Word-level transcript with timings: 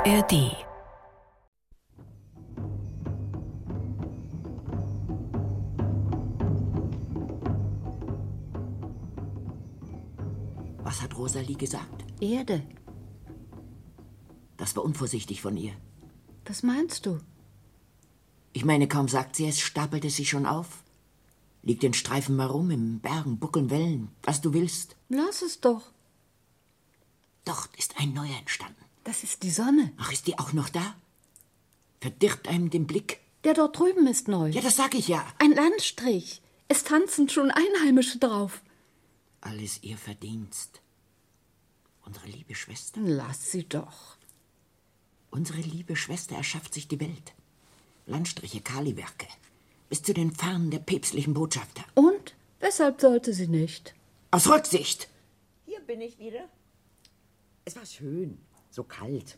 ARD 0.00 0.56
Was 10.82 11.02
hat 11.02 11.18
Rosalie 11.18 11.54
gesagt? 11.54 12.06
Erde. 12.18 12.66
Das 14.56 14.74
war 14.74 14.84
unvorsichtig 14.84 15.42
von 15.42 15.58
ihr. 15.58 15.74
Was 16.46 16.62
meinst 16.62 17.04
du? 17.04 17.18
Ich 18.54 18.64
meine, 18.64 18.88
kaum 18.88 19.06
sagt 19.06 19.36
sie 19.36 19.46
es, 19.46 19.60
stapelt 19.60 20.06
es 20.06 20.16
sich 20.16 20.30
schon 20.30 20.46
auf. 20.46 20.82
Liegt 21.62 21.84
in 21.84 21.92
Streifen 21.92 22.36
mal 22.36 22.46
rum, 22.46 22.70
im 22.70 23.00
Bergen, 23.00 23.38
Buckeln, 23.38 23.68
Wellen, 23.68 24.08
was 24.22 24.40
du 24.40 24.54
willst. 24.54 24.96
Lass 25.10 25.42
es 25.42 25.60
doch. 25.60 25.92
Dort 27.44 27.76
ist 27.76 28.00
ein 28.00 28.14
neuer 28.14 28.38
entstanden. 28.38 28.89
Das 29.04 29.22
ist 29.22 29.42
die 29.42 29.50
Sonne. 29.50 29.92
Ach, 29.98 30.12
ist 30.12 30.26
die 30.26 30.38
auch 30.38 30.52
noch 30.52 30.68
da? 30.68 30.94
Verdirbt 32.00 32.48
einem 32.48 32.70
den 32.70 32.86
Blick. 32.86 33.20
Der 33.44 33.54
dort 33.54 33.78
drüben 33.78 34.06
ist 34.06 34.28
neu. 34.28 34.48
Ja, 34.50 34.60
das 34.60 34.76
sag 34.76 34.94
ich 34.94 35.08
ja. 35.08 35.26
Ein 35.38 35.52
Landstrich. 35.52 36.42
Es 36.68 36.84
tanzen 36.84 37.28
schon 37.28 37.50
Einheimische 37.50 38.18
drauf. 38.18 38.62
Alles 39.40 39.82
ihr 39.82 39.96
Verdienst. 39.96 40.80
Unsere 42.04 42.26
liebe 42.26 42.54
Schwester. 42.54 43.00
Lass 43.02 43.50
sie 43.50 43.68
doch. 43.68 44.16
Unsere 45.30 45.60
liebe 45.60 45.96
Schwester 45.96 46.36
erschafft 46.36 46.74
sich 46.74 46.88
die 46.88 47.00
Welt. 47.00 47.32
Landstriche, 48.06 48.60
Kaliwerke. 48.60 49.26
Bis 49.88 50.02
zu 50.02 50.12
den 50.12 50.32
Fahnen 50.32 50.70
der 50.70 50.80
päpstlichen 50.80 51.34
Botschafter. 51.34 51.84
Und? 51.94 52.34
Weshalb 52.58 53.00
sollte 53.00 53.32
sie 53.32 53.48
nicht? 53.48 53.94
Aus 54.30 54.48
Rücksicht. 54.48 55.08
Hier 55.66 55.80
bin 55.80 56.00
ich 56.00 56.18
wieder. 56.18 56.48
Es 57.64 57.76
war 57.76 57.86
schön, 57.86 58.38
so 58.70 58.84
kalt. 58.84 59.36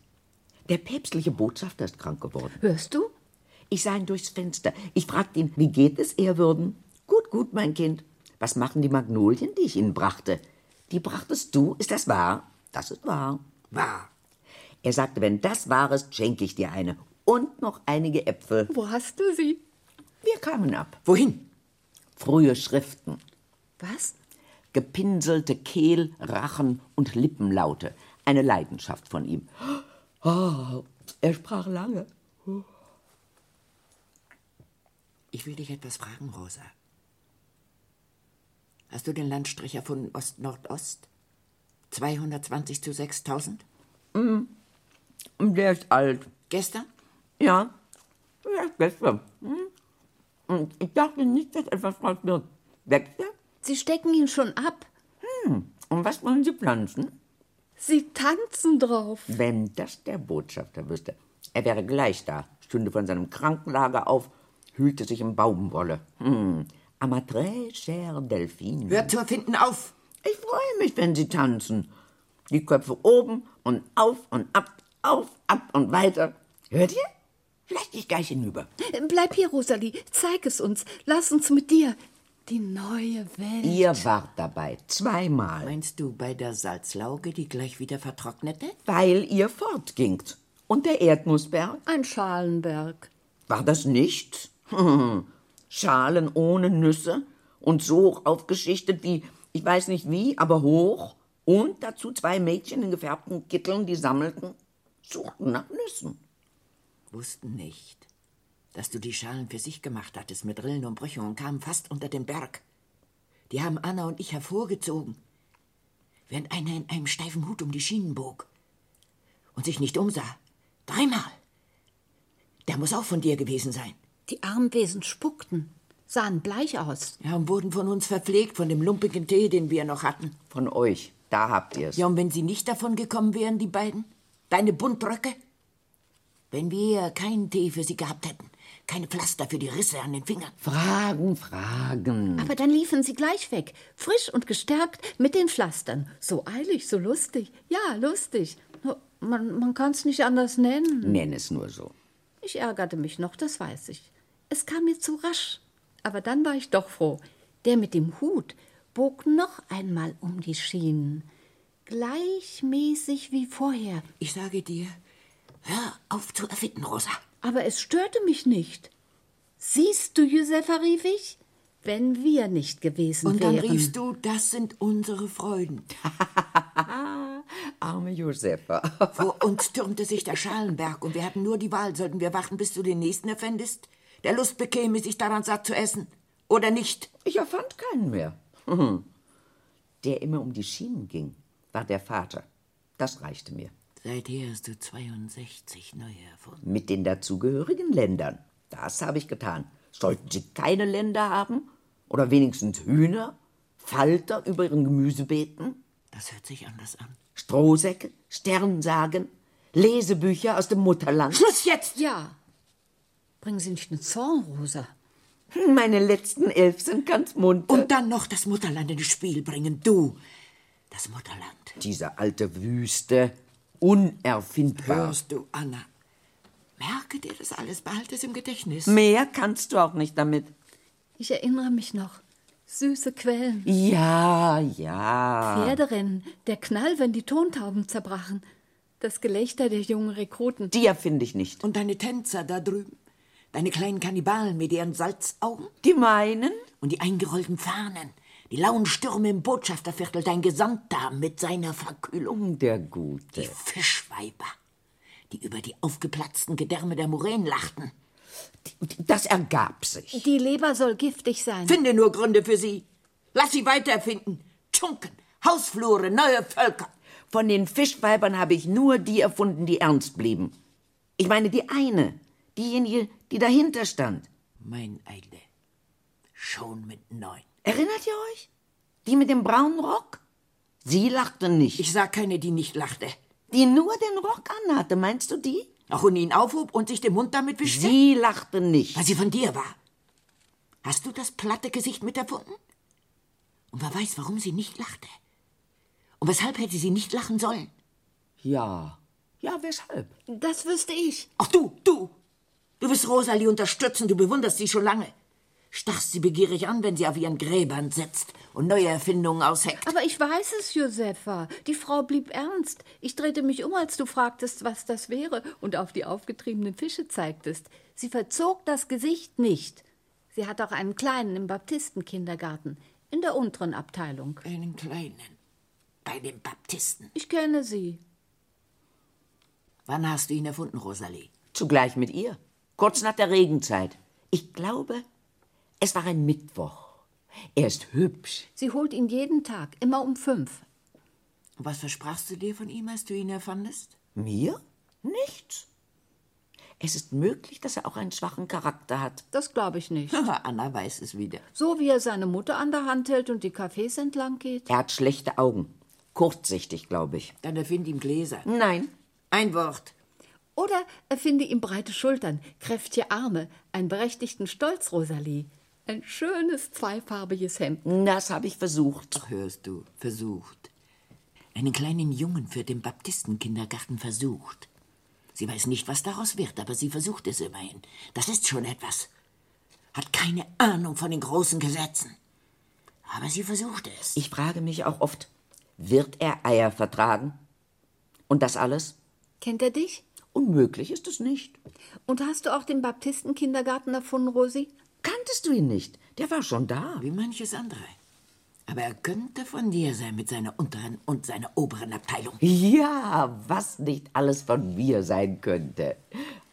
Der 0.69 0.79
päpstliche 0.79 1.31
Botschafter 1.31 1.84
ist 1.84 1.98
krank 1.98 2.20
geworden. 2.20 2.53
Hörst 2.61 2.95
du? 2.95 3.11
Ich 3.69 3.83
sah 3.83 3.97
ihn 3.97 4.06
durchs 4.06 4.29
Fenster. 4.29 4.73
Ich 4.95 5.06
fragte 5.06 5.41
ihn, 5.41 5.53
wie 5.56 5.69
geht 5.69 5.98
es, 5.98 6.12
Ehrwürden? 6.12 6.77
Gut, 7.06 7.31
gut, 7.31 7.53
mein 7.53 7.75
Kind. 7.75 8.05
Was 8.39 8.56
machen 8.56 8.83
die 8.83 8.89
Magnolien, 8.89 9.55
die 9.56 9.62
ich 9.62 9.77
Ihnen 9.77 9.95
brachte? 9.95 10.41
Die 10.91 11.01
brachtest 11.01 11.55
du, 11.55 11.75
ist 11.79 11.91
das 11.91 12.06
wahr? 12.09 12.51
Das 12.71 12.91
ist 12.91 13.06
wahr. 13.06 13.39
Wahr. 13.71 14.09
Er 14.83 14.93
sagte, 14.93 15.21
wenn 15.21 15.41
das 15.41 15.69
wahr 15.69 15.93
ist, 15.93 16.15
schenke 16.15 16.45
ich 16.45 16.55
dir 16.55 16.73
eine. 16.73 16.97
Und 17.25 17.62
noch 17.62 17.81
einige 17.87 18.27
Äpfel. 18.27 18.69
Wo 18.73 18.89
hast 18.89 19.19
du 19.21 19.25
sie? 19.34 19.59
Wir 20.23 20.39
kamen 20.41 20.75
ab. 20.75 21.01
Wohin? 21.05 21.49
Frühe 22.17 22.55
Schriften. 22.56 23.19
Was? 23.78 24.15
Gepinselte 24.73 25.55
Kehl-, 25.56 26.15
Rachen- 26.21 26.81
und 26.95 27.15
Lippenlaute. 27.15 27.95
Eine 28.25 28.42
Leidenschaft 28.42 29.09
von 29.09 29.25
ihm. 29.25 29.48
Oh, 30.23 30.84
er 31.20 31.34
sprach 31.34 31.67
lange. 31.67 32.06
Ich 35.31 35.47
will 35.47 35.56
dich 35.56 35.70
etwas 35.70 35.97
fragen, 35.97 36.31
Rosa. 36.31 36.62
Hast 38.91 39.06
du 39.06 39.12
den 39.12 39.28
Landstrich 39.28 39.75
erfunden 39.75 40.15
Ost-Nordost? 40.15 41.09
220 41.91 42.83
zu 42.83 42.93
6000? 42.93 43.65
Und 44.12 44.48
der 45.39 45.73
ist 45.73 45.91
alt. 45.91 46.27
Gestern? 46.50 46.84
Ja, 47.41 47.73
ja, 48.45 48.67
gestern. 48.78 49.20
Hm. 49.41 49.56
Und 50.47 50.75
ich 50.83 50.93
dachte 50.93 51.25
nicht, 51.25 51.55
dass 51.55 51.67
etwas 51.69 51.98
draus 51.98 52.19
wird. 52.23 52.45
Wächst 52.84 53.12
er? 53.19 53.27
Sie 53.62 53.77
stecken 53.77 54.12
ihn 54.12 54.28
schon 54.28 54.53
ab. 54.56 54.84
Und 55.89 56.05
was 56.05 56.23
wollen 56.23 56.45
Sie 56.45 56.53
pflanzen? 56.53 57.20
Sie 57.84 58.06
tanzen 58.14 58.78
drauf. 58.78 59.25
Wenn 59.27 59.75
das 59.75 60.05
der 60.05 60.16
Botschafter 60.16 60.88
wüsste. 60.88 61.16
Er 61.52 61.64
wäre 61.64 61.84
gleich 61.84 62.25
da, 62.25 62.47
stünde 62.61 62.92
von 62.92 63.08
seinem 63.08 63.28
Krankenlager 63.28 64.06
auf, 64.06 64.30
hüllte 64.75 65.04
sich 65.04 65.20
in 65.20 65.34
Baumwolle. 65.34 65.98
Hm. 66.19 66.65
À 67.00 67.09
ma 67.09 67.19
très 67.19 67.72
chère 67.72 68.21
Delphine. 68.21 68.88
Hört 68.88 69.10
zu 69.10 69.19
erfinden 69.19 69.56
auf! 69.56 69.94
Ich 70.25 70.37
freue 70.37 70.78
mich, 70.78 70.97
wenn 70.97 71.16
Sie 71.16 71.28
tanzen. 71.28 71.91
Die 72.50 72.65
Köpfe 72.65 72.97
oben 73.03 73.42
und 73.65 73.82
auf 73.97 74.19
und 74.31 74.47
ab, 74.53 74.71
auf, 75.03 75.26
ab 75.48 75.62
und 75.72 75.91
weiter. 75.91 76.37
Hört 76.71 76.92
ihr? 76.92 77.03
Vielleicht 77.66 77.94
ich 77.97 78.06
gleich 78.06 78.28
hinüber. 78.28 78.69
Bleib 79.09 79.34
hier, 79.34 79.48
Rosalie. 79.48 79.92
Zeig 80.12 80.47
es 80.47 80.60
uns. 80.60 80.84
Lass 81.04 81.32
uns 81.32 81.50
mit 81.50 81.72
dir. 81.72 81.97
Die 82.48 82.58
neue 82.58 83.26
Welt. 83.36 83.64
Ihr 83.64 83.94
wart 84.04 84.30
dabei, 84.36 84.76
zweimal, 84.88 85.64
Meinst 85.64 86.00
du 86.00 86.12
bei 86.12 86.34
der 86.34 86.54
Salzlauge, 86.54 87.32
die 87.32 87.48
gleich 87.48 87.78
wieder 87.78 87.98
vertrocknete? 87.98 88.66
weil 88.84 89.25
ihr 89.30 89.48
fortgingt. 89.48 90.36
Und 90.66 90.86
der 90.86 91.00
Erdnussberg? 91.00 91.78
Ein 91.84 92.04
Schalenberg. 92.04 93.10
War 93.47 93.62
das 93.62 93.84
nicht? 93.84 94.50
Schalen 95.69 96.30
ohne 96.34 96.70
Nüsse 96.70 97.22
und 97.60 97.82
so 97.82 97.97
hoch 98.03 98.22
aufgeschichtet 98.25 99.03
wie, 99.03 99.22
ich 99.53 99.64
weiß 99.64 99.88
nicht 99.88 100.10
wie, 100.10 100.36
aber 100.38 100.62
hoch. 100.62 101.14
Und 101.44 101.82
dazu 101.82 102.12
zwei 102.12 102.41
Mädchen 102.41 102.82
in 102.82 102.91
gefärbten 102.91 103.47
Kitteln, 103.48 103.86
die 103.86 103.97
sammelten, 103.97 104.54
suchten 105.03 105.53
nach 105.53 105.69
Nüssen. 105.70 106.19
Wussten 107.10 107.54
nicht, 107.56 107.98
dass 108.72 108.91
du 108.91 108.99
die 108.99 109.12
Schalen 109.12 109.49
für 109.49 109.59
sich 109.59 109.83
gemacht 109.83 110.16
hattest 110.19 110.44
mit 110.44 110.62
Rillen 110.62 110.84
und 110.84 110.94
Brüchen 110.94 111.22
und 111.22 111.37
kamen 111.37 111.60
fast 111.60 111.91
unter 111.91 112.09
den 112.09 112.27
Berg. 112.27 112.62
Die 113.50 113.62
haben 113.62 113.78
Anna 113.78 114.06
und 114.06 114.19
ich 114.19 114.33
hervorgezogen, 114.33 115.16
während 116.28 116.53
einer 116.53 116.75
in 116.75 116.88
einem 116.88 117.06
steifen 117.06 117.49
Hut 117.49 117.62
um 117.62 117.71
die 117.71 117.81
Schienen 117.81 118.15
bog 118.15 118.47
und 119.55 119.65
sich 119.66 119.81
nicht 119.81 119.99
umsah. 119.99 120.37
Dreimal. 120.87 121.31
Der 122.69 122.78
muss 122.78 122.94
auch 122.94 123.05
von 123.05 123.21
dir 123.21 123.37
gewesen 123.37 123.72
sein. 123.72 123.93
Die 124.31 124.43
Armwesen 124.43 125.03
spuckten, 125.03 125.69
sahen 126.06 126.41
bleich 126.41 126.78
aus. 126.78 127.19
Ja, 127.22 127.37
und 127.37 127.49
wurden 127.49 127.72
von 127.72 127.89
uns 127.89 128.06
verpflegt, 128.06 128.56
von 128.56 128.69
dem 128.69 128.83
lumpigen 128.83 129.27
Tee, 129.27 129.49
den 129.49 129.71
wir 129.71 129.84
noch 129.84 130.03
hatten. 130.03 130.34
Von 130.49 130.69
euch, 130.69 131.12
da 131.28 131.49
habt 131.49 131.77
ihr's. 131.77 131.97
Ja, 131.97 132.06
und 132.06 132.16
wenn 132.16 132.31
sie 132.31 132.43
nicht 132.43 132.69
davon 132.69 132.97
gekommen 132.97 133.34
wären, 133.34 133.59
die 133.59 133.66
beiden? 133.66 134.04
Deine 134.49 134.72
Buntröcke? 134.72 135.34
Wenn 136.50 136.71
wir 136.71 137.10
keinen 137.10 137.50
Tee 137.50 137.71
für 137.71 137.84
sie 137.84 137.97
gehabt 137.97 138.27
hätten, 138.28 138.50
keine 138.87 139.06
Pflaster 139.06 139.47
für 139.49 139.59
die 139.59 139.69
Risse 139.69 140.00
an 140.00 140.12
den 140.12 140.25
Fingern. 140.25 140.50
Fragen, 140.56 141.37
Fragen. 141.37 142.38
Aber 142.41 142.55
dann 142.55 142.71
liefen 142.71 143.03
sie 143.03 143.15
gleich 143.15 143.50
weg, 143.53 143.75
frisch 143.97 144.28
und 144.33 144.47
gestärkt 144.47 145.00
mit 145.19 145.34
den 145.34 145.49
Pflastern. 145.49 146.09
So 146.21 146.44
eilig, 146.47 146.88
so 146.88 146.99
lustig. 146.99 147.53
Ja, 147.69 147.94
lustig. 147.97 148.56
Nur, 148.83 149.00
Man, 149.21 149.59
man 149.59 149.75
kann 149.75 149.93
es 149.93 150.05
nicht 150.05 150.25
anders 150.25 150.59
nennen. 150.59 151.00
Nenn 151.12 151.33
es 151.33 151.50
nur 151.50 151.69
so. 151.69 151.93
Ich 152.41 152.59
ärgerte 152.59 152.97
mich 152.97 153.19
noch, 153.19 153.37
das 153.37 153.60
weiß 153.60 153.88
ich. 153.91 154.10
Es 154.49 154.66
kam 154.66 154.84
mir 154.84 154.99
zu 154.99 155.15
rasch. 155.16 155.60
Aber 156.03 156.21
dann 156.21 156.44
war 156.44 156.54
ich 156.54 156.71
doch 156.71 156.89
froh. 156.89 157.21
Der 157.65 157.77
mit 157.77 157.94
dem 157.94 158.21
Hut 158.21 158.56
bog 158.94 159.25
noch 159.25 159.62
einmal 159.69 160.16
um 160.21 160.41
die 160.41 160.56
Schienen. 160.56 161.22
Gleichmäßig 161.84 163.31
wie 163.33 163.47
vorher. 163.47 164.03
Ich 164.19 164.33
sage 164.33 164.62
dir, 164.62 164.87
hör 165.62 165.93
auf 166.09 166.34
zu 166.34 166.49
erfinden, 166.49 166.84
Rosa. 166.84 167.10
Aber 167.42 167.64
es 167.64 167.80
störte 167.80 168.19
mich 168.25 168.47
nicht. 168.47 168.91
Siehst 169.58 170.16
du, 170.16 170.22
Josefa, 170.22 170.76
rief 170.76 171.04
ich, 171.04 171.38
wenn 171.82 172.22
wir 172.22 172.48
nicht 172.48 172.80
gewesen 172.80 173.26
Und 173.26 173.42
dann 173.42 173.56
wären. 173.56 173.70
riefst 173.70 173.97
du, 173.97 174.14
das 174.14 174.50
sind 174.50 174.80
unsere 174.80 175.28
Freuden. 175.28 175.84
Arme 177.80 178.10
Josefa. 178.12 178.80
Vor 179.14 179.44
uns 179.44 179.72
türmte 179.72 180.04
sich 180.04 180.25
der 180.25 180.36
Schalenberg 180.36 181.04
und 181.04 181.14
wir 181.14 181.25
hatten 181.25 181.42
nur 181.42 181.58
die 181.58 181.72
Wahl, 181.72 181.94
sollten 181.97 182.20
wir 182.20 182.32
warten, 182.32 182.56
bis 182.56 182.72
du 182.72 182.82
den 182.82 183.00
nächsten 183.00 183.28
erfändest, 183.28 183.88
der 184.24 184.34
Lust 184.34 184.56
bekäme, 184.59 185.00
sich 185.00 185.19
daran 185.19 185.42
satt 185.42 185.66
zu 185.66 185.74
essen, 185.74 186.06
oder 186.48 186.70
nicht. 186.70 187.10
Ich 187.24 187.36
erfand 187.36 187.76
keinen 187.78 188.10
mehr. 188.10 188.36
Der 190.04 190.20
immer 190.20 190.41
um 190.41 190.53
die 190.53 190.64
Schienen 190.64 191.09
ging, 191.09 191.34
war 191.72 191.84
der 191.84 192.00
Vater. 192.00 192.42
Das 192.98 193.22
reichte 193.22 193.54
mir. 193.54 193.71
Seither 194.04 194.51
hast 194.51 194.66
du 194.66 194.77
62 194.77 195.95
neue 195.95 196.15
erfunden. 196.33 196.72
Mit 196.72 196.91
den 196.91 197.04
dazugehörigen 197.04 197.93
Ländern. 197.93 198.39
Das 198.69 199.01
habe 199.03 199.19
ich 199.19 199.28
getan. 199.28 199.71
Sollten 199.93 200.28
sie 200.31 200.43
keine 200.54 200.84
Länder 200.84 201.31
haben? 201.31 201.69
Oder 202.09 202.31
wenigstens 202.31 202.81
Hühner? 202.81 203.39
Falter 203.78 204.45
über 204.47 204.65
ihren 204.65 204.84
Gemüsebeeten? 204.84 205.84
Das 206.10 206.33
hört 206.33 206.47
sich 206.47 206.66
anders 206.66 206.97
an. 206.97 207.09
Strohsäcke? 207.34 208.10
Sternsagen? 208.28 209.28
Lesebücher 209.72 210.59
aus 210.59 210.69
dem 210.69 210.81
Mutterland? 210.81 211.34
Schluss 211.34 211.65
jetzt! 211.65 211.98
Ja. 211.98 212.34
Bringen 213.41 213.59
Sie 213.60 213.71
nicht 213.71 213.91
einen 213.91 214.01
Zorn, 214.01 214.45
Rosa. 214.59 214.87
Meine 215.69 215.98
letzten 215.98 216.51
elf 216.51 216.81
sind 216.81 217.07
ganz 217.07 217.34
munter. 217.34 217.72
Und 217.72 217.91
dann 217.91 218.09
noch 218.09 218.27
das 218.27 218.47
Mutterland 218.47 218.91
ins 218.91 219.07
Spiel 219.07 219.43
bringen. 219.43 219.81
Du, 219.83 220.16
das 220.91 221.09
Mutterland. 221.09 221.75
diese 221.83 222.19
alte 222.19 222.55
Wüste, 222.57 223.33
unerfindbar. 223.83 224.97
Hörst 225.09 225.33
du, 225.33 225.47
Anna? 225.53 225.84
Merke 226.79 227.19
dir 227.19 227.33
das 227.39 227.53
alles, 227.53 227.81
behalte 227.81 228.15
es 228.15 228.25
im 228.25 228.33
Gedächtnis. 228.33 228.87
Mehr 228.87 229.27
kannst 229.27 229.73
du 229.73 229.79
auch 229.79 229.95
nicht 229.95 230.17
damit. 230.17 230.47
Ich 231.19 231.31
erinnere 231.31 231.71
mich 231.71 231.95
noch. 231.95 232.21
Süße 232.67 233.13
Quellen, 233.13 233.63
Ja, 233.67 234.59
ja. 234.61 235.63
Pferderennen, 235.65 236.25
der 236.47 236.57
Knall, 236.57 236.99
wenn 236.99 237.13
die 237.13 237.23
Tontauben 237.25 237.87
zerbrachen. 237.87 238.43
Das 239.01 239.21
Gelächter 239.21 239.69
der 239.69 239.81
jungen 239.81 240.11
Rekruten. 240.11 240.71
Die 240.71 240.87
erfinde 240.87 241.25
ich 241.25 241.34
nicht. 241.34 241.65
Und 241.65 241.77
deine 241.77 241.99
Tänzer 241.99 242.45
da 242.45 242.61
drüben? 242.61 242.97
Deine 243.51 243.71
kleinen 243.71 244.01
Kannibalen 244.01 244.57
mit 244.57 244.73
ihren 244.73 244.95
Salzaugen? 244.95 245.67
Die 245.84 245.93
meinen? 245.93 246.53
Und 246.81 246.93
die 246.93 247.01
eingerollten 247.01 247.59
Fahnen? 247.59 248.11
Die 248.53 248.59
lauen 248.59 248.84
Stürme 248.84 249.31
im 249.31 249.41
Botschafterviertel, 249.41 250.22
dein 250.22 250.43
Gesandter 250.43 251.10
mit 251.10 251.41
seiner 251.41 251.72
Verkühlung? 251.72 252.59
Der 252.59 252.78
Gute. 252.78 253.41
Die 253.41 253.47
Fischweiber, 253.47 254.45
die 255.33 255.43
über 255.43 255.63
die 255.63 255.75
aufgeplatzten 255.81 256.57
Gedärme 256.57 256.95
der 256.95 257.09
Muränen 257.09 257.47
lachten. 257.47 257.93
Das 258.99 259.25
ergab 259.25 259.87
sich. 259.87 260.23
Die 260.25 260.37
Leber 260.37 260.75
soll 260.75 260.97
giftig 260.97 261.43
sein. 261.43 261.66
Finde 261.66 261.95
nur 261.95 262.12
Gründe 262.12 262.45
für 262.45 262.59
sie. 262.59 262.85
Lass 263.33 263.52
sie 263.52 263.64
weiterfinden. 263.64 264.45
Tschunken, 264.71 265.12
Hausflure, 265.43 266.11
neue 266.11 266.43
Völker. 266.43 266.88
Von 267.31 267.49
den 267.49 267.66
Fischweibern 267.66 268.37
habe 268.37 268.52
ich 268.52 268.66
nur 268.66 268.99
die 268.99 269.23
erfunden, 269.23 269.64
die 269.64 269.81
ernst 269.81 270.19
blieben. 270.19 270.52
Ich 271.16 271.26
meine 271.26 271.49
die 271.49 271.71
eine, 271.71 272.21
diejenige, 272.59 273.09
die 273.31 273.38
dahinter 273.38 273.87
stand. 273.87 274.28
Mein 274.59 275.00
Eile, 275.07 275.40
schon 276.35 276.87
mit 276.87 277.11
neun. 277.11 277.40
Erinnert 277.62 278.06
ihr 278.06 278.14
euch? 278.32 278.49
Die 279.06 279.16
mit 279.16 279.30
dem 279.30 279.42
braunen 279.42 279.80
Rock? 279.80 280.20
Sie 280.85 281.09
lachte 281.09 281.49
nicht. 281.49 281.78
Ich 281.80 281.92
sah 281.92 282.06
keine, 282.06 282.38
die 282.38 282.50
nicht 282.50 282.75
lachte. 282.75 283.06
Die 283.52 283.66
nur 283.66 283.94
den 283.97 284.18
Rock 284.18 284.50
anhatte, 284.68 284.97
meinst 284.97 285.30
du 285.30 285.37
die? 285.37 285.66
Ach, 285.88 286.02
und 286.02 286.16
ihn 286.16 286.32
aufhob 286.32 286.75
und 286.75 286.88
sich 286.88 287.00
den 287.00 287.12
Mund 287.12 287.35
damit 287.35 287.61
wischte? 287.61 287.82
Sie 287.82 288.14
lachte 288.14 288.61
nicht. 288.61 288.97
Weil 288.97 289.04
sie 289.04 289.14
von 289.14 289.30
dir 289.30 289.54
war. 289.54 289.76
Hast 290.82 291.06
du 291.06 291.12
das 291.12 291.30
platte 291.30 291.70
Gesicht 291.70 292.02
miterfunden? 292.02 292.54
Und 293.70 293.82
wer 293.82 293.94
weiß, 293.94 294.18
warum 294.18 294.38
sie 294.38 294.52
nicht 294.52 294.78
lachte? 294.78 295.09
Und 296.18 296.28
weshalb 296.28 296.59
hätte 296.59 296.76
sie 296.76 296.90
nicht 296.90 297.12
lachen 297.12 297.38
sollen? 297.38 297.70
Ja. 298.42 298.99
Ja, 299.40 299.59
weshalb? 299.62 300.09
Das 300.26 300.64
wüsste 300.66 300.92
ich. 300.92 301.28
Ach 301.38 301.49
du, 301.49 301.76
du! 301.85 302.11
Du 302.80 302.90
wirst 302.90 303.09
Rosalie 303.09 303.49
unterstützen, 303.49 304.09
du 304.09 304.16
bewunderst 304.16 304.59
sie 304.59 304.66
schon 304.66 304.82
lange. 304.82 305.12
Stachst 305.75 306.12
sie 306.12 306.21
begierig 306.21 306.69
an, 306.69 306.83
wenn 306.83 306.99
sie 306.99 307.07
auf 307.07 307.16
ihren 307.16 307.38
Gräbern 307.38 307.90
sitzt 307.90 308.35
und 308.52 308.66
neue 308.66 308.88
Erfindungen 308.88 309.42
ausheckt. 309.42 309.88
Aber 309.88 310.02
ich 310.04 310.21
weiß 310.21 310.52
es, 310.61 310.75
Josefa. 310.75 311.49
Die 311.66 311.75
Frau 311.75 312.02
blieb 312.02 312.28
ernst. 312.28 312.85
Ich 313.00 313.16
drehte 313.16 313.42
mich 313.42 313.64
um, 313.64 313.73
als 313.73 313.97
du 313.97 314.04
fragtest, 314.04 314.64
was 314.64 314.85
das 314.85 315.09
wäre, 315.09 315.42
und 315.62 315.75
auf 315.75 315.95
die 315.95 316.04
aufgetriebenen 316.04 316.75
Fische 316.75 317.09
zeigtest. 317.09 317.71
Sie 317.95 318.11
verzog 318.11 318.66
das 318.66 318.87
Gesicht 318.87 319.38
nicht. 319.38 319.83
Sie 320.37 320.47
hat 320.47 320.61
auch 320.61 320.73
einen 320.73 320.95
kleinen 320.95 321.37
im 321.37 321.47
Baptistenkindergarten, 321.47 322.76
in 323.11 323.23
der 323.23 323.35
unteren 323.35 323.73
Abteilung. 323.73 324.38
Einen 324.45 324.76
kleinen. 324.76 325.16
Bei 326.04 326.21
den 326.21 326.38
Baptisten. 326.42 327.11
Ich 327.14 327.30
kenne 327.30 327.64
sie. 327.64 327.99
Wann 329.87 330.07
hast 330.07 330.28
du 330.28 330.35
ihn 330.35 330.45
erfunden, 330.45 330.76
Rosalie? 330.76 331.30
Zugleich 331.54 331.97
mit 331.97 332.11
ihr. 332.11 332.37
Kurz 332.76 333.00
nach 333.00 333.14
der 333.14 333.30
Regenzeit. 333.30 333.97
Ich 334.30 334.52
glaube, 334.52 335.02
es 335.83 335.97
war 335.97 336.05
ein 336.05 336.25
Mittwoch. 336.25 336.90
Er 337.57 337.67
ist 337.67 337.93
hübsch. 337.93 338.47
Sie 338.55 338.71
holt 338.71 338.93
ihn 338.95 339.09
jeden 339.09 339.43
Tag, 339.43 339.71
immer 339.81 340.00
um 340.00 340.14
fünf. 340.14 340.61
Was 341.59 341.79
versprachst 341.79 342.31
du 342.31 342.37
dir 342.37 342.55
von 342.55 342.69
ihm, 342.69 342.88
als 342.88 343.05
du 343.05 343.14
ihn 343.14 343.29
erfandest? 343.29 343.97
Mir? 344.14 344.61
Nichts. 345.02 345.67
Es 346.79 346.95
ist 346.95 347.12
möglich, 347.12 347.61
dass 347.61 347.76
er 347.76 347.85
auch 347.85 347.97
einen 347.97 348.12
schwachen 348.12 348.47
Charakter 348.47 349.00
hat. 349.00 349.25
Das 349.33 349.55
glaube 349.55 349.79
ich 349.79 349.90
nicht. 349.90 350.14
Anna 350.14 350.73
weiß 350.73 351.02
es 351.02 351.19
wieder. 351.19 351.40
So 351.52 351.81
wie 351.81 351.88
er 351.88 351.99
seine 351.99 352.26
Mutter 352.26 352.59
an 352.59 352.71
der 352.71 352.87
Hand 352.87 353.09
hält 353.09 353.29
und 353.29 353.43
die 353.43 353.50
Cafés 353.50 354.00
entlang 354.00 354.38
geht. 354.38 354.71
Er 354.71 354.79
hat 354.79 354.93
schlechte 354.93 355.37
Augen. 355.37 355.75
Kurzsichtig, 356.14 356.88
glaube 356.88 357.17
ich. 357.17 357.35
Dann 357.43 357.57
erfind 357.57 357.88
ihm 357.88 357.99
Gläser. 357.99 358.40
Nein. 358.45 358.88
Ein 359.31 359.52
Wort. 359.52 359.95
Oder 360.55 360.81
erfinde 361.09 361.43
ihm 361.43 361.61
breite 361.61 361.93
Schultern, 361.93 362.38
kräftige 362.61 363.11
Arme, 363.11 363.49
einen 363.73 363.88
berechtigten 363.88 364.47
Stolz, 364.47 364.93
Rosalie. 364.93 365.47
Ein 365.87 366.02
schönes 366.05 366.71
zweifarbiges 366.71 367.59
Hemd. 367.59 367.81
Das 367.85 368.31
habe 368.31 368.47
ich 368.47 368.57
versucht. 368.57 369.21
Ach, 369.21 369.31
hörst 369.31 369.67
du, 369.67 369.85
versucht. 369.99 370.71
Einen 371.55 371.73
kleinen 371.73 372.12
Jungen 372.12 372.47
für 372.47 372.62
den 372.62 372.81
Baptistenkindergarten 372.81 373.99
versucht. 373.99 374.69
Sie 375.35 375.49
weiß 375.49 375.67
nicht, 375.67 375.88
was 375.88 376.02
daraus 376.02 376.37
wird, 376.37 376.61
aber 376.61 376.75
sie 376.75 376.88
versucht 376.88 377.26
es 377.26 377.40
immerhin. 377.40 377.83
Das 378.14 378.29
ist 378.29 378.47
schon 378.47 378.64
etwas. 378.64 379.09
Hat 379.93 380.12
keine 380.12 380.47
Ahnung 380.59 380.97
von 380.97 381.11
den 381.11 381.21
großen 381.21 381.59
Gesetzen. 381.59 382.17
Aber 383.17 383.29
sie 383.29 383.43
versucht 383.43 383.90
es. 384.00 384.17
Ich 384.17 384.31
frage 384.31 384.61
mich 384.61 384.85
auch 384.85 385.00
oft, 385.00 385.29
wird 385.79 386.21
er 386.21 386.47
Eier 386.47 386.71
vertragen? 386.71 387.38
Und 388.29 388.43
das 388.43 388.57
alles? 388.57 388.95
Kennt 389.40 389.62
er 389.62 389.71
dich? 389.71 390.05
Unmöglich 390.33 390.90
ist 390.93 391.09
es 391.09 391.21
nicht. 391.21 391.59
Und 392.07 392.21
hast 392.21 392.47
du 392.47 392.57
auch 392.57 392.64
den 392.64 392.81
Baptistenkindergarten 392.81 393.93
erfunden, 393.93 394.29
Rosi? 394.29 394.69
Kanntest 395.02 395.47
du 395.47 395.52
ihn 395.52 395.66
nicht? 395.66 395.99
Der 396.19 396.31
war 396.31 396.43
schon 396.43 396.66
da. 396.66 396.99
Wie 397.00 397.11
manches 397.11 397.54
andere. 397.54 397.81
Aber 398.66 398.83
er 398.83 398.95
könnte 398.95 399.45
von 399.45 399.71
dir 399.71 399.95
sein 399.95 400.14
mit 400.14 400.28
seiner 400.28 400.54
unteren 400.59 400.99
und 401.04 401.26
seiner 401.26 401.50
oberen 401.57 401.93
Abteilung. 401.93 402.35
Ja, 402.40 403.38
was 403.47 403.78
nicht 403.78 404.11
alles 404.12 404.43
von 404.43 404.75
mir 404.75 405.02
sein 405.02 405.40
könnte. 405.40 405.97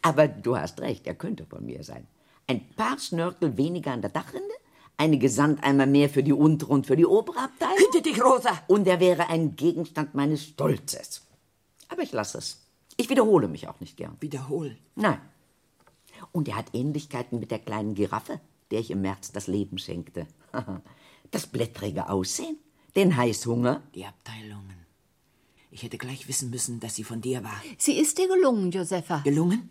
Aber 0.02 0.28
du 0.28 0.58
hast 0.58 0.82
recht, 0.82 1.06
er 1.08 1.16
könnte 1.16 1.46
von 1.46 1.66
mir 1.66 1.84
sein. 1.84 2.08
Ein 2.48 2.68
paar 2.76 2.98
Schnörkel 2.98 3.58
weniger 3.58 3.92
an 3.92 4.02
der 4.02 4.10
Dachrinde, 4.10 4.56
einige 4.98 5.30
Sandeimer 5.30 5.86
mehr 5.86 6.10
für 6.10 6.24
die 6.24 6.34
untere 6.34 6.74
und 6.74 6.88
für 6.88 6.96
die 6.96 7.06
obere 7.06 7.40
Abteilung. 7.40 7.78
Hüte 7.78 8.02
dich, 8.02 8.24
Rosa! 8.24 8.52
Und 8.68 8.88
er 8.88 9.00
wäre 9.00 9.30
ein 9.30 9.56
Gegenstand 9.56 10.16
meines 10.16 10.44
Stolzes. 10.44 11.22
Aber 11.90 12.02
ich 12.02 12.12
lasse 12.12 12.40
es. 12.40 12.66
Ich 12.98 13.10
wiederhole 13.10 13.48
mich 13.48 13.68
auch 13.68 13.80
nicht 13.80 13.98
gern. 13.98 14.18
Wiederholen. 14.20 14.78
Nein. 14.96 15.20
Und 16.32 16.48
er 16.48 16.56
hat 16.56 16.74
Ähnlichkeiten 16.74 17.40
mit 17.40 17.52
der 17.52 17.60
kleinen 17.60 17.96
Giraffe, 17.96 18.40
der 18.72 18.80
ich 18.80 18.92
im 18.92 19.02
März 19.02 19.32
das 19.32 19.48
Leben 19.48 19.78
schenkte. 19.78 20.28
Das 21.32 21.46
blättrige 21.46 22.10
Aussehen, 22.10 22.58
den 22.96 23.16
Heißhunger. 23.16 23.84
Die 23.94 24.04
Abteilungen. 24.04 24.80
Ich 25.70 25.84
hätte 25.84 26.00
gleich 26.00 26.28
wissen 26.28 26.50
müssen, 26.50 26.80
dass 26.80 26.96
sie 26.96 27.04
von 27.04 27.22
dir 27.22 27.44
war. 27.44 27.62
Sie 27.78 28.00
ist 28.00 28.18
dir 28.18 28.28
gelungen, 28.28 28.72
Josefa. 28.72 29.20
Gelungen? 29.20 29.70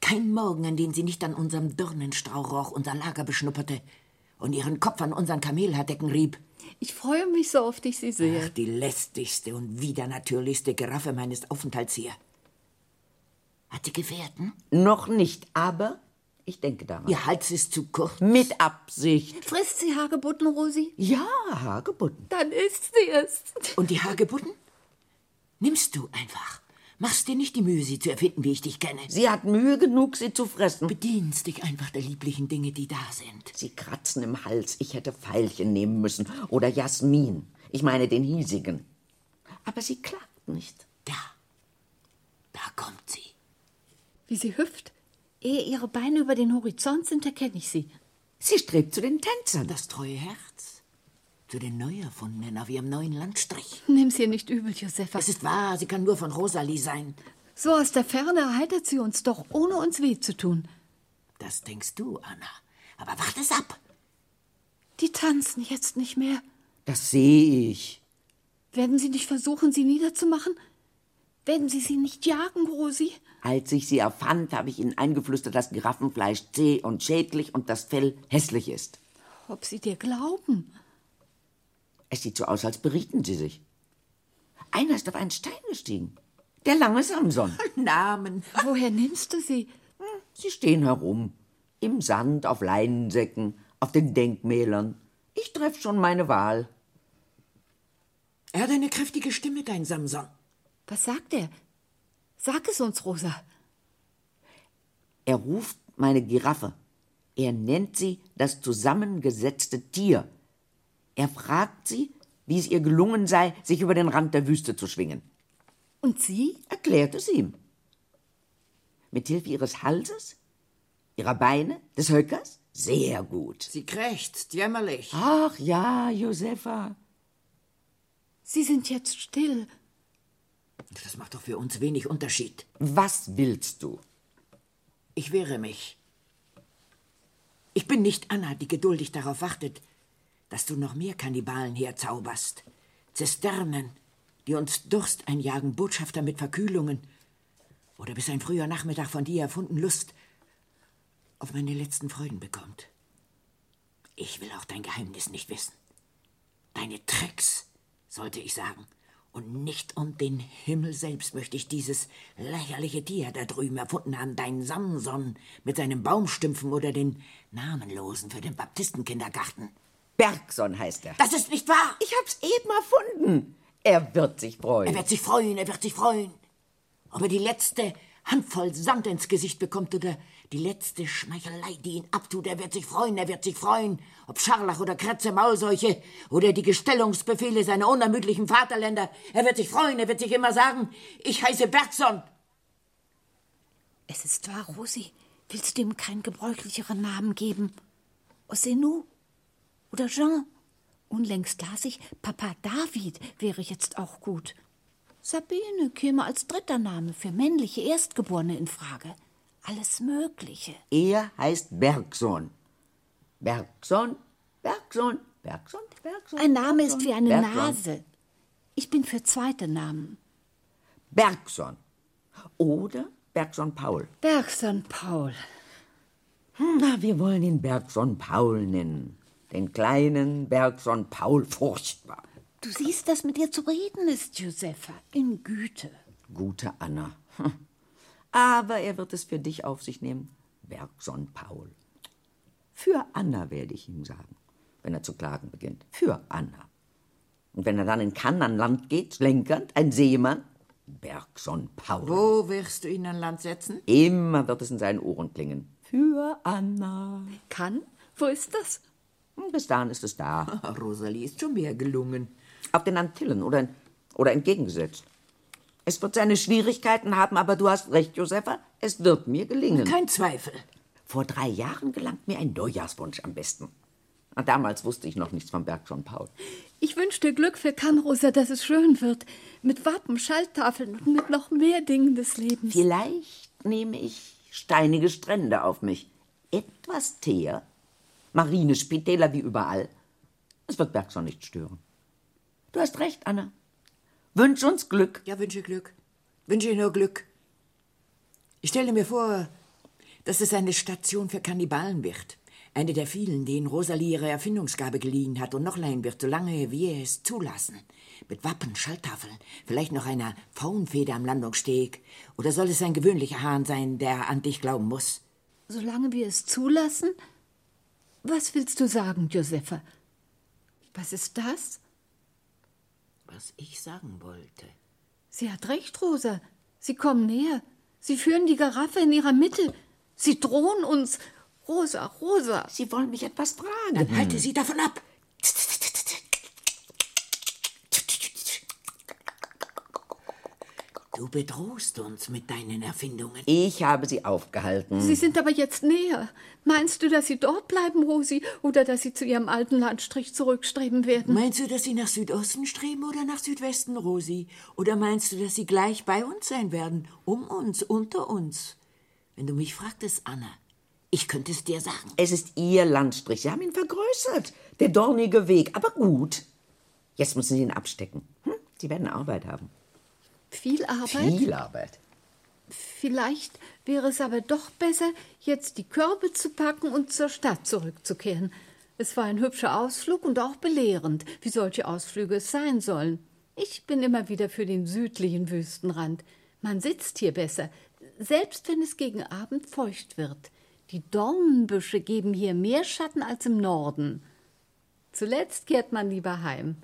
Kein 0.00 0.32
Morgen, 0.32 0.64
an 0.64 0.76
dem 0.76 0.94
sie 0.94 1.02
nicht 1.02 1.24
an 1.24 1.34
unserem 1.34 1.76
Dornenstrauch 1.76 2.70
unser 2.70 2.94
Lager 2.94 3.24
beschnupperte 3.24 3.80
und 4.38 4.52
ihren 4.52 4.78
Kopf 4.78 5.02
an 5.02 5.12
unseren 5.12 5.40
Kamelhaardecken 5.40 6.08
rieb. 6.08 6.38
Ich 6.78 6.94
freue 6.94 7.26
mich 7.32 7.50
so 7.50 7.64
oft, 7.64 7.84
ich 7.86 7.98
sie 7.98 8.12
sehe. 8.12 8.42
Ach, 8.44 8.48
die 8.50 8.66
lästigste 8.66 9.56
und 9.56 9.80
widernatürlichste 9.80 10.74
Giraffe 10.74 11.12
meines 11.12 11.50
Aufenthalts 11.50 11.94
hier. 11.94 12.12
Hat 13.76 13.84
sie 13.84 13.92
Gefährten? 13.92 14.54
Noch 14.70 15.06
nicht, 15.06 15.48
aber 15.52 16.00
ich 16.46 16.60
denke 16.60 16.86
daran. 16.86 17.08
Ihr 17.08 17.26
Hals 17.26 17.50
ist 17.50 17.74
zu 17.74 17.88
kurz. 17.88 18.22
Mit 18.22 18.58
Absicht. 18.58 19.44
Frisst 19.44 19.80
sie 19.80 19.94
Hagebutten, 19.94 20.46
Rosi? 20.46 20.94
Ja, 20.96 21.26
Hagebutten. 21.50 22.24
Dann 22.30 22.52
isst 22.52 22.94
sie 22.94 23.10
es. 23.10 23.42
Und 23.76 23.90
die 23.90 24.00
Hagebutten? 24.00 24.50
Nimmst 25.60 25.94
du 25.94 26.08
einfach. 26.12 26.62
Machst 26.98 27.28
dir 27.28 27.34
nicht 27.34 27.54
die 27.54 27.60
Mühe, 27.60 27.84
sie 27.84 27.98
zu 27.98 28.10
erfinden, 28.10 28.44
wie 28.44 28.52
ich 28.52 28.62
dich 28.62 28.80
kenne. 28.80 29.00
Sie 29.08 29.28
hat 29.28 29.44
Mühe 29.44 29.76
genug, 29.76 30.16
sie 30.16 30.32
zu 30.32 30.46
fressen. 30.46 30.88
Bedienst 30.88 31.46
dich 31.46 31.62
einfach 31.62 31.90
der 31.90 32.00
lieblichen 32.00 32.48
Dinge, 32.48 32.72
die 32.72 32.88
da 32.88 32.96
sind. 33.10 33.52
Sie 33.54 33.76
kratzen 33.76 34.22
im 34.22 34.46
Hals. 34.46 34.76
Ich 34.78 34.94
hätte 34.94 35.12
Veilchen 35.12 35.74
nehmen 35.74 36.00
müssen. 36.00 36.26
Oder 36.48 36.68
Jasmin. 36.68 37.46
Ich 37.72 37.82
meine 37.82 38.08
den 38.08 38.24
hiesigen. 38.24 38.86
Aber 39.66 39.82
sie 39.82 40.00
klagt 40.00 40.48
nicht. 40.48 40.86
Da. 41.04 41.12
Da 42.54 42.62
kommt 42.74 43.02
sie. 43.04 43.25
Wie 44.28 44.36
sie 44.36 44.56
hüpft. 44.56 44.92
Ehe 45.40 45.62
ihre 45.62 45.88
Beine 45.88 46.20
über 46.20 46.34
den 46.34 46.54
Horizont 46.54 47.06
sind, 47.06 47.26
erkenne 47.26 47.56
ich 47.56 47.68
sie. 47.68 47.90
Sie 48.38 48.58
strebt 48.58 48.94
zu 48.94 49.00
den 49.00 49.20
Tänzern. 49.20 49.66
Das 49.66 49.88
treue 49.88 50.16
Herz. 50.16 50.82
Zu 51.48 51.58
den 51.58 51.78
Neuerfundenen 51.78 52.58
auf 52.58 52.68
ihrem 52.68 52.88
neuen 52.88 53.12
Landstrich. 53.12 53.82
Nimm's 53.86 54.18
ihr 54.18 54.28
nicht 54.28 54.50
übel, 54.50 54.72
Josefa. 54.72 55.18
Es 55.18 55.28
ist 55.28 55.44
wahr, 55.44 55.78
sie 55.78 55.86
kann 55.86 56.04
nur 56.04 56.16
von 56.16 56.32
Rosalie 56.32 56.78
sein. 56.78 57.14
So 57.54 57.72
aus 57.72 57.92
der 57.92 58.04
Ferne 58.04 58.40
erheitert 58.40 58.86
sie 58.86 58.98
uns 58.98 59.22
doch, 59.22 59.44
ohne 59.50 59.76
uns 59.76 60.00
weh 60.00 60.18
zu 60.18 60.36
tun. 60.36 60.68
Das 61.38 61.62
denkst 61.62 61.94
du, 61.94 62.18
Anna. 62.18 62.50
Aber 62.96 63.12
wart 63.18 63.36
es 63.40 63.52
ab. 63.52 63.78
Die 65.00 65.12
tanzen 65.12 65.64
jetzt 65.68 65.96
nicht 65.96 66.16
mehr. 66.16 66.42
Das 66.84 67.10
sehe 67.10 67.70
ich. 67.70 68.00
Werden 68.72 68.98
Sie 68.98 69.08
nicht 69.08 69.26
versuchen, 69.26 69.72
sie 69.72 69.84
niederzumachen? 69.84 70.54
Werden 71.44 71.68
Sie 71.68 71.80
sie 71.80 71.96
nicht 71.96 72.26
jagen, 72.26 72.66
Rosi? 72.66 73.12
Als 73.46 73.70
ich 73.70 73.86
sie 73.86 74.00
erfand, 74.00 74.52
habe 74.54 74.70
ich 74.70 74.80
ihnen 74.80 74.98
eingeflüstert, 74.98 75.54
dass 75.54 75.70
Giraffenfleisch 75.70 76.50
zäh 76.50 76.82
und 76.82 77.04
schädlich 77.04 77.54
und 77.54 77.70
das 77.70 77.84
Fell 77.84 78.18
hässlich 78.26 78.68
ist. 78.68 78.98
Ob 79.46 79.64
sie 79.64 79.78
dir 79.78 79.94
glauben? 79.94 80.72
Es 82.10 82.22
sieht 82.22 82.36
so 82.36 82.46
aus, 82.46 82.64
als 82.64 82.78
berichten 82.78 83.22
sie 83.22 83.36
sich. 83.36 83.60
Einer 84.72 84.96
ist 84.96 85.08
auf 85.08 85.14
einen 85.14 85.30
Stein 85.30 85.52
gestiegen. 85.68 86.16
Der 86.64 86.74
lange 86.74 87.04
Samson. 87.04 87.56
Namen. 87.76 88.42
Woher 88.64 88.90
nimmst 88.90 89.32
du 89.32 89.40
sie? 89.40 89.68
Sie 90.32 90.50
stehen 90.50 90.82
herum. 90.82 91.32
Im 91.78 92.00
Sand, 92.00 92.46
auf 92.46 92.62
Leinensäcken, 92.62 93.54
auf 93.78 93.92
den 93.92 94.12
Denkmälern. 94.12 95.00
Ich 95.34 95.52
treff 95.52 95.80
schon 95.80 95.98
meine 95.98 96.26
Wahl. 96.26 96.68
Er 98.50 98.62
hat 98.62 98.70
eine 98.70 98.88
kräftige 98.88 99.30
Stimme, 99.30 99.62
dein 99.62 99.84
Samson. 99.84 100.26
Was 100.88 101.04
sagt 101.04 101.32
er? 101.32 101.48
Sag 102.46 102.68
es 102.68 102.80
uns, 102.80 103.04
Rosa. 103.04 103.34
Er 105.24 105.34
ruft 105.34 105.76
meine 105.96 106.22
Giraffe. 106.22 106.74
Er 107.34 107.52
nennt 107.52 107.96
sie 107.96 108.20
das 108.36 108.60
zusammengesetzte 108.60 109.82
Tier. 109.90 110.28
Er 111.16 111.28
fragt 111.28 111.88
sie, 111.88 112.12
wie 112.46 112.60
es 112.60 112.68
ihr 112.68 112.78
gelungen 112.78 113.26
sei, 113.26 113.52
sich 113.64 113.80
über 113.80 113.94
den 113.94 114.06
Rand 114.06 114.32
der 114.32 114.46
Wüste 114.46 114.76
zu 114.76 114.86
schwingen. 114.86 115.22
Und 116.00 116.22
Sie? 116.22 116.56
Erklärt 116.68 117.16
es 117.16 117.26
ihm. 117.28 117.54
Mit 119.10 119.26
Hilfe 119.26 119.48
ihres 119.48 119.82
Halses, 119.82 120.36
ihrer 121.16 121.34
Beine, 121.34 121.80
des 121.96 122.10
Höckers? 122.10 122.60
Sehr 122.72 123.24
gut. 123.24 123.64
Sie 123.64 123.84
krächzt 123.84 124.54
jämmerlich. 124.54 125.10
Ach 125.12 125.58
ja, 125.58 126.10
Josefa. 126.10 126.94
Sie 128.44 128.62
sind 128.62 128.88
jetzt 128.88 129.18
still. 129.18 129.66
Das 130.90 131.16
macht 131.16 131.34
doch 131.34 131.40
für 131.40 131.58
uns 131.58 131.80
wenig 131.80 132.08
Unterschied. 132.08 132.66
Was 132.78 133.36
willst 133.36 133.82
du? 133.82 134.00
Ich 135.14 135.32
wehre 135.32 135.58
mich. 135.58 135.96
Ich 137.74 137.86
bin 137.86 138.02
nicht 138.02 138.30
Anna, 138.30 138.54
die 138.54 138.68
geduldig 138.68 139.12
darauf 139.12 139.40
wartet, 139.40 139.82
dass 140.48 140.66
du 140.66 140.76
noch 140.76 140.94
mehr 140.94 141.14
Kannibalen 141.14 141.74
herzauberst. 141.74 142.64
Zisternen, 143.14 143.90
die 144.46 144.54
uns 144.54 144.88
Durst 144.88 145.26
einjagen, 145.28 145.74
Botschafter 145.74 146.22
mit 146.22 146.38
Verkühlungen. 146.38 147.00
Oder 147.98 148.14
bis 148.14 148.28
ein 148.28 148.40
früher 148.40 148.66
Nachmittag 148.66 149.08
von 149.08 149.24
dir 149.24 149.42
erfunden 149.42 149.76
Lust 149.76 150.14
auf 151.38 151.52
meine 151.52 151.74
letzten 151.74 152.08
Freuden 152.08 152.40
bekommt. 152.40 152.88
Ich 154.14 154.40
will 154.40 154.50
auch 154.58 154.64
dein 154.64 154.82
Geheimnis 154.82 155.28
nicht 155.28 155.50
wissen. 155.50 155.72
Deine 156.74 157.04
Tricks, 157.04 157.68
sollte 158.08 158.40
ich 158.40 158.54
sagen. 158.54 158.86
Und 159.36 159.52
nicht 159.64 159.98
um 159.98 160.16
den 160.16 160.38
Himmel 160.38 160.94
selbst 160.94 161.34
möchte 161.34 161.58
ich 161.58 161.68
dieses 161.68 162.08
lächerliche 162.38 163.04
Tier 163.04 163.32
da 163.32 163.44
drüben 163.44 163.76
erfunden 163.76 164.18
haben, 164.18 164.34
dein 164.34 164.62
Samson 164.62 165.36
mit 165.62 165.76
seinen 165.76 166.02
Baumstümpfen 166.02 166.72
oder 166.72 166.90
den 166.90 167.22
Namenlosen 167.50 168.30
für 168.30 168.40
den 168.40 168.56
Baptistenkindergarten. 168.56 169.68
Bergson 170.16 170.78
heißt 170.78 171.04
er. 171.04 171.16
Das 171.18 171.34
ist 171.34 171.50
nicht 171.50 171.68
wahr! 171.68 171.96
Ich 172.00 172.14
hab's 172.18 172.38
eben 172.40 172.70
erfunden. 172.70 173.56
Er 173.82 174.14
wird 174.14 174.40
sich 174.40 174.56
freuen. 174.56 174.88
Er 174.88 174.94
wird 174.94 175.08
sich 175.10 175.20
freuen, 175.20 175.58
er 175.58 175.68
wird 175.68 175.82
sich 175.82 175.92
freuen. 175.92 176.32
Ob 177.10 177.20
er 177.20 177.28
die 177.28 177.36
letzte 177.36 177.92
Handvoll 178.24 178.72
Sand 178.72 179.06
ins 179.06 179.28
Gesicht 179.28 179.58
bekommt 179.58 179.94
oder 179.94 180.16
die 180.52 180.58
letzte 180.58 181.06
Schmeichelei, 181.06 181.78
die 181.84 181.94
ihn 181.94 182.08
abtut, 182.10 182.46
er 182.46 182.58
wird 182.58 182.72
sich 182.72 182.86
freuen, 182.86 183.18
er 183.18 183.28
wird 183.28 183.44
sich 183.44 183.56
freuen. 183.56 184.00
Ob 184.26 184.40
Scharlach 184.40 184.80
oder 184.80 184.94
Kretze 184.94 185.32
Maulseuche 185.32 186.02
oder 186.30 186.52
die 186.52 186.62
Gestellungsbefehle 186.62 187.64
seiner 187.64 187.88
unermüdlichen 187.88 188.48
Vaterländer, 188.48 189.10
er 189.32 189.44
wird 189.44 189.56
sich 189.56 189.68
freuen, 189.68 189.98
er 189.98 190.08
wird 190.08 190.20
sich 190.20 190.32
immer 190.32 190.52
sagen, 190.52 190.90
ich 191.22 191.42
heiße 191.42 191.68
Bergson. 191.68 192.22
Es 194.06 194.24
ist 194.24 194.48
wahr, 194.48 194.66
Rosi. 194.76 195.12
Willst 195.48 195.78
du 195.78 195.82
ihm 195.82 195.96
keinen 195.96 196.22
gebräuchlicheren 196.22 197.00
Namen 197.00 197.34
geben? 197.34 197.72
Osenou? 198.48 199.04
Oder 199.92 200.06
Jean? 200.06 200.44
Unlängst 201.08 201.62
las 201.62 201.84
ich, 201.84 202.00
Papa 202.22 202.54
David 202.62 203.20
wäre 203.38 203.62
jetzt 203.62 203.98
auch 203.98 204.20
gut. 204.20 204.54
Sabine 205.22 205.90
käme 205.94 206.24
als 206.24 206.46
dritter 206.46 206.78
Name 206.78 207.12
für 207.12 207.30
männliche 207.30 207.80
Erstgeborene 207.80 208.56
in 208.56 208.66
Frage. 208.66 209.14
Alles 209.68 209.98
Mögliche. 210.00 210.74
Er 210.90 211.32
heißt 211.36 211.68
Bergson. 211.70 212.50
Bergson, 213.40 214.16
Bergson, 214.62 215.18
Bergson, 215.42 215.80
Bergson. 216.02 216.38
Ein 216.38 216.52
Name 216.52 216.84
ist 216.84 217.00
wie 217.00 217.12
eine 217.12 217.28
Bergson. 217.28 217.54
Nase. 217.54 218.04
Ich 218.76 218.90
bin 218.90 219.02
für 219.02 219.22
zweite 219.24 219.66
Namen. 219.66 220.18
Bergson. 221.10 221.76
Oder 222.58 223.06
Bergson 223.34 223.74
Paul. 223.74 224.06
Bergson 224.20 224.84
Paul. 224.88 225.34
Na, 226.58 227.02
wir 227.02 227.18
wollen 227.18 227.42
ihn 227.42 227.60
Bergson 227.60 228.18
Paul 228.18 228.66
nennen. 228.66 229.18
Den 229.52 229.72
kleinen 229.72 230.48
Bergson 230.48 231.10
Paul 231.10 231.44
furchtbar. 231.44 232.22
Du 232.60 232.70
siehst, 232.70 233.08
dass 233.08 233.24
mit 233.24 233.36
dir 233.36 233.50
zu 233.50 233.62
reden 233.62 234.08
ist, 234.08 234.38
Josefa. 234.38 234.94
In 235.12 235.42
Güte. 235.42 235.90
Gute 236.32 236.72
Anna. 236.78 237.16
Hm. 237.36 237.52
Aber 238.36 238.76
er 238.76 238.98
wird 238.98 239.14
es 239.14 239.24
für 239.24 239.38
dich 239.38 239.64
auf 239.64 239.82
sich 239.82 240.02
nehmen. 240.02 240.28
Bergson 240.62 241.28
Paul. 241.32 241.70
Für 242.74 243.06
Anna 243.14 243.50
werde 243.50 243.72
ich 243.72 243.88
ihm 243.88 244.04
sagen, 244.04 244.36
wenn 244.82 244.92
er 244.92 245.02
zu 245.02 245.14
klagen 245.14 245.50
beginnt. 245.50 245.86
Für 245.90 246.20
Anna. 246.28 246.68
Und 247.54 247.64
wenn 247.64 247.78
er 247.78 247.86
dann 247.86 248.02
in 248.02 248.12
Cannes 248.12 248.42
an 248.42 248.58
Land 248.58 248.90
geht, 248.90 249.14
schlenkernd, 249.14 249.74
ein 249.74 249.90
Seemann, 249.90 250.44
Bergson 250.86 251.70
Paul. 251.76 252.06
Wo 252.06 252.48
wirst 252.50 252.84
du 252.84 252.90
ihn 252.90 253.06
an 253.06 253.16
Land 253.16 253.40
setzen? 253.40 253.80
Immer 253.86 254.46
wird 254.46 254.60
es 254.60 254.70
in 254.70 254.78
seinen 254.78 254.98
Ohren 254.98 255.32
klingen. 255.32 255.74
Für 255.80 256.38
Anna. 256.44 257.22
Kann? 257.48 257.80
Wo 258.16 258.26
ist 258.26 258.52
das? 258.52 258.82
Und 259.34 259.50
Bis 259.50 259.66
dahin 259.66 259.88
ist 259.88 260.04
es 260.04 260.14
da. 260.14 260.42
Rosalie 260.78 261.24
ist 261.24 261.40
schon 261.40 261.54
mehr 261.54 261.74
gelungen. 261.74 262.28
Auf 262.70 262.84
den 262.84 262.98
Antillen 262.98 263.42
oder, 263.42 263.66
oder 264.14 264.32
entgegengesetzt. 264.32 265.04
Es 265.88 266.02
wird 266.02 266.16
seine 266.16 266.36
Schwierigkeiten 266.36 267.14
haben, 267.16 267.36
aber 267.36 267.54
du 267.54 267.68
hast 267.68 267.92
recht, 267.92 268.16
Josefa, 268.16 268.58
es 268.80 269.04
wird 269.04 269.28
mir 269.28 269.46
gelingen. 269.46 269.84
Kein 269.84 270.08
Zweifel. 270.08 270.52
Vor 271.04 271.24
drei 271.24 271.46
Jahren 271.46 271.92
gelangt 271.92 272.26
mir 272.26 272.40
ein 272.40 272.52
Neujahrswunsch 272.54 273.20
am 273.22 273.34
besten. 273.34 273.68
Und 274.34 274.48
damals 274.48 274.84
wusste 274.84 275.06
ich 275.06 275.14
noch 275.14 275.30
nichts 275.30 275.50
vom 275.50 275.64
Bergson 275.64 276.02
Paul. 276.02 276.28
Ich 276.80 276.96
wünsche 276.96 277.20
dir 277.20 277.32
Glück 277.32 277.56
für 277.56 277.72
Cannes, 277.72 278.04
Rosa, 278.04 278.32
dass 278.32 278.50
es 278.50 278.64
schön 278.64 279.00
wird. 279.00 279.26
Mit 279.62 279.86
Wappen, 279.86 280.18
Schalltafeln 280.18 280.96
und 280.96 281.06
mit 281.06 281.30
noch 281.30 281.52
mehr 281.52 281.80
Dingen 281.82 282.16
des 282.16 282.36
Lebens. 282.36 282.72
Vielleicht 282.72 283.64
nehme 283.64 283.96
ich 284.00 284.34
steinige 284.50 285.08
Strände 285.08 285.62
auf 285.62 285.82
mich. 285.82 286.10
Etwas 286.50 287.20
Teer, 287.20 287.62
Marine, 288.32 288.74
Spitäler 288.74 289.32
wie 289.32 289.40
überall. 289.40 289.88
Es 290.66 290.80
wird 290.80 290.92
Bergson 290.92 291.24
nicht 291.24 291.46
stören. 291.46 291.78
Du 292.72 292.80
hast 292.80 292.98
recht, 292.98 293.24
Anna. 293.24 293.52
Wünsch 294.38 294.62
uns 294.64 294.90
Glück. 294.90 295.22
Ja, 295.24 295.38
wünsche 295.38 295.62
Glück. 295.62 295.94
Wünsche 296.46 296.74
nur 296.74 296.92
Glück. 296.92 297.24
Ich 298.60 298.68
stelle 298.68 298.92
mir 298.92 299.06
vor, 299.06 299.48
dass 300.24 300.42
es 300.42 300.52
eine 300.52 300.74
Station 300.74 301.30
für 301.30 301.40
Kannibalen 301.40 302.04
wird. 302.04 302.36
Eine 302.74 302.92
der 302.92 303.06
vielen, 303.06 303.46
denen 303.46 303.66
Rosalie 303.66 304.12
ihre 304.12 304.28
Erfindungsgabe 304.28 304.98
geliehen 304.98 305.40
hat 305.40 305.54
und 305.54 305.62
noch 305.62 305.78
leihen 305.78 306.04
wird, 306.04 306.20
solange 306.20 306.70
wir 306.70 307.02
es 307.02 307.22
zulassen. 307.22 307.80
Mit 308.28 308.44
Wappen, 308.44 308.76
Schalltafeln, 308.76 309.38
vielleicht 309.64 309.92
noch 309.92 310.04
einer 310.04 310.34
Pfauenfeder 310.52 311.14
am 311.14 311.24
Landungssteg. 311.24 312.04
Oder 312.36 312.52
soll 312.52 312.68
es 312.68 312.82
ein 312.82 312.92
gewöhnlicher 312.92 313.40
Hahn 313.40 313.64
sein, 313.64 313.96
der 313.96 314.28
an 314.28 314.42
dich 314.42 314.60
glauben 314.60 314.86
muss? 314.86 315.22
Solange 315.68 316.12
wir 316.12 316.26
es 316.26 316.44
zulassen? 316.44 317.08
Was 318.22 318.54
willst 318.54 318.80
du 318.80 318.86
sagen, 318.86 319.30
Josefa? 319.30 319.80
Was 320.92 321.14
ist 321.14 321.38
das? 321.38 321.80
Was 323.26 323.52
ich 323.56 323.80
sagen 323.80 324.20
wollte. 324.20 324.66
Sie 325.30 325.50
hat 325.50 325.68
recht, 325.68 326.00
Rosa. 326.00 326.40
Sie 326.78 326.94
kommen 326.94 327.26
näher. 327.26 327.62
Sie 328.00 328.16
führen 328.16 328.46
die 328.46 328.56
Giraffe 328.56 329.00
in 329.00 329.12
ihrer 329.12 329.32
Mitte. 329.32 329.74
Sie 330.14 330.40
drohen 330.40 330.84
uns. 330.84 331.18
Rosa, 331.68 332.06
Rosa. 332.06 332.66
Sie 332.70 332.90
wollen 332.92 333.10
mich 333.10 333.24
etwas 333.24 333.52
fragen. 333.52 333.94
Dann 333.94 334.16
halte 334.16 334.38
sie 334.38 334.52
davon 334.52 334.78
ab. 334.80 335.02
Du 341.16 341.28
bedrohst 341.30 341.98
uns 341.98 342.28
mit 342.28 342.50
deinen 342.50 342.82
Erfindungen. 342.82 343.40
Ich 343.46 343.82
habe 343.82 344.06
sie 344.06 344.26
aufgehalten. 344.26 345.00
Sie 345.00 345.14
sind 345.14 345.38
aber 345.38 345.50
jetzt 345.50 345.82
näher. 345.82 346.28
Meinst 346.64 347.02
du, 347.02 347.08
dass 347.08 347.26
sie 347.26 347.38
dort 347.38 347.68
bleiben, 347.68 348.02
Rosi, 348.02 348.42
oder 348.60 348.84
dass 348.84 349.00
sie 349.00 349.14
zu 349.14 349.24
ihrem 349.24 349.48
alten 349.48 349.78
Landstrich 349.78 350.34
zurückstreben 350.34 351.06
werden? 351.06 351.32
Meinst 351.32 351.58
du, 351.58 351.68
dass 351.68 351.84
sie 351.84 351.94
nach 351.94 352.08
Südosten 352.08 352.66
streben 352.66 353.02
oder 353.02 353.24
nach 353.24 353.38
Südwesten, 353.38 353.96
Rosi? 353.96 354.46
Oder 354.76 354.96
meinst 354.96 355.32
du, 355.32 355.36
dass 355.36 355.54
sie 355.54 355.64
gleich 355.64 356.04
bei 356.04 356.22
uns 356.22 356.48
sein 356.48 356.70
werden? 356.70 357.08
Um 357.24 357.44
uns, 357.44 357.82
unter 357.82 358.28
uns? 358.28 358.76
Wenn 359.36 359.46
du 359.46 359.54
mich 359.54 359.74
fragtest, 359.74 360.20
Anna, 360.24 360.50
ich 361.10 361.28
könnte 361.28 361.52
es 361.52 361.64
dir 361.64 361.80
sagen. 361.80 362.12
Es 362.18 362.30
ist 362.30 362.58
Ihr 362.58 362.84
Landstrich. 362.84 363.40
Sie 363.40 363.50
haben 363.50 363.62
ihn 363.62 363.72
vergrößert. 363.72 364.52
Der 364.80 364.90
dornige 364.90 365.48
Weg. 365.48 365.70
Aber 365.74 365.92
gut. 365.92 366.42
Jetzt 367.14 367.36
müssen 367.36 367.56
Sie 367.56 367.62
ihn 367.62 367.70
abstecken. 367.70 368.20
Hm? 368.42 368.52
Sie 368.78 368.90
werden 368.90 369.06
Arbeit 369.08 369.46
haben. 369.46 369.70
Viel 370.56 370.84
Arbeit? 370.86 371.38
Viel 371.38 371.52
Arbeit. 371.52 371.98
Vielleicht 372.68 373.58
wäre 373.84 374.08
es 374.08 374.20
aber 374.20 374.40
doch 374.40 374.70
besser, 374.70 375.10
jetzt 375.40 375.78
die 375.78 375.84
Körbe 375.84 376.32
zu 376.32 376.50
packen 376.50 376.92
und 376.92 377.12
zur 377.12 377.28
Stadt 377.28 377.66
zurückzukehren. 377.66 378.52
Es 378.98 379.16
war 379.16 379.24
ein 379.24 379.40
hübscher 379.40 379.78
Ausflug 379.78 380.24
und 380.24 380.38
auch 380.38 380.56
belehrend, 380.56 381.24
wie 381.42 381.50
solche 381.50 381.86
Ausflüge 381.86 382.36
es 382.36 382.50
sein 382.50 382.80
sollen. 382.80 383.18
Ich 383.54 383.84
bin 383.86 384.02
immer 384.02 384.28
wieder 384.28 384.48
für 384.48 384.66
den 384.66 384.86
südlichen 384.86 385.50
Wüstenrand. 385.50 386.24
Man 386.62 386.80
sitzt 386.80 387.18
hier 387.18 387.32
besser, 387.32 387.70
selbst 388.18 388.68
wenn 388.68 388.82
es 388.82 388.96
gegen 388.96 389.22
Abend 389.22 389.66
feucht 389.68 390.18
wird. 390.18 390.50
Die 390.90 391.02
Dornenbüsche 391.10 392.00
geben 392.00 392.32
hier 392.32 392.54
mehr 392.54 392.84
Schatten 392.84 393.22
als 393.22 393.46
im 393.46 393.58
Norden. 393.58 394.22
Zuletzt 395.12 395.66
kehrt 395.66 395.92
man 395.92 396.10
lieber 396.10 396.42
heim. 396.42 396.76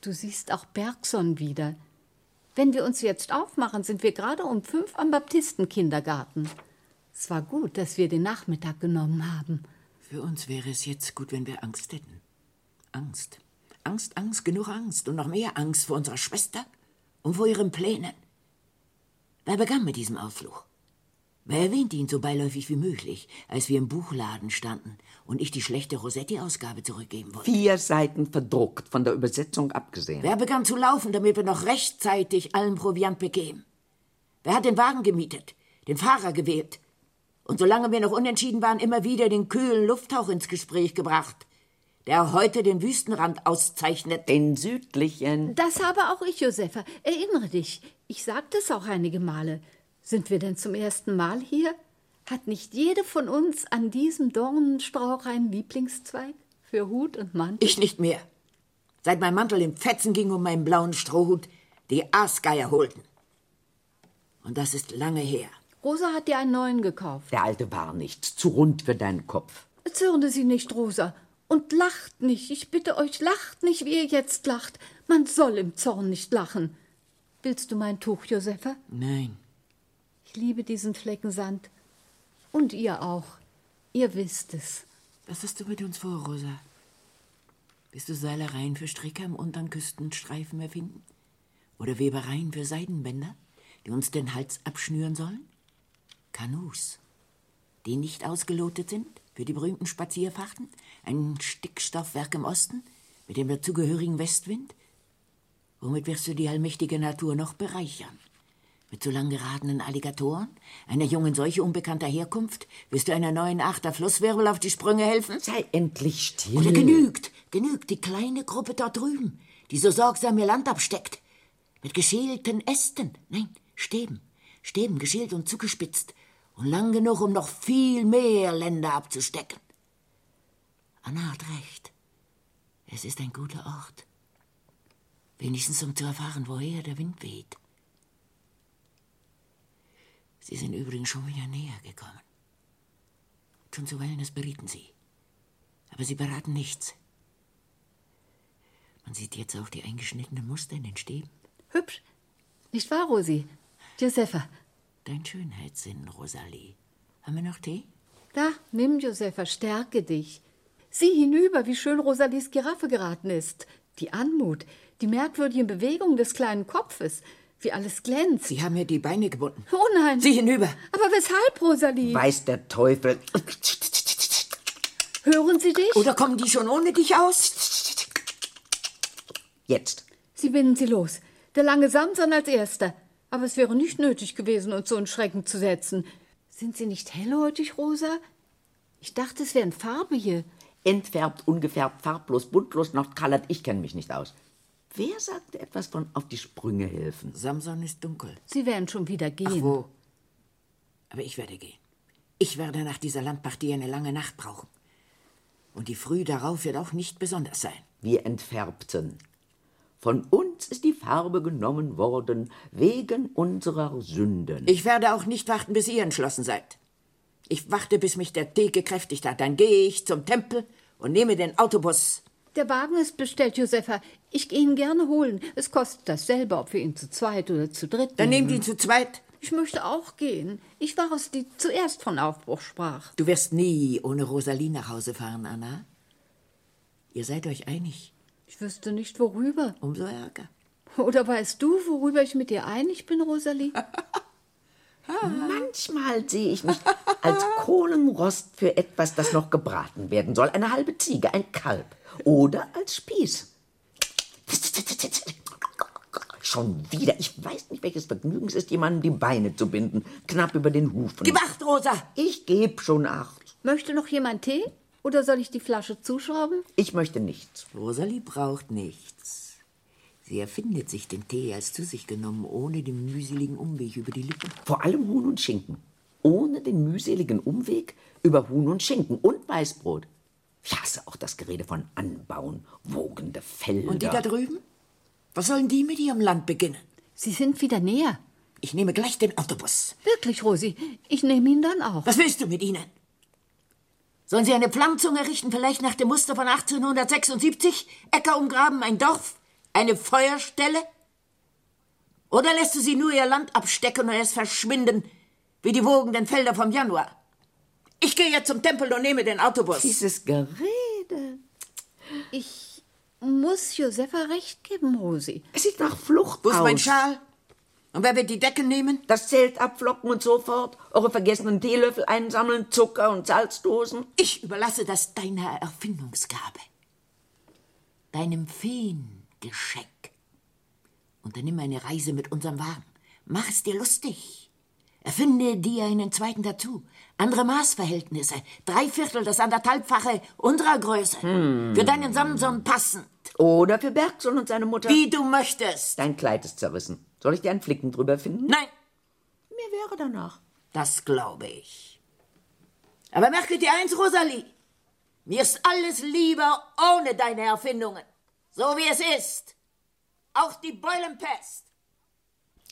Du 0.00 0.12
siehst 0.12 0.52
auch 0.52 0.64
Bergson 0.66 1.38
wieder. 1.38 1.74
Wenn 2.58 2.72
wir 2.72 2.84
uns 2.84 3.02
jetzt 3.02 3.32
aufmachen, 3.32 3.84
sind 3.84 4.02
wir 4.02 4.10
gerade 4.10 4.42
um 4.42 4.64
fünf 4.64 4.98
am 4.98 5.12
Baptistenkindergarten. 5.12 6.50
Es 7.14 7.30
war 7.30 7.40
gut, 7.40 7.78
dass 7.78 7.98
wir 7.98 8.08
den 8.08 8.22
Nachmittag 8.22 8.80
genommen 8.80 9.32
haben. 9.32 9.62
Für 10.00 10.22
uns 10.22 10.48
wäre 10.48 10.68
es 10.68 10.84
jetzt 10.84 11.14
gut, 11.14 11.30
wenn 11.30 11.46
wir 11.46 11.62
Angst 11.62 11.92
hätten. 11.92 12.20
Angst. 12.90 13.38
Angst, 13.84 14.16
Angst, 14.16 14.44
genug 14.44 14.66
Angst 14.66 15.08
und 15.08 15.14
noch 15.14 15.28
mehr 15.28 15.56
Angst 15.56 15.86
vor 15.86 15.98
unserer 15.98 16.16
Schwester 16.16 16.66
und 17.22 17.34
vor 17.34 17.46
ihren 17.46 17.70
Plänen. 17.70 18.14
Wer 19.44 19.56
begann 19.56 19.84
mit 19.84 19.94
diesem 19.94 20.16
Ausflug? 20.16 20.67
Wer 21.50 21.60
erwähnte 21.60 21.96
ihn 21.96 22.08
so 22.08 22.20
beiläufig 22.20 22.68
wie 22.68 22.76
möglich, 22.76 23.26
als 23.48 23.70
wir 23.70 23.78
im 23.78 23.88
Buchladen 23.88 24.50
standen 24.50 24.98
und 25.24 25.40
ich 25.40 25.50
die 25.50 25.62
schlechte 25.62 25.96
Rossetti-Ausgabe 25.96 26.82
zurückgeben 26.82 27.34
wollte? 27.34 27.50
Vier 27.50 27.78
Seiten 27.78 28.26
verdruckt, 28.26 28.90
von 28.90 29.02
der 29.02 29.14
Übersetzung 29.14 29.72
abgesehen. 29.72 30.22
Wer 30.22 30.36
begann 30.36 30.66
zu 30.66 30.76
laufen, 30.76 31.10
damit 31.10 31.36
wir 31.36 31.44
noch 31.44 31.64
rechtzeitig 31.64 32.54
allen 32.54 32.74
Proviant 32.74 33.18
bekämen? 33.18 33.64
Wer 34.44 34.56
hat 34.56 34.66
den 34.66 34.76
Wagen 34.76 35.02
gemietet, 35.02 35.54
den 35.86 35.96
Fahrer 35.96 36.34
gewählt 36.34 36.80
und 37.44 37.58
solange 37.58 37.90
wir 37.90 38.00
noch 38.00 38.12
unentschieden 38.12 38.60
waren, 38.60 38.78
immer 38.78 39.02
wieder 39.02 39.30
den 39.30 39.48
kühlen 39.48 39.86
Lufthauch 39.86 40.28
ins 40.28 40.48
Gespräch 40.48 40.94
gebracht, 40.94 41.46
der 42.06 42.34
heute 42.34 42.62
den 42.62 42.82
Wüstenrand 42.82 43.46
auszeichnet? 43.46 44.28
Den 44.28 44.54
südlichen. 44.54 45.54
Das 45.54 45.82
habe 45.82 46.00
auch 46.12 46.20
ich, 46.20 46.40
Josefa. 46.40 46.84
Erinnere 47.04 47.48
dich, 47.48 47.80
ich 48.06 48.22
sagte 48.22 48.58
es 48.58 48.70
auch 48.70 48.84
einige 48.84 49.18
Male. 49.18 49.62
Sind 50.08 50.30
wir 50.30 50.38
denn 50.38 50.56
zum 50.56 50.74
ersten 50.74 51.16
Mal 51.16 51.38
hier? 51.38 51.74
Hat 52.30 52.46
nicht 52.46 52.72
jede 52.72 53.04
von 53.04 53.28
uns 53.28 53.66
an 53.70 53.90
diesem 53.90 54.32
Dornenstrauch 54.32 55.26
einen 55.26 55.52
Lieblingszweig 55.52 56.34
für 56.62 56.88
Hut 56.88 57.18
und 57.18 57.34
Mantel? 57.34 57.68
Ich 57.68 57.76
nicht 57.76 58.00
mehr. 58.00 58.18
Seit 59.02 59.20
mein 59.20 59.34
Mantel 59.34 59.60
im 59.60 59.76
Fetzen 59.76 60.14
ging 60.14 60.30
und 60.30 60.42
meinen 60.42 60.64
blauen 60.64 60.94
Strohhut 60.94 61.46
die 61.90 62.10
Aasgeier 62.10 62.70
holten. 62.70 63.02
Und 64.44 64.56
das 64.56 64.72
ist 64.72 64.96
lange 64.96 65.20
her. 65.20 65.50
Rosa 65.84 66.14
hat 66.14 66.26
dir 66.26 66.38
einen 66.38 66.52
neuen 66.52 66.80
gekauft. 66.80 67.30
Der 67.30 67.44
alte 67.44 67.70
war 67.70 67.92
nichts, 67.92 68.34
zu 68.34 68.48
rund 68.48 68.80
für 68.80 68.94
deinen 68.94 69.26
Kopf. 69.26 69.66
Zürne 69.92 70.30
Sie 70.30 70.44
nicht, 70.44 70.74
Rosa. 70.74 71.14
Und 71.48 71.70
lacht 71.74 72.22
nicht. 72.22 72.50
Ich 72.50 72.70
bitte 72.70 72.96
euch, 72.96 73.20
lacht 73.20 73.62
nicht, 73.62 73.84
wie 73.84 73.98
ihr 73.98 74.06
jetzt 74.06 74.46
lacht. 74.46 74.78
Man 75.06 75.26
soll 75.26 75.58
im 75.58 75.76
Zorn 75.76 76.08
nicht 76.08 76.32
lachen. 76.32 76.74
Willst 77.42 77.70
du 77.70 77.76
mein 77.76 78.00
Tuch, 78.00 78.24
Josefa? 78.24 78.74
Nein. 78.88 79.36
Liebe 80.38 80.62
diesen 80.62 80.94
Flecken 80.94 81.32
Sand. 81.32 81.68
Und 82.52 82.72
ihr 82.72 83.02
auch. 83.02 83.26
Ihr 83.92 84.14
wisst 84.14 84.54
es. 84.54 84.86
Was 85.26 85.42
hast 85.42 85.58
du 85.58 85.64
mit 85.64 85.82
uns 85.82 85.98
vor, 85.98 86.24
Rosa? 86.24 86.60
Willst 87.90 88.08
du 88.08 88.14
Seilereien 88.14 88.76
für 88.76 88.86
Stricker 88.86 89.24
im 89.24 89.34
unteren 89.34 89.68
Küstenstreifen 89.68 90.60
erfinden? 90.60 91.02
Oder 91.78 91.98
Webereien 91.98 92.52
für 92.52 92.64
Seidenbänder, 92.64 93.34
die 93.84 93.90
uns 93.90 94.12
den 94.12 94.34
Hals 94.34 94.60
abschnüren 94.62 95.16
sollen? 95.16 95.44
Kanus, 96.32 97.00
die 97.84 97.96
nicht 97.96 98.24
ausgelotet 98.24 98.90
sind 98.90 99.08
für 99.34 99.44
die 99.44 99.52
berühmten 99.52 99.86
Spazierfahrten? 99.86 100.68
Ein 101.02 101.36
Stickstoffwerk 101.40 102.34
im 102.36 102.44
Osten 102.44 102.84
mit 103.26 103.36
dem 103.36 103.48
dazugehörigen 103.48 104.18
Westwind? 104.18 104.72
Womit 105.80 106.06
wirst 106.06 106.28
du 106.28 106.34
die 106.34 106.48
allmächtige 106.48 107.00
Natur 107.00 107.34
noch 107.34 107.54
bereichern? 107.54 108.18
Mit 108.90 109.02
so 109.02 109.10
lang 109.10 109.28
geradenen 109.28 109.82
Alligatoren? 109.82 110.48
Einer 110.86 111.04
jungen 111.04 111.34
Seuche 111.34 111.62
unbekannter 111.62 112.06
Herkunft? 112.06 112.66
Wirst 112.90 113.08
du 113.08 113.14
einer 113.14 113.32
neuen 113.32 113.60
Achter 113.60 113.92
Flusswirbel 113.92 114.48
auf 114.48 114.58
die 114.58 114.70
Sprünge 114.70 115.04
helfen? 115.04 115.40
Sei 115.40 115.66
endlich 115.72 116.28
still. 116.28 116.56
Oder 116.56 116.72
genügt, 116.72 117.30
genügt 117.50 117.90
die 117.90 118.00
kleine 118.00 118.44
Gruppe 118.44 118.72
dort 118.72 118.96
drüben, 118.96 119.40
die 119.70 119.78
so 119.78 119.90
sorgsam 119.90 120.38
ihr 120.38 120.46
Land 120.46 120.68
absteckt. 120.68 121.20
Mit 121.82 121.92
geschälten 121.92 122.66
Ästen, 122.66 123.12
nein, 123.28 123.50
Stäben, 123.74 124.20
Stäben 124.62 124.98
geschält 124.98 125.34
und 125.34 125.48
zugespitzt 125.48 126.14
und 126.56 126.66
lang 126.66 126.90
genug, 126.92 127.20
um 127.20 127.32
noch 127.32 127.48
viel 127.48 128.06
mehr 128.06 128.52
Länder 128.52 128.94
abzustecken. 128.94 129.60
Anna 131.02 131.32
hat 131.32 131.42
recht. 131.50 131.92
Es 132.86 133.04
ist 133.04 133.20
ein 133.20 133.34
guter 133.34 133.64
Ort. 133.66 134.06
Wenigstens 135.38 135.82
um 135.82 135.94
zu 135.94 136.04
erfahren, 136.04 136.44
woher 136.48 136.82
der 136.82 136.96
Wind 136.96 137.22
weht. 137.22 137.56
Sie 140.48 140.56
sind 140.56 140.72
übrigens 140.72 141.10
schon 141.10 141.26
wieder 141.26 141.46
näher 141.46 141.78
gekommen. 141.82 142.20
Schon 143.74 143.86
zuweilen, 143.86 144.18
das 144.18 144.30
berieten 144.30 144.66
sie. 144.66 144.86
Aber 145.90 146.04
sie 146.04 146.14
beraten 146.14 146.54
nichts. 146.54 146.94
Man 149.04 149.14
sieht 149.14 149.36
jetzt 149.36 149.56
auch 149.56 149.68
die 149.68 149.84
eingeschnittenen 149.84 150.46
Muster 150.46 150.74
in 150.74 150.84
den 150.84 150.96
Stäben. 150.96 151.28
Hübsch. 151.68 152.02
Nicht 152.72 152.90
wahr, 152.90 153.06
Rosi? 153.08 153.44
Josefa. 154.00 154.48
Dein 155.04 155.22
Schönheitssinn, 155.24 156.08
Rosalie. 156.08 156.76
Haben 157.24 157.36
wir 157.36 157.42
noch 157.42 157.58
Tee? 157.58 157.84
Da, 158.32 158.52
nimm, 158.72 159.00
Josefa, 159.00 159.44
stärke 159.44 160.02
dich. 160.02 160.40
Sieh 160.88 161.12
hinüber, 161.12 161.66
wie 161.66 161.76
schön 161.76 162.00
Rosalies 162.00 162.50
Giraffe 162.50 162.88
geraten 162.88 163.28
ist. 163.28 163.66
Die 163.98 164.14
Anmut, 164.14 164.64
die 165.02 165.08
merkwürdigen 165.08 165.66
Bewegungen 165.66 166.16
des 166.16 166.32
kleinen 166.32 166.66
Kopfes, 166.66 167.22
wie 167.60 167.72
alles 167.72 168.02
glänzt. 168.02 168.46
Sie 168.46 168.62
haben 168.62 168.74
mir 168.74 168.84
die 168.84 168.98
Beine 168.98 169.28
gebunden. 169.30 169.64
Oh 169.72 169.86
nein. 169.94 170.20
Sieh 170.20 170.34
hinüber. 170.34 170.68
Aber 170.92 171.04
weshalb, 171.04 171.60
Rosalie? 171.60 172.14
Weiß 172.14 172.44
der 172.44 172.68
Teufel. 172.68 173.18
Hören 175.24 175.58
Sie 175.58 175.72
dich? 175.72 175.94
Oder 175.96 176.14
kommen 176.14 176.38
die 176.38 176.48
schon 176.48 176.68
ohne 176.68 176.92
dich 176.92 177.14
aus? 177.16 177.52
Jetzt. 179.66 180.06
Sie 180.34 180.50
binden 180.50 180.76
sie 180.76 180.86
los. 180.86 181.20
Der 181.54 181.64
lange 181.64 181.90
Samson 181.90 182.32
als 182.32 182.48
erster. 182.48 182.94
Aber 183.30 183.44
es 183.44 183.56
wäre 183.56 183.74
nicht 183.74 183.98
nötig 183.98 184.36
gewesen, 184.36 184.72
uns 184.72 184.88
so 184.88 184.96
in 184.96 185.06
Schrecken 185.06 185.44
zu 185.44 185.58
setzen. 185.58 186.06
Sind 186.48 186.76
Sie 186.76 186.86
nicht 186.86 187.14
hellhäutig, 187.14 187.76
Rosa? 187.76 188.18
Ich 189.00 189.14
dachte, 189.14 189.42
es 189.42 189.54
wären 189.54 189.72
farbige. 189.72 190.44
Entfärbt, 190.84 191.46
ungefärbt, 191.46 192.02
farblos, 192.02 192.46
buntlos, 192.46 192.94
noch 192.94 193.14
colored. 193.14 193.44
Ich 193.48 193.62
kenne 193.62 193.80
mich 193.80 193.94
nicht 193.94 194.10
aus. 194.12 194.34
Wer 194.94 195.20
sagte 195.20 195.60
etwas 195.60 195.88
von 195.88 196.08
auf 196.14 196.26
die 196.28 196.38
Sprünge 196.38 196.86
helfen? 196.86 197.34
Samson 197.34 197.82
ist 197.82 198.02
dunkel. 198.02 198.34
Sie 198.46 198.66
werden 198.66 198.88
schon 198.88 199.08
wieder 199.08 199.30
gehen. 199.30 199.48
Ach 199.48 199.62
wo? 199.62 199.84
Aber 201.10 201.22
ich 201.22 201.38
werde 201.38 201.58
gehen. 201.58 201.78
Ich 202.38 202.58
werde 202.58 202.84
nach 202.84 202.98
dieser 202.98 203.22
Landpartie 203.22 203.72
eine 203.72 203.86
lange 203.86 204.12
Nacht 204.12 204.36
brauchen. 204.36 204.68
Und 205.74 205.88
die 205.88 205.94
Früh 205.94 206.24
darauf 206.24 206.64
wird 206.64 206.76
auch 206.76 206.92
nicht 206.92 207.18
besonders 207.18 207.60
sein. 207.60 207.72
Wir 208.00 208.26
entfärbten. 208.26 209.18
Von 210.00 210.24
uns 210.24 210.68
ist 210.68 210.84
die 210.84 210.92
Farbe 210.92 211.42
genommen 211.42 211.96
worden 211.96 212.52
wegen 212.70 213.26
unserer 213.34 214.00
Sünden. 214.00 214.64
Ich 214.66 214.84
werde 214.84 215.14
auch 215.14 215.26
nicht 215.26 215.48
warten, 215.48 215.72
bis 215.72 215.88
ihr 215.88 216.02
entschlossen 216.02 216.44
seid. 216.44 216.78
Ich 217.48 217.70
warte, 217.70 217.98
bis 217.98 218.16
mich 218.16 218.32
der 218.32 218.54
Tee 218.54 218.70
gekräftigt 218.70 219.26
hat. 219.26 219.40
Dann 219.40 219.56
gehe 219.56 219.88
ich 219.88 220.06
zum 220.06 220.24
Tempel 220.24 220.64
und 220.98 221.12
nehme 221.12 221.34
den 221.34 221.58
Autobus. 221.58 222.22
Der 222.58 222.68
Wagen 222.68 222.96
ist 222.96 223.16
bestellt, 223.16 223.56
Josefa. 223.56 224.02
Ich 224.32 224.48
gehe 224.48 224.58
ihn 224.58 224.74
gerne 224.74 225.06
holen. 225.06 225.38
Es 225.54 225.70
kostet 225.70 226.08
dasselbe, 226.08 226.56
ob 226.58 226.72
wir 226.72 226.80
ihn 226.80 226.96
zu 226.96 227.08
zweit 227.08 227.52
oder 227.52 227.70
zu 227.70 227.86
dritt 227.86 228.14
Dann 228.16 228.30
nehmen. 228.30 228.48
nehmt 228.48 228.58
ihn 228.58 228.62
zu 228.62 228.76
zweit. 228.76 229.22
Ich 229.38 229.52
möchte 229.52 229.84
auch 229.84 230.16
gehen. 230.16 230.60
Ich 230.80 230.96
war 230.96 231.12
es, 231.12 231.30
die 231.30 231.46
zuerst 231.56 232.02
von 232.02 232.18
Aufbruch 232.18 232.60
sprach. 232.60 233.14
Du 233.14 233.28
wirst 233.28 233.52
nie 233.52 234.00
ohne 234.02 234.24
Rosalie 234.24 234.70
nach 234.70 234.88
Hause 234.88 235.14
fahren, 235.14 235.46
Anna. 235.46 235.84
Ihr 237.12 237.24
seid 237.24 237.46
euch 237.46 237.68
einig. 237.68 238.12
Ich 238.48 238.60
wüsste 238.60 238.90
nicht, 238.90 239.20
worüber. 239.20 239.76
Umso 239.80 240.02
ärger. 240.02 240.48
Oder 240.96 241.28
weißt 241.28 241.62
du, 241.62 241.68
worüber 241.88 242.22
ich 242.24 242.34
mit 242.34 242.50
dir 242.50 242.66
einig 242.66 243.06
bin, 243.06 243.20
Rosalie? 243.20 243.72
Manchmal 245.48 246.28
sehe 246.28 246.52
ich 246.52 246.64
mich 246.64 246.76
als 247.22 247.44
Kohlenrost 247.58 248.48
für 248.56 248.76
etwas, 248.76 249.14
das 249.14 249.32
noch 249.32 249.50
gebraten 249.50 250.10
werden 250.10 250.34
soll. 250.34 250.50
Eine 250.50 250.72
halbe 250.72 250.96
Ziege, 250.98 251.32
ein 251.32 251.50
Kalb. 251.52 251.86
Oder 252.24 252.68
als 252.74 252.96
Spieß. 252.96 253.48
Schon 256.40 256.82
wieder. 256.90 257.18
Ich 257.18 257.42
weiß 257.42 257.70
nicht, 257.70 257.82
welches 257.82 258.06
Vergnügen 258.06 258.46
es 258.46 258.54
ist, 258.54 258.70
jemandem 258.70 259.02
die 259.02 259.18
Beine 259.18 259.54
zu 259.54 259.68
binden. 259.68 260.04
Knapp 260.26 260.54
über 260.54 260.70
den 260.70 260.92
Hufen. 260.92 261.24
Gib 261.24 261.36
acht, 261.36 261.62
Rosa! 261.62 261.92
Ich 262.14 262.46
geb 262.46 262.80
schon 262.80 263.06
acht. 263.06 263.56
Möchte 263.62 263.92
noch 263.92 264.06
jemand 264.08 264.42
Tee? 264.42 264.64
Oder 265.02 265.24
soll 265.24 265.40
ich 265.40 265.50
die 265.50 265.60
Flasche 265.60 266.00
zuschrauben? 266.00 266.62
Ich 266.76 266.92
möchte 266.94 267.20
nichts. 267.20 267.66
Rosalie 267.74 268.20
braucht 268.20 268.70
nichts. 268.70 269.47
Sie 270.28 270.40
erfindet 270.40 270.90
sich 270.90 271.08
den 271.08 271.26
Tee 271.26 271.54
als 271.54 271.72
zu 271.72 271.84
sich 271.84 272.06
genommen, 272.06 272.44
ohne 272.44 272.82
den 272.82 273.06
mühseligen 273.06 273.56
Umweg 273.56 273.96
über 273.96 274.12
die 274.12 274.20
Lippen. 274.22 274.50
Vor 274.66 274.84
allem 274.84 275.08
Huhn 275.08 275.24
und 275.24 275.40
Schinken. 275.40 275.78
Ohne 276.20 276.60
den 276.60 276.84
mühseligen 276.84 277.40
Umweg 277.40 277.94
über 278.22 278.50
Huhn 278.50 278.68
und 278.68 278.82
Schinken 278.82 279.16
und 279.16 279.48
Weißbrot. 279.48 280.06
Ich 280.62 280.78
hasse 280.78 281.00
auch 281.06 281.16
das 281.16 281.38
Gerede 281.38 281.64
von 281.64 281.84
Anbauen, 281.94 282.66
wogende 282.84 283.40
Felder. 283.40 283.88
Und 283.88 284.02
die 284.02 284.06
da 284.06 284.20
drüben? 284.20 284.58
Was 285.34 285.46
sollen 285.46 285.68
die 285.68 285.82
mit 285.82 285.98
ihrem 285.98 286.20
Land 286.20 286.44
beginnen? 286.44 286.76
Sie 287.14 287.32
sind 287.32 287.62
wieder 287.62 287.80
näher. 287.80 288.18
Ich 288.60 288.74
nehme 288.74 288.92
gleich 288.92 289.16
den 289.16 289.38
Autobus. 289.38 289.96
Wirklich, 290.04 290.44
Rosi. 290.44 290.76
Ich 291.08 291.22
nehme 291.22 291.48
ihn 291.48 291.62
dann 291.62 291.80
auch. 291.80 292.04
Was 292.04 292.18
willst 292.18 292.42
du 292.42 292.46
mit 292.46 292.62
ihnen? 292.62 292.84
Sollen 294.26 294.44
sie 294.44 294.52
eine 294.52 294.68
Pflanzung 294.68 295.16
errichten, 295.16 295.50
vielleicht 295.50 295.80
nach 295.80 295.94
dem 295.94 296.08
Muster 296.08 296.36
von 296.36 296.48
1876? 296.48 297.88
Äcker 298.10 298.36
umgraben, 298.36 298.82
ein 298.82 298.98
Dorf? 298.98 299.37
Eine 299.72 299.96
Feuerstelle? 299.96 300.82
Oder 302.30 302.52
lässt 302.54 302.74
du 302.74 302.80
sie 302.80 302.96
nur 302.96 303.12
ihr 303.12 303.26
Land 303.26 303.54
abstecken 303.56 304.08
und 304.08 304.14
es 304.14 304.32
verschwinden, 304.32 305.02
wie 305.62 305.72
die 305.72 305.84
wogenden 305.84 306.26
Felder 306.26 306.54
vom 306.54 306.70
Januar? 306.70 307.14
Ich 308.00 308.14
gehe 308.16 308.30
jetzt 308.30 308.48
zum 308.48 308.62
Tempel 308.62 308.92
und 308.92 309.02
nehme 309.02 309.24
den 309.24 309.40
Autobus. 309.40 309.80
Dieses 309.80 310.24
Gerede. 310.24 311.38
Ich 312.30 312.82
muss 313.20 313.76
Josefa 313.76 314.24
recht 314.24 314.62
geben, 314.62 314.94
Rosi. 314.96 315.42
Es 315.52 315.64
sieht 315.64 315.80
nach 315.80 315.96
Flucht 315.96 316.40
Wo 316.44 316.50
ist 316.50 316.56
aus. 316.56 316.62
mein 316.62 316.78
Schal? 316.78 317.20
Und 317.92 318.02
wer 318.04 318.14
wird 318.14 318.30
die 318.30 318.38
Decke 318.38 318.62
nehmen? 318.62 319.02
Das 319.06 319.28
Zelt 319.28 319.60
abflocken 319.60 320.10
und 320.10 320.22
so 320.22 320.38
fort. 320.38 320.76
Eure 320.92 321.10
vergessenen 321.10 321.60
Teelöffel 321.60 322.04
einsammeln, 322.04 322.70
Zucker 322.70 323.10
und 323.10 323.26
Salzdosen. 323.26 324.06
Ich 324.16 324.44
überlasse 324.44 324.84
das 324.84 325.14
deiner 325.14 325.56
Erfindungsgabe. 325.60 326.60
Deinem 328.12 328.46
Feengeschenk. 329.40 329.86
Unternimm 331.22 331.58
eine 331.58 331.82
Reise 331.84 332.12
mit 332.12 332.32
unserem 332.32 332.58
Wagen. 332.58 332.84
Mach 333.26 333.48
es 333.48 333.62
dir 333.62 333.76
lustig. 333.76 334.50
Erfinde 335.02 335.56
dir 335.56 335.84
einen 335.84 336.12
zweiten 336.12 336.42
dazu. 336.42 336.82
Andere 337.18 337.44
Maßverhältnisse. 337.44 338.34
Drei 338.64 338.88
Viertel 338.88 339.24
das 339.24 339.40
anderthalbfache 339.40 340.20
unserer 340.36 340.78
Größe. 340.78 341.18
Für 341.20 341.84
deinen 341.84 342.12
Samson 342.12 342.64
passend. 342.64 343.06
Oder 343.38 343.78
für 343.78 343.90
Bergson 343.90 344.38
und 344.38 344.48
seine 344.48 344.66
Mutter. 344.66 344.88
Wie 344.88 345.08
du 345.08 345.22
möchtest. 345.22 345.98
Dein 345.98 346.16
Kleid 346.16 346.44
ist 346.44 346.58
zerrissen. 346.58 347.04
Soll 347.22 347.34
ich 347.34 347.40
dir 347.40 347.50
einen 347.50 347.62
Flicken 347.62 347.92
drüber 347.92 348.18
finden? 348.18 348.46
Nein, 348.46 348.66
Mir 349.50 349.78
wäre 349.78 349.96
danach. 349.96 350.40
das 350.72 351.04
glaube 351.04 351.46
ich. 351.46 352.00
Aber 353.12 353.30
merke 353.30 353.58
dir 353.58 353.70
eins, 353.80 353.96
Rosalie. 353.96 354.44
Mir 355.24 355.42
ist 355.42 355.60
alles 355.64 356.00
lieber 356.02 356.62
ohne 356.96 357.14
deine 357.14 357.42
Erfindungen. 357.42 358.02
So 358.58 358.64
wie 358.76 358.90
es 358.90 358.98
ist. 359.16 359.54
Auch 360.34 360.54
die 360.56 360.72
Beulenpest. 360.72 361.66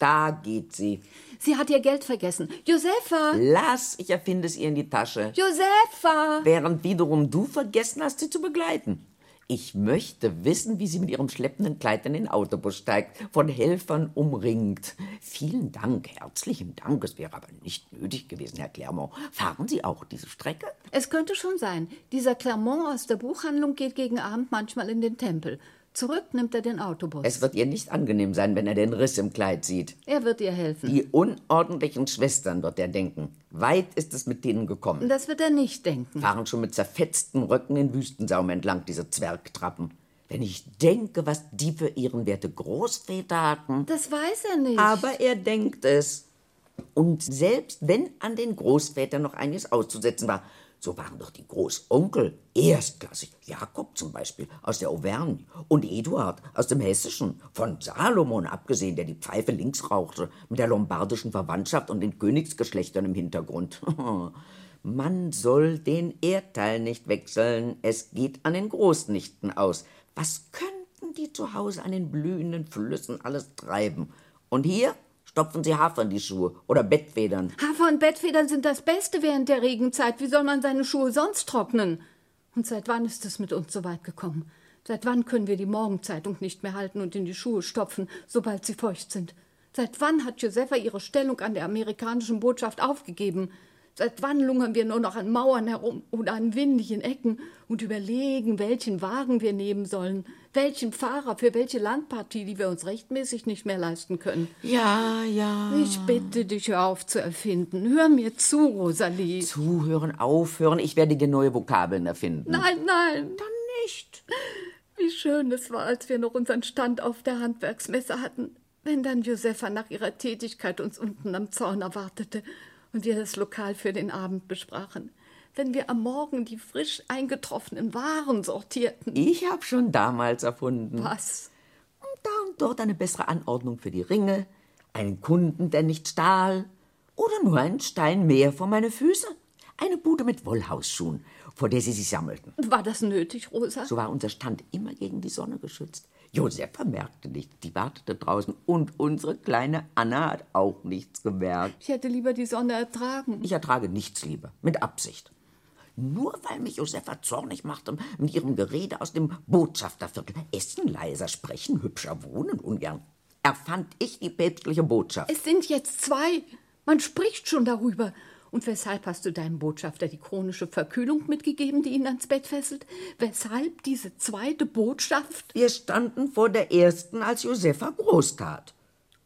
Da 0.00 0.32
geht 0.32 0.72
sie. 0.72 1.00
Sie 1.38 1.56
hat 1.56 1.70
ihr 1.70 1.78
Geld 1.78 2.02
vergessen. 2.02 2.52
Josefa! 2.66 3.34
Lass, 3.36 3.96
ich 4.00 4.10
erfinde 4.10 4.46
es 4.48 4.56
ihr 4.56 4.66
in 4.66 4.74
die 4.74 4.90
Tasche. 4.90 5.32
Josefa! 5.36 6.40
Während 6.42 6.82
wiederum 6.82 7.30
du 7.30 7.44
vergessen 7.46 8.02
hast, 8.02 8.18
sie 8.18 8.28
zu 8.28 8.42
begleiten. 8.42 9.06
Ich 9.48 9.76
möchte 9.76 10.44
wissen, 10.44 10.80
wie 10.80 10.88
sie 10.88 10.98
mit 10.98 11.08
ihrem 11.08 11.28
schleppenden 11.28 11.78
Kleid 11.78 12.04
in 12.04 12.14
den 12.14 12.26
Autobus 12.26 12.76
steigt, 12.76 13.16
von 13.30 13.46
Helfern 13.46 14.10
umringt. 14.12 14.96
Vielen 15.20 15.70
Dank, 15.70 16.08
herzlichen 16.18 16.74
Dank. 16.74 17.04
Es 17.04 17.16
wäre 17.16 17.32
aber 17.32 17.46
nicht 17.62 17.92
nötig 17.92 18.26
gewesen, 18.26 18.56
Herr 18.56 18.68
Clermont. 18.68 19.12
Fahren 19.30 19.68
Sie 19.68 19.84
auch 19.84 20.04
diese 20.04 20.28
Strecke? 20.28 20.66
Es 20.90 21.10
könnte 21.10 21.36
schon 21.36 21.58
sein. 21.58 21.86
Dieser 22.10 22.34
Clermont 22.34 22.88
aus 22.88 23.06
der 23.06 23.14
Buchhandlung 23.14 23.76
geht 23.76 23.94
gegen 23.94 24.18
Abend 24.18 24.50
manchmal 24.50 24.90
in 24.90 25.00
den 25.00 25.16
Tempel. 25.16 25.60
Zurück 25.96 26.34
nimmt 26.34 26.54
er 26.54 26.60
den 26.60 26.78
Autobus. 26.78 27.22
Es 27.24 27.40
wird 27.40 27.54
ihr 27.54 27.64
nicht 27.64 27.90
angenehm 27.90 28.34
sein, 28.34 28.54
wenn 28.54 28.66
er 28.66 28.74
den 28.74 28.92
Riss 28.92 29.16
im 29.16 29.32
Kleid 29.32 29.64
sieht. 29.64 29.96
er 30.04 30.24
wird 30.24 30.42
ihr 30.42 30.52
helfen. 30.52 30.90
Die 30.90 31.04
unordentlichen 31.04 32.06
Schwestern 32.06 32.62
wird 32.62 32.78
er 32.78 32.88
denken. 32.88 33.34
Weit 33.50 33.86
ist 33.94 34.12
es 34.12 34.26
mit 34.26 34.44
denen 34.44 34.66
gekommen. 34.66 35.08
Das 35.08 35.26
wird 35.26 35.40
er 35.40 35.48
nicht 35.48 35.86
denken. 35.86 36.20
Fahren 36.20 36.44
schon 36.44 36.60
mit 36.60 36.74
zerfetzten 36.74 37.44
Röcken 37.44 37.76
den 37.76 37.94
Wüstensaum 37.94 38.50
entlang, 38.50 38.84
diese 38.84 39.08
Zwergtrappen. 39.08 39.90
Wenn 40.28 40.42
ich 40.42 40.66
denke, 40.82 41.24
was 41.24 41.44
die 41.52 41.72
für 41.72 41.88
ihren 41.88 42.26
werte 42.26 42.50
Großväter 42.50 43.50
hatten. 43.50 43.86
Das 43.86 44.12
weiß 44.12 44.44
er 44.50 44.56
nicht. 44.58 44.78
Aber 44.78 45.18
er 45.18 45.34
denkt 45.34 45.86
es. 45.86 46.26
Und 46.92 47.22
selbst 47.22 47.78
wenn 47.80 48.10
an 48.18 48.36
den 48.36 48.54
Großvätern 48.54 49.22
noch 49.22 49.32
einiges 49.32 49.72
auszusetzen 49.72 50.28
war, 50.28 50.42
so 50.80 50.96
waren 50.96 51.18
doch 51.18 51.30
die 51.30 51.46
Großonkel 51.46 52.38
erstklassig. 52.54 53.32
Jakob 53.44 53.96
zum 53.96 54.12
Beispiel 54.12 54.48
aus 54.62 54.78
der 54.78 54.90
Auvergne 54.90 55.38
und 55.68 55.84
Eduard 55.84 56.42
aus 56.54 56.66
dem 56.68 56.80
Hessischen. 56.80 57.40
Von 57.52 57.80
Salomon 57.80 58.46
abgesehen, 58.46 58.96
der 58.96 59.04
die 59.04 59.14
Pfeife 59.14 59.52
links 59.52 59.90
rauchte, 59.90 60.30
mit 60.48 60.58
der 60.58 60.68
lombardischen 60.68 61.32
Verwandtschaft 61.32 61.90
und 61.90 62.00
den 62.00 62.18
Königsgeschlechtern 62.18 63.04
im 63.04 63.14
Hintergrund. 63.14 63.80
Man 64.82 65.32
soll 65.32 65.80
den 65.80 66.14
Erdteil 66.22 66.78
nicht 66.78 67.08
wechseln. 67.08 67.76
Es 67.82 68.10
geht 68.12 68.38
an 68.44 68.54
den 68.54 68.68
Großnichten 68.68 69.56
aus. 69.56 69.84
Was 70.14 70.52
könnten 70.52 71.14
die 71.14 71.32
zu 71.32 71.54
Hause 71.54 71.82
an 71.82 71.90
den 71.90 72.12
blühenden 72.12 72.66
Flüssen 72.66 73.20
alles 73.20 73.56
treiben? 73.56 74.12
Und 74.48 74.64
hier 74.64 74.94
stopfen 75.36 75.62
sie 75.62 75.74
Hafer 75.74 76.00
in 76.00 76.08
die 76.08 76.18
Schuhe 76.18 76.54
oder 76.66 76.82
Bettfedern. 76.82 77.52
Hafer 77.60 77.88
und 77.88 78.00
Bettfedern 78.00 78.48
sind 78.48 78.64
das 78.64 78.80
Beste 78.80 79.20
während 79.20 79.50
der 79.50 79.60
Regenzeit. 79.60 80.18
Wie 80.18 80.28
soll 80.28 80.44
man 80.44 80.62
seine 80.62 80.82
Schuhe 80.82 81.12
sonst 81.12 81.46
trocknen? 81.46 82.00
Und 82.54 82.66
seit 82.66 82.88
wann 82.88 83.04
ist 83.04 83.26
es 83.26 83.38
mit 83.38 83.52
uns 83.52 83.70
so 83.70 83.84
weit 83.84 84.02
gekommen? 84.02 84.50
Seit 84.88 85.04
wann 85.04 85.26
können 85.26 85.46
wir 85.46 85.58
die 85.58 85.66
Morgenzeitung 85.66 86.38
nicht 86.40 86.62
mehr 86.62 86.72
halten 86.72 87.02
und 87.02 87.14
in 87.14 87.26
die 87.26 87.34
Schuhe 87.34 87.60
stopfen, 87.60 88.08
sobald 88.26 88.64
sie 88.64 88.72
feucht 88.72 89.12
sind? 89.12 89.34
Seit 89.74 90.00
wann 90.00 90.24
hat 90.24 90.40
Josefa 90.40 90.76
ihre 90.76 91.00
Stellung 91.00 91.38
an 91.40 91.52
der 91.52 91.66
amerikanischen 91.66 92.40
Botschaft 92.40 92.80
aufgegeben? 92.80 93.50
Seit 93.98 94.20
wann 94.20 94.40
lungern 94.40 94.74
wir 94.74 94.84
nur 94.84 95.00
noch 95.00 95.16
an 95.16 95.30
Mauern 95.30 95.66
herum 95.68 96.02
oder 96.10 96.34
an 96.34 96.54
windigen 96.54 97.00
Ecken 97.00 97.40
und 97.66 97.80
überlegen, 97.80 98.58
welchen 98.58 99.00
Wagen 99.00 99.40
wir 99.40 99.54
nehmen 99.54 99.86
sollen, 99.86 100.26
welchen 100.52 100.92
Fahrer 100.92 101.38
für 101.38 101.54
welche 101.54 101.78
Landpartie, 101.78 102.44
die 102.44 102.58
wir 102.58 102.68
uns 102.68 102.84
rechtmäßig 102.84 103.46
nicht 103.46 103.64
mehr 103.64 103.78
leisten 103.78 104.18
können? 104.18 104.48
Ja, 104.60 105.22
ja. 105.24 105.72
Ich 105.82 105.98
bitte 106.00 106.44
dich, 106.44 106.68
hör 106.68 106.84
auf 106.84 107.06
zu 107.06 107.22
erfinden. 107.22 107.88
Hör 107.88 108.10
mir 108.10 108.36
zu, 108.36 108.66
Rosalie. 108.66 109.40
Zuhören, 109.40 110.18
aufhören. 110.18 110.78
Ich 110.78 110.96
werde 110.96 111.16
dir 111.16 111.28
neue 111.28 111.54
Vokabeln 111.54 112.04
erfinden. 112.04 112.50
Nein, 112.50 112.84
nein. 112.84 113.30
Dann 113.38 113.82
nicht. 113.82 114.24
Wie 114.98 115.10
schön 115.10 115.50
es 115.52 115.70
war, 115.70 115.84
als 115.86 116.10
wir 116.10 116.18
noch 116.18 116.34
unseren 116.34 116.62
Stand 116.62 117.02
auf 117.02 117.22
der 117.22 117.40
Handwerksmesse 117.40 118.20
hatten. 118.20 118.56
Wenn 118.84 119.02
dann 119.02 119.22
Josefa 119.22 119.70
nach 119.70 119.88
ihrer 119.88 120.18
Tätigkeit 120.18 120.82
uns 120.82 120.98
unten 120.98 121.34
am 121.34 121.50
Zaun 121.50 121.80
erwartete 121.80 122.42
und 122.96 123.04
wir 123.04 123.14
das 123.14 123.36
Lokal 123.36 123.74
für 123.74 123.92
den 123.92 124.10
Abend 124.10 124.48
besprachen. 124.48 125.10
Wenn 125.54 125.74
wir 125.74 125.90
am 125.90 126.00
Morgen 126.00 126.46
die 126.46 126.56
frisch 126.56 127.02
eingetroffenen 127.08 127.92
Waren 127.92 128.42
sortierten. 128.42 129.14
Ich 129.14 129.44
habe 129.50 129.62
schon 129.62 129.92
damals 129.92 130.44
erfunden. 130.44 131.04
Was? 131.04 131.50
Und 132.00 132.20
da 132.22 132.30
und 132.48 132.62
dort 132.62 132.80
eine 132.80 132.94
bessere 132.94 133.28
Anordnung 133.28 133.78
für 133.78 133.90
die 133.90 134.00
Ringe, 134.00 134.46
einen 134.94 135.20
Kunden, 135.20 135.68
der 135.68 135.82
nicht 135.82 136.08
stahl, 136.08 136.64
oder 137.16 137.34
nur 137.44 137.58
einen 137.58 137.80
Stein 137.80 138.26
mehr 138.26 138.50
vor 138.50 138.66
meine 138.66 138.90
Füße. 138.90 139.26
Eine 139.76 139.98
Bude 139.98 140.24
mit 140.24 140.46
Wollhausschuhen, 140.46 141.22
vor 141.54 141.68
der 141.68 141.82
sie 141.82 141.92
sich 141.92 142.08
sammelten. 142.08 142.54
War 142.56 142.82
das 142.82 143.02
nötig, 143.02 143.52
Rosa? 143.52 143.84
So 143.84 143.96
war 143.96 144.08
unser 144.08 144.30
Stand 144.30 144.64
immer 144.72 144.94
gegen 144.94 145.20
die 145.20 145.28
Sonne 145.28 145.58
geschützt. 145.58 146.08
Josef 146.36 146.68
merkte 146.84 147.30
nicht, 147.30 147.64
die 147.64 147.74
wartete 147.74 148.14
draußen 148.14 148.54
und 148.66 148.92
unsere 149.00 149.38
kleine 149.38 149.86
Anna 149.94 150.32
hat 150.32 150.44
auch 150.52 150.84
nichts 150.84 151.22
gemerkt. 151.22 151.76
Ich 151.80 151.88
hätte 151.88 152.08
lieber 152.08 152.34
die 152.34 152.44
Sonne 152.44 152.74
ertragen. 152.74 153.40
Ich 153.42 153.52
ertrage 153.52 153.88
nichts 153.88 154.22
lieber, 154.22 154.52
mit 154.60 154.82
Absicht. 154.82 155.32
Nur 155.96 156.38
weil 156.42 156.60
mich 156.60 156.76
Josefa 156.76 157.22
zornig 157.22 157.64
machte 157.64 157.96
mit 158.18 158.34
ihrem 158.34 158.54
Gerede 158.54 159.00
aus 159.00 159.14
dem 159.14 159.32
Botschafterviertel. 159.46 160.36
Essen 160.52 160.88
leiser, 160.88 161.28
sprechen 161.28 161.82
hübscher, 161.82 162.22
wohnen 162.22 162.60
ungern. 162.60 163.02
Erfand 163.42 163.96
ich 163.98 164.18
die 164.18 164.28
päpstliche 164.28 164.82
Botschaft. 164.82 165.30
Es 165.30 165.42
sind 165.42 165.66
jetzt 165.70 166.02
zwei. 166.02 166.42
Man 166.84 167.00
spricht 167.00 167.48
schon 167.48 167.64
darüber. 167.64 168.12
Und 168.50 168.66
weshalb 168.66 169.06
hast 169.06 169.24
du 169.24 169.32
deinem 169.32 169.58
Botschafter 169.58 170.08
die 170.08 170.18
chronische 170.18 170.66
Verkühlung 170.66 171.24
mitgegeben, 171.26 171.82
die 171.82 171.90
ihn 171.90 172.06
ans 172.06 172.26
Bett 172.26 172.46
fesselt? 172.46 172.86
Weshalb 173.18 173.82
diese 173.82 174.16
zweite 174.16 174.66
Botschaft? 174.66 175.54
Wir 175.54 175.68
standen 175.68 176.28
vor 176.28 176.48
der 176.48 176.72
ersten, 176.72 177.22
als 177.22 177.42
Josefa 177.42 177.90
groß 177.90 178.36
tat. 178.36 178.74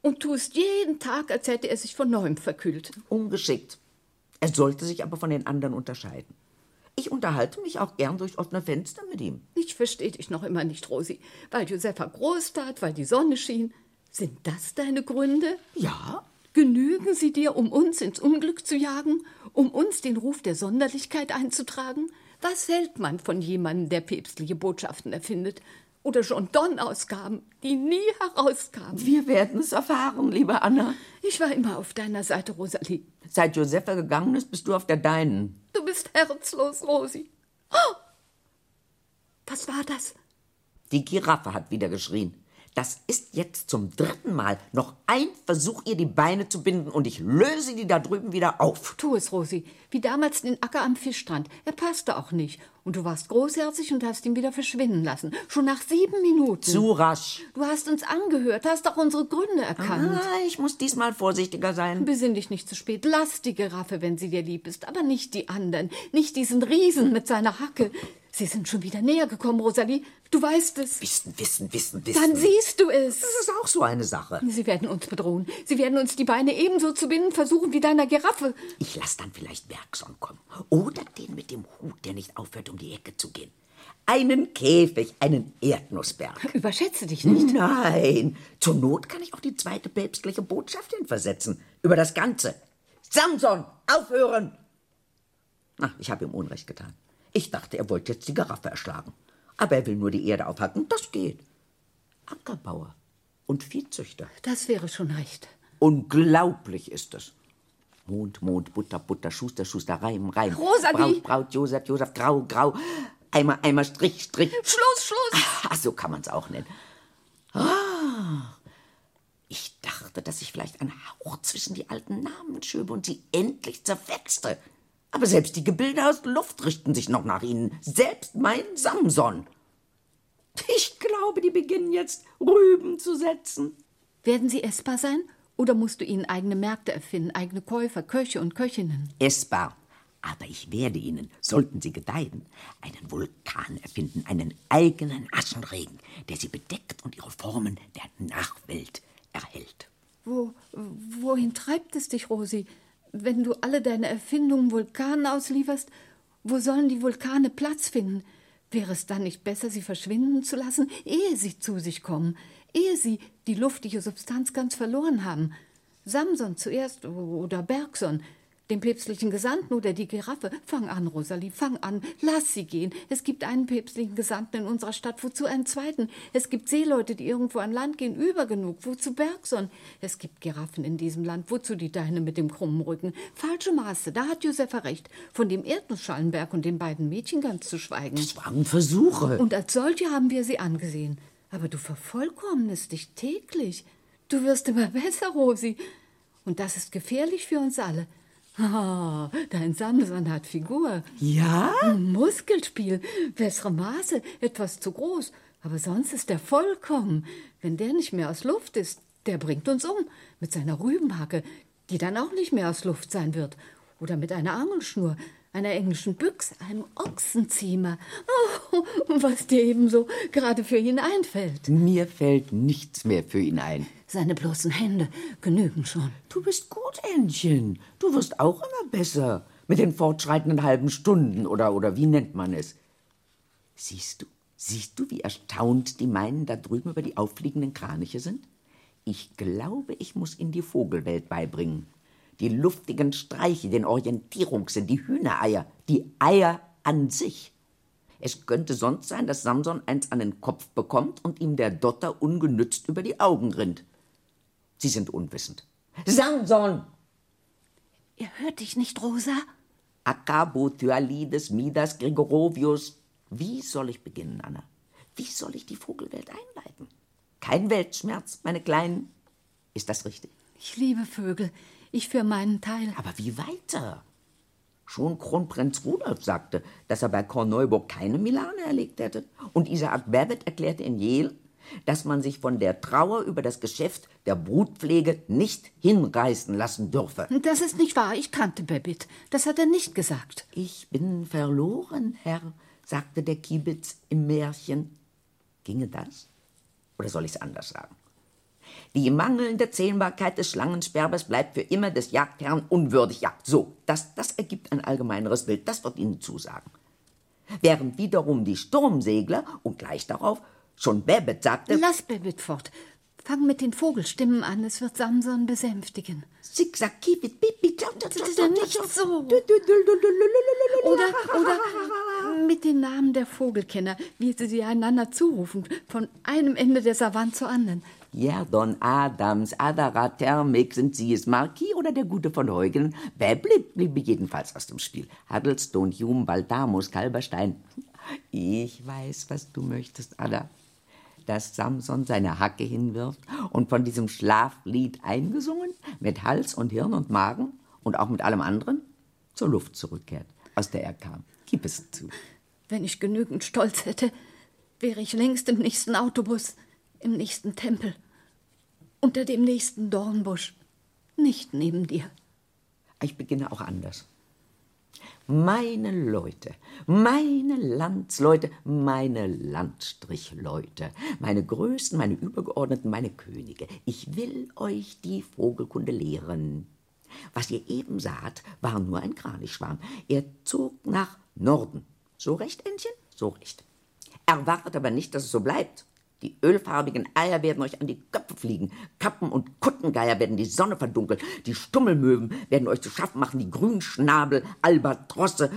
Und 0.02 0.20
tust 0.20 0.56
jeden 0.56 0.98
Tag, 0.98 1.30
als 1.30 1.46
hätte 1.48 1.68
er 1.68 1.76
sich 1.76 1.94
von 1.94 2.08
neuem 2.08 2.36
verkühlt. 2.36 2.92
Ungeschickt. 3.08 3.78
Er 4.40 4.48
sollte 4.48 4.86
sich 4.86 5.02
aber 5.02 5.18
von 5.18 5.30
den 5.30 5.46
anderen 5.46 5.74
unterscheiden. 5.74 6.34
Ich 6.96 7.12
unterhalte 7.12 7.60
mich 7.60 7.78
auch 7.78 7.96
gern 7.96 8.18
durch 8.18 8.38
offene 8.38 8.62
Fenster 8.62 9.02
mit 9.10 9.20
ihm. 9.20 9.42
Ich 9.54 9.74
verstehe 9.74 10.10
dich 10.10 10.30
noch 10.30 10.42
immer 10.42 10.64
nicht, 10.64 10.88
Rosi. 10.90 11.20
Weil 11.50 11.68
Josefa 11.68 12.06
groß 12.06 12.54
tat, 12.54 12.82
weil 12.82 12.92
die 12.92 13.04
Sonne 13.04 13.36
schien. 13.36 13.72
Sind 14.10 14.38
das 14.42 14.74
deine 14.74 15.02
Gründe? 15.02 15.56
Ja, 15.74 16.24
Genügen 16.52 17.14
sie 17.14 17.32
dir, 17.32 17.56
um 17.56 17.70
uns 17.70 18.00
ins 18.00 18.18
Unglück 18.18 18.66
zu 18.66 18.76
jagen, 18.76 19.24
um 19.52 19.70
uns 19.70 20.00
den 20.00 20.16
Ruf 20.16 20.42
der 20.42 20.56
Sonderlichkeit 20.56 21.32
einzutragen? 21.32 22.10
Was 22.40 22.68
hält 22.68 22.98
man 22.98 23.18
von 23.18 23.40
jemandem, 23.40 23.88
der 23.88 24.00
päpstliche 24.00 24.56
Botschaften 24.56 25.12
erfindet? 25.12 25.60
Oder 26.02 26.22
John 26.22 26.48
Donne-Ausgaben, 26.50 27.42
die 27.62 27.76
nie 27.76 28.00
herauskamen? 28.18 29.04
wir 29.04 29.26
werden 29.26 29.60
es 29.60 29.72
erfahren, 29.72 30.32
liebe 30.32 30.62
Anna. 30.62 30.94
Ich 31.22 31.38
war 31.40 31.52
immer 31.52 31.76
auf 31.76 31.92
deiner 31.92 32.24
Seite, 32.24 32.52
Rosalie. 32.52 33.02
Seit 33.28 33.56
Josefa 33.56 33.94
gegangen 33.94 34.34
ist, 34.34 34.50
bist 34.50 34.66
du 34.66 34.74
auf 34.74 34.86
der 34.86 34.96
deinen. 34.96 35.60
Du 35.74 35.84
bist 35.84 36.10
herzlos, 36.14 36.82
Rosi. 36.82 37.30
Oh! 37.70 37.94
Was 39.46 39.68
war 39.68 39.84
das? 39.84 40.14
Die 40.90 41.04
Giraffe 41.04 41.52
hat 41.52 41.70
wieder 41.70 41.88
geschrien. 41.90 42.39
Das 42.74 43.00
ist 43.08 43.34
jetzt 43.34 43.68
zum 43.68 43.90
dritten 43.96 44.34
Mal 44.34 44.56
noch 44.72 44.94
ein 45.06 45.26
Versuch, 45.44 45.82
ihr 45.86 45.96
die 45.96 46.06
Beine 46.06 46.48
zu 46.48 46.62
binden 46.62 46.88
und 46.88 47.06
ich 47.06 47.18
löse 47.18 47.74
die 47.74 47.86
da 47.86 47.98
drüben 47.98 48.32
wieder 48.32 48.60
auf. 48.60 48.94
Tu 48.96 49.16
es, 49.16 49.32
Rosi. 49.32 49.64
Wie 49.90 50.00
damals 50.00 50.42
den 50.42 50.62
Acker 50.62 50.82
am 50.82 50.94
Fischstrand. 50.94 51.48
Er 51.64 51.72
passte 51.72 52.16
auch 52.16 52.30
nicht. 52.30 52.60
Und 52.84 52.96
du 52.96 53.04
warst 53.04 53.28
großherzig 53.28 53.92
und 53.92 54.04
hast 54.04 54.24
ihn 54.24 54.36
wieder 54.36 54.52
verschwinden 54.52 55.02
lassen. 55.02 55.34
Schon 55.48 55.64
nach 55.64 55.82
sieben 55.82 56.22
Minuten. 56.22 56.62
Zu 56.62 56.92
rasch. 56.92 57.42
Du 57.54 57.62
hast 57.62 57.88
uns 57.88 58.02
angehört, 58.04 58.64
hast 58.64 58.88
auch 58.88 58.96
unsere 58.96 59.26
Gründe 59.26 59.62
erkannt. 59.62 60.14
Ah, 60.14 60.46
ich 60.46 60.58
muss 60.58 60.78
diesmal 60.78 61.12
vorsichtiger 61.12 61.74
sein. 61.74 62.04
Besinn 62.04 62.34
dich 62.34 62.50
nicht 62.50 62.68
zu 62.68 62.76
spät. 62.76 63.04
Lass 63.04 63.42
die 63.42 63.54
Giraffe, 63.54 64.00
wenn 64.00 64.16
sie 64.16 64.30
dir 64.30 64.42
lieb 64.42 64.66
ist, 64.66 64.88
aber 64.88 65.02
nicht 65.02 65.34
die 65.34 65.48
anderen. 65.48 65.90
Nicht 66.12 66.36
diesen 66.36 66.62
Riesen 66.62 67.12
mit 67.12 67.26
seiner 67.26 67.58
Hacke. 67.58 67.90
Sie 68.40 68.46
sind 68.46 68.68
schon 68.68 68.82
wieder 68.82 69.02
näher 69.02 69.26
gekommen, 69.26 69.60
Rosalie. 69.60 70.02
Du 70.30 70.40
weißt 70.40 70.78
es. 70.78 71.02
Wissen, 71.02 71.34
wissen, 71.36 71.70
wissen, 71.74 72.06
wissen. 72.06 72.22
Dann 72.22 72.34
siehst 72.34 72.80
du 72.80 72.88
es. 72.88 73.20
Das 73.20 73.28
ist 73.38 73.50
auch 73.60 73.66
so 73.66 73.82
eine 73.82 74.02
Sache. 74.02 74.40
Sie 74.48 74.66
werden 74.66 74.88
uns 74.88 75.06
bedrohen. 75.08 75.46
Sie 75.66 75.76
werden 75.76 75.98
uns 75.98 76.16
die 76.16 76.24
Beine 76.24 76.56
ebenso 76.56 76.92
zu 76.92 77.06
binden 77.06 77.32
versuchen 77.32 77.74
wie 77.74 77.80
deiner 77.80 78.06
Giraffe. 78.06 78.54
Ich 78.78 78.96
lass 78.96 79.18
dann 79.18 79.30
vielleicht 79.30 79.68
Bergson 79.68 80.16
kommen. 80.20 80.38
Oder 80.70 81.02
den 81.18 81.34
mit 81.34 81.50
dem 81.50 81.66
Hut, 81.82 82.02
der 82.06 82.14
nicht 82.14 82.34
aufhört, 82.38 82.70
um 82.70 82.78
die 82.78 82.94
Ecke 82.94 83.14
zu 83.14 83.28
gehen. 83.28 83.50
Einen 84.06 84.54
Käfig, 84.54 85.12
einen 85.20 85.52
Erdnussberg. 85.60 86.54
Überschätze 86.54 87.04
dich 87.06 87.26
nicht. 87.26 87.52
Nein, 87.52 88.38
zur 88.58 88.74
Not 88.74 89.10
kann 89.10 89.20
ich 89.20 89.34
auch 89.34 89.40
die 89.40 89.54
zweite 89.54 89.90
päpstliche 89.90 90.40
Botschaft 90.40 90.94
hinversetzen. 90.96 91.60
Über 91.82 91.94
das 91.94 92.14
Ganze. 92.14 92.54
Samson, 93.10 93.66
aufhören! 93.86 94.56
Ach, 95.78 95.92
ich 95.98 96.10
habe 96.10 96.24
ihm 96.24 96.30
Unrecht 96.30 96.66
getan. 96.66 96.94
Ich 97.32 97.50
dachte, 97.50 97.78
er 97.78 97.88
wollte 97.90 98.12
jetzt 98.12 98.28
die 98.28 98.34
Giraffe 98.34 98.68
erschlagen. 98.68 99.12
Aber 99.56 99.76
er 99.76 99.86
will 99.86 99.96
nur 99.96 100.10
die 100.10 100.26
Erde 100.26 100.46
aufhacken. 100.46 100.88
Das 100.88 101.12
geht. 101.12 101.40
Ackerbauer 102.26 102.94
und 103.46 103.64
Viehzüchter. 103.64 104.28
Das 104.42 104.68
wäre 104.68 104.88
schon 104.88 105.10
recht. 105.10 105.48
Unglaublich 105.78 106.90
ist 106.90 107.14
es. 107.14 107.32
Mond, 108.06 108.42
Mond, 108.42 108.74
Butter, 108.74 108.98
Butter, 108.98 109.30
Schuster, 109.30 109.64
Schuster, 109.64 109.94
Reim, 109.94 110.30
Reim. 110.30 110.54
Rosalie! 110.54 111.20
Braut, 111.20 111.22
Braut, 111.22 111.54
Josef, 111.54 111.86
Josef, 111.86 112.12
Grau, 112.14 112.44
Grau. 112.46 112.74
Eimer, 113.30 113.58
Eimer, 113.62 113.84
Strich, 113.84 114.22
Strich. 114.24 114.50
Schluss, 114.50 115.04
Schluss! 115.04 115.44
Ach, 115.68 115.76
so 115.76 115.92
kann 115.92 116.10
man's 116.10 116.28
auch 116.28 116.50
nennen. 116.50 116.66
Ah, 117.52 118.56
ich 119.48 119.76
dachte, 119.82 120.22
dass 120.22 120.42
ich 120.42 120.52
vielleicht 120.52 120.80
ein 120.80 120.92
Hauch 120.92 121.40
zwischen 121.42 121.74
die 121.74 121.88
alten 121.90 122.22
Namen 122.22 122.62
schöbe 122.62 122.92
und 122.92 123.06
sie 123.06 123.22
endlich 123.32 123.84
zerfetzte. 123.84 124.58
Aber 125.10 125.26
selbst 125.26 125.56
die 125.56 125.64
Gebilde 125.64 126.08
aus 126.08 126.22
der 126.22 126.32
Luft 126.32 126.64
richten 126.64 126.94
sich 126.94 127.08
noch 127.08 127.24
nach 127.24 127.42
ihnen. 127.42 127.72
Selbst 127.80 128.34
mein 128.34 128.64
Samson. 128.74 129.46
Ich 130.76 130.98
glaube, 130.98 131.40
die 131.40 131.50
beginnen 131.50 131.92
jetzt 131.92 132.24
Rüben 132.40 132.98
zu 132.98 133.16
setzen. 133.16 133.76
Werden 134.24 134.48
sie 134.48 134.62
essbar 134.62 134.98
sein? 134.98 135.22
Oder 135.56 135.74
musst 135.74 136.00
du 136.00 136.04
ihnen 136.04 136.24
eigene 136.24 136.56
Märkte 136.56 136.92
erfinden, 136.92 137.32
eigene 137.32 137.60
Käufer, 137.60 138.02
Köche 138.02 138.40
und 138.40 138.54
Köchinnen? 138.54 139.10
Essbar. 139.18 139.76
Aber 140.22 140.44
ich 140.46 140.70
werde 140.70 140.98
ihnen, 140.98 141.30
sollten 141.40 141.80
sie 141.80 141.92
gedeihen, 141.92 142.46
einen 142.82 143.10
Vulkan 143.10 143.78
erfinden, 143.82 144.24
einen 144.26 144.54
eigenen 144.68 145.28
Aschenregen, 145.32 145.98
der 146.28 146.36
sie 146.36 146.48
bedeckt 146.48 147.04
und 147.04 147.16
ihre 147.16 147.30
Formen 147.30 147.78
der 147.96 148.26
Nachwelt 148.26 149.02
erhält. 149.32 149.88
Wo, 150.24 150.52
wohin 150.72 151.54
treibt 151.54 151.96
es 151.96 152.08
dich, 152.08 152.28
Rosi? 152.28 152.66
Wenn 153.12 153.42
du 153.42 153.54
alle 153.60 153.82
deine 153.82 154.08
Erfindungen 154.08 154.70
Vulkanen 154.70 155.26
auslieferst, 155.26 155.90
wo 156.44 156.58
sollen 156.58 156.88
die 156.88 157.02
Vulkane 157.02 157.50
Platz 157.50 157.88
finden? 157.88 158.22
Wäre 158.70 158.92
es 158.92 159.06
dann 159.06 159.24
nicht 159.24 159.42
besser, 159.42 159.68
sie 159.68 159.82
verschwinden 159.82 160.44
zu 160.44 160.56
lassen, 160.56 160.90
ehe 161.04 161.36
sie 161.36 161.58
zu 161.58 161.80
sich 161.80 162.02
kommen, 162.02 162.36
ehe 162.72 162.96
sie 162.96 163.18
die 163.46 163.54
luftige 163.54 164.00
Substanz 164.00 164.52
ganz 164.52 164.76
verloren 164.76 165.24
haben? 165.24 165.52
Samson 166.04 166.56
zuerst 166.56 167.04
oder 167.04 167.62
Bergson, 167.62 168.22
den 168.70 168.80
päpstlichen 168.80 169.30
Gesandten 169.30 169.74
oder 169.74 169.92
die 169.92 170.06
Giraffe. 170.06 170.50
Fang 170.64 170.88
an, 170.88 171.06
Rosalie, 171.06 171.50
fang 171.50 171.76
an. 171.78 172.02
Lass 172.20 172.54
sie 172.54 172.64
gehen. 172.64 172.92
Es 173.08 173.24
gibt 173.24 173.44
einen 173.44 173.66
päpstlichen 173.66 174.14
Gesandten 174.14 174.58
in 174.58 174.66
unserer 174.66 174.92
Stadt, 174.92 175.22
wozu 175.22 175.46
einen 175.46 175.66
zweiten? 175.66 176.08
Es 176.32 176.48
gibt 176.48 176.68
Seeleute, 176.68 177.14
die 177.14 177.26
irgendwo 177.26 177.58
an 177.58 177.72
Land 177.72 177.98
gehen, 177.98 178.16
über 178.16 178.46
genug. 178.46 178.78
Wozu 178.82 179.14
Bergson? 179.14 179.70
Es 180.00 180.18
gibt 180.18 180.40
Giraffen 180.40 180.84
in 180.84 180.96
diesem 180.96 181.24
Land, 181.24 181.50
wozu 181.50 181.74
die 181.74 181.92
Deine 181.92 182.20
mit 182.20 182.36
dem 182.36 182.50
krummen 182.50 182.80
Rücken? 182.80 183.12
Falsche 183.34 183.72
Maße, 183.72 184.12
da 184.12 184.26
hat 184.26 184.44
Josefa 184.44 184.78
recht. 184.78 185.10
Von 185.32 185.48
dem 185.48 185.64
Erdnussschalenberg 185.64 186.54
und 186.54 186.64
den 186.64 186.78
beiden 186.78 187.08
Mädchen 187.08 187.40
ganz 187.40 187.68
zu 187.68 187.78
schweigen. 187.78 188.16
Das 188.16 188.36
waren 188.36 188.64
Versuche. 188.64 189.38
Und 189.38 189.52
als 189.52 189.72
solche 189.72 190.06
haben 190.06 190.30
wir 190.30 190.44
sie 190.44 190.58
angesehen. 190.58 191.18
Aber 191.50 191.68
du 191.68 191.78
vervollkommnest 191.78 192.92
dich 192.92 193.08
täglich. 193.10 193.84
Du 194.28 194.44
wirst 194.44 194.68
immer 194.68 194.86
besser, 194.90 195.28
Rosi. 195.28 195.76
Und 196.44 196.60
das 196.60 196.76
ist 196.76 196.92
gefährlich 196.92 197.46
für 197.46 197.58
uns 197.58 197.78
alle. 197.78 198.06
Ah, 198.58 199.30
dein 199.50 199.74
Samson 199.74 200.30
hat 200.30 200.46
Figur. 200.46 201.02
Ja? 201.18 201.72
Muskelspiel, 201.96 203.00
bessere 203.34 203.70
Maße, 203.70 204.22
etwas 204.40 204.80
zu 204.80 204.92
groß. 204.92 205.32
Aber 205.62 205.78
sonst 205.78 206.12
ist 206.12 206.30
er 206.30 206.38
vollkommen. 206.38 207.26
Wenn 207.60 207.76
der 207.76 207.92
nicht 207.92 208.12
mehr 208.12 208.30
aus 208.30 208.44
Luft 208.44 208.76
ist, 208.76 209.00
der 209.26 209.38
bringt 209.38 209.68
uns 209.68 209.84
um. 209.84 209.96
Mit 210.40 210.52
seiner 210.52 210.80
Rübenhacke, 210.80 211.42
die 211.90 211.98
dann 211.98 212.16
auch 212.16 212.32
nicht 212.32 212.52
mehr 212.52 212.70
aus 212.70 212.84
Luft 212.84 213.10
sein 213.10 213.34
wird. 213.34 213.56
Oder 214.00 214.16
mit 214.16 214.32
einer 214.32 214.54
Angelschnur, 214.54 215.16
einer 215.52 215.70
englischen 215.70 216.14
Büchse, 216.14 216.54
einem 216.68 216.84
Ochsenziemer. 216.94 217.98
Oh, 218.72 218.84
was 219.20 219.46
dir 219.46 219.62
ebenso 219.62 220.06
gerade 220.30 220.62
für 220.62 220.76
ihn 220.78 220.98
einfällt. 220.98 221.68
Mir 221.68 222.06
fällt 222.06 222.52
nichts 222.52 223.04
mehr 223.04 223.24
für 223.24 223.40
ihn 223.40 223.58
ein. 223.58 223.86
Seine 224.06 224.34
bloßen 224.34 224.70
Hände 224.70 225.08
genügen 225.40 225.84
schon. 225.84 226.10
Du 226.28 226.42
bist 226.42 226.70
gut, 226.70 227.00
Ännchen. 227.16 227.78
Du 227.98 228.14
wirst 228.14 228.38
auch 228.38 228.56
immer 228.56 228.90
besser. 228.90 229.46
Mit 229.66 229.78
den 229.78 229.92
fortschreitenden 229.92 230.62
halben 230.62 230.90
Stunden 230.90 231.46
oder, 231.46 231.72
oder 231.72 231.96
wie 231.96 232.06
nennt 232.06 232.34
man 232.34 232.54
es? 232.54 232.76
Siehst 233.74 234.22
du, 234.22 234.26
siehst 234.56 234.98
du, 234.98 235.08
wie 235.10 235.20
erstaunt 235.20 236.00
die 236.00 236.06
meinen 236.06 236.44
da 236.44 236.56
drüben 236.56 236.90
über 236.90 237.02
die 237.02 237.16
auffliegenden 237.16 237.72
Kraniche 237.72 238.20
sind? 238.20 238.46
Ich 239.04 239.36
glaube, 239.36 239.94
ich 239.94 240.14
muss 240.14 240.34
in 240.34 240.52
die 240.52 240.62
Vogelwelt 240.62 241.28
beibringen. 241.28 241.86
Die 242.40 242.48
luftigen 242.48 243.12
Streiche, 243.12 243.68
den 243.68 243.84
Orientierungssinn, 243.84 244.86
die 244.86 245.06
Hühnereier, 245.06 245.66
die 245.88 246.10
Eier 246.18 246.60
an 246.82 247.10
sich. 247.10 247.52
Es 248.18 248.46
könnte 248.46 248.74
sonst 248.74 249.08
sein, 249.08 249.26
dass 249.26 249.42
Samson 249.42 249.82
eins 249.86 250.12
an 250.12 250.18
den 250.18 250.40
Kopf 250.40 250.68
bekommt 250.68 251.24
und 251.24 251.40
ihm 251.40 251.56
der 251.56 251.70
Dotter 251.70 252.22
ungenützt 252.22 252.88
über 252.88 253.02
die 253.02 253.20
Augen 253.20 253.52
rinnt. 253.52 253.84
Sie 254.78 254.88
sind 254.88 255.10
unwissend. 255.10 255.66
Samson! 256.06 256.84
Er 258.16 258.38
hört 258.38 258.60
dich 258.60 258.76
nicht, 258.76 259.00
Rosa? 259.02 259.36
Akabo, 260.04 260.70
Thyalides, 260.70 261.50
Midas, 261.50 261.98
Gregorovius. 261.98 262.98
Wie 263.30 263.62
soll 263.62 263.90
ich 263.90 264.02
beginnen, 264.02 264.40
Anna? 264.40 264.62
Wie 265.16 265.24
soll 265.24 265.54
ich 265.54 265.66
die 265.66 265.76
Vogelwelt 265.76 266.28
einleiten? 266.28 266.88
Kein 267.40 267.70
Weltschmerz, 267.70 268.40
meine 268.42 268.62
Kleinen. 268.62 269.10
Ist 269.72 269.88
das 269.88 270.04
richtig? 270.04 270.30
Ich 270.58 270.76
liebe 270.76 271.06
Vögel. 271.06 271.50
Ich 271.92 272.08
für 272.08 272.24
meinen 272.24 272.60
Teil. 272.60 272.92
Aber 272.96 273.12
wie 273.16 273.36
weiter? 273.36 274.04
Schon 274.86 275.18
Kronprinz 275.18 275.84
Rudolf 275.84 276.24
sagte, 276.24 276.62
dass 276.88 277.02
er 277.02 277.08
bei 277.08 277.22
Korneuburg 277.22 277.88
keine 277.88 278.18
Milane 278.18 278.62
erlegt 278.66 279.00
hätte. 279.00 279.24
Und 279.52 279.68
Isaac 279.68 280.10
Babbitt 280.10 280.46
erklärte 280.46 280.82
in 280.82 280.98
Yale, 280.98 281.34
dass 281.86 282.04
man 282.04 282.22
sich 282.22 282.38
von 282.38 282.58
der 282.58 282.80
Trauer 282.80 283.20
über 283.22 283.42
das 283.42 283.60
Geschäft 283.60 284.08
der 284.26 284.34
Brutpflege 284.34 285.22
nicht 285.28 285.70
hinreißen 285.80 286.56
lassen 286.56 286.90
dürfe. 286.90 287.28
Das 287.42 287.60
ist 287.60 287.78
nicht 287.78 287.96
wahr. 287.96 288.14
Ich 288.14 288.32
kannte 288.32 288.62
Babbitt. 288.62 289.06
Das 289.30 289.46
hat 289.46 289.58
er 289.58 289.66
nicht 289.66 289.94
gesagt. 289.94 290.46
Ich 290.52 290.88
bin 290.90 291.26
verloren, 291.26 292.16
Herr, 292.22 292.52
sagte 292.84 293.22
der 293.22 293.36
Kiebitz 293.36 293.98
im 294.08 294.26
Märchen. 294.26 294.98
Ginge 295.64 295.88
das? 295.88 296.28
Oder 296.98 297.08
soll 297.08 297.24
ich 297.24 297.32
es 297.32 297.40
anders 297.40 297.68
sagen? 297.68 297.94
Die 298.94 299.10
mangelnde 299.10 299.70
Zählbarkeit 299.70 300.38
des 300.38 300.50
Schlangensperbers 300.50 301.24
bleibt 301.24 301.54
für 301.54 301.60
immer 301.60 301.90
des 301.90 302.10
Jagdherrn 302.10 302.64
unwürdig. 302.68 303.20
Ja, 303.20 303.34
so, 303.42 303.76
das, 303.86 304.14
das 304.14 304.32
ergibt 304.32 304.72
ein 304.72 304.84
allgemeineres 304.84 305.46
Bild, 305.46 305.68
das 305.68 305.84
wird 305.84 305.96
Ihnen 305.96 306.20
zusagen. 306.20 306.70
Während 307.60 307.98
wiederum 307.98 308.44
die 308.44 308.56
Sturmsegler 308.56 309.44
und 309.62 309.78
gleich 309.78 310.06
darauf 310.06 310.40
schon 310.76 311.02
Babbitt 311.02 311.42
sagte... 311.42 311.76
Lass 311.76 312.02
Babbitt 312.02 312.40
fort. 312.40 312.70
Fang 313.22 313.46
mit 313.46 313.60
den 313.60 313.72
Vogelstimmen 313.72 314.42
an, 314.42 314.64
es 314.64 314.80
wird 314.80 314.96
Samson 314.96 315.46
besänftigen. 315.46 316.24
Zigzag, 316.40 317.00
kibit, 317.00 317.40
bibit, 317.40 317.84
Nicht 318.50 318.88
so. 318.88 319.26
Oder, 320.84 321.04
oder 321.38 321.60
mit 322.46 322.64
den 322.64 322.80
Namen 322.80 323.12
der 323.12 323.26
Vogelkenner, 323.26 323.96
wie 324.18 324.32
sie 324.32 324.46
sie 324.46 324.62
einander 324.64 325.10
zurufen, 325.10 325.68
von 325.86 326.08
einem 326.22 326.56
Ende 326.56 326.80
der 326.82 326.94
Savanne 326.94 327.32
zur 327.32 327.48
anderen. 327.48 327.82
Jerdon, 328.12 328.76
Adams, 328.80 329.58
Adara, 329.58 330.08
Thermik, 330.08 330.74
sind 330.74 330.96
Sie 330.96 331.12
es, 331.12 331.26
Marquis 331.26 331.74
oder 331.76 331.92
der 331.92 332.04
Gute 332.04 332.30
von 332.30 332.50
Heugen? 332.50 332.94
Wer 333.16 333.36
blieb, 333.36 333.74
blieb 333.74 333.96
jedenfalls 333.98 334.56
aus 334.56 334.66
dem 334.66 334.80
Spiel. 334.80 335.06
Huddlestone, 335.32 335.92
Hume, 335.92 336.24
Baldamus, 336.24 336.90
Kalberstein. 336.90 337.62
Ich 338.32 338.84
weiß, 338.84 339.30
was 339.30 339.52
du 339.52 339.62
möchtest, 339.62 340.18
Ada. 340.18 340.48
dass 341.26 341.54
Samson 341.54 342.04
seine 342.04 342.40
Hacke 342.40 342.64
hinwirft 342.64 343.20
und 343.50 343.68
von 343.68 343.84
diesem 343.84 344.08
Schlaflied 344.08 344.98
eingesungen, 345.04 345.70
mit 346.00 346.24
Hals 346.24 346.54
und 346.54 346.72
Hirn 346.72 346.92
und 346.92 347.10
Magen 347.10 347.52
und 347.84 347.96
auch 347.96 348.08
mit 348.08 348.22
allem 348.22 348.40
anderen, 348.40 348.82
zur 349.34 349.48
Luft 349.48 349.76
zurückkehrt, 349.76 350.26
aus 350.56 350.70
der 350.70 350.82
er 350.82 350.94
kam. 350.94 351.22
Gib 351.46 351.64
es 351.64 351.90
zu. 351.92 352.08
Wenn 352.68 352.84
ich 352.84 352.98
genügend 352.98 353.44
Stolz 353.44 353.84
hätte, 353.84 354.12
wäre 354.80 355.00
ich 355.00 355.12
längst 355.12 355.48
im 355.48 355.58
nächsten 355.58 355.94
Autobus, 355.94 356.56
im 357.00 357.16
nächsten 357.16 357.56
Tempel, 357.56 357.94
unter 359.00 359.24
dem 359.24 359.42
nächsten 359.42 359.90
Dornbusch, 359.90 360.54
nicht 361.16 361.54
neben 361.54 361.86
dir. 361.86 362.10
Ich 363.02 363.16
beginne 363.16 363.50
auch 363.50 363.60
anders. 363.60 364.06
Meine 365.26 365.92
Leute, 365.92 366.54
meine 366.86 367.56
Landsleute, 367.56 368.50
meine 368.64 369.26
Landstrichleute, 369.28 370.90
meine 371.20 371.44
Größten, 371.44 371.96
meine 371.96 372.14
Übergeordneten, 372.14 372.90
meine 372.90 373.10
Könige, 373.10 373.68
ich 373.84 374.16
will 374.16 374.48
euch 374.56 375.00
die 375.02 375.22
Vogelkunde 375.22 375.92
lehren. 375.92 376.66
Was 377.32 377.50
ihr 377.50 377.68
eben 377.68 378.00
saht, 378.00 378.42
war 378.60 378.78
nur 378.80 379.00
ein 379.00 379.14
Kranichschwarm. 379.14 379.78
Er 380.08 380.24
zog 380.44 380.84
nach 380.84 381.18
Norden. 381.34 381.86
So 382.18 382.34
recht, 382.34 382.66
Entchen? 382.66 382.92
So 383.14 383.28
recht. 383.28 383.64
Erwartet 384.26 384.76
aber 384.76 384.90
nicht, 384.90 385.14
dass 385.14 385.24
es 385.24 385.30
so 385.30 385.40
bleibt. 385.40 385.86
Die 386.22 386.36
ölfarbigen 386.42 387.08
Eier 387.14 387.42
werden 387.42 387.62
euch 387.62 387.80
an 387.80 387.86
die 387.86 388.02
Köpfe 388.10 388.36
fliegen. 388.36 388.72
Kappen 388.98 389.30
und 389.32 389.60
Kuttengeier 389.60 390.18
werden 390.18 390.36
die 390.36 390.44
Sonne 390.44 390.76
verdunkeln. 390.76 391.20
Die 391.46 391.54
Stummelmöwen 391.54 392.34
werden 392.50 392.68
euch 392.68 392.82
zu 392.82 392.90
schaffen 392.90 393.20
machen. 393.20 393.38
Die 393.38 393.50
Grünschnabel, 393.50 394.44
Albatrosse. 394.60 395.50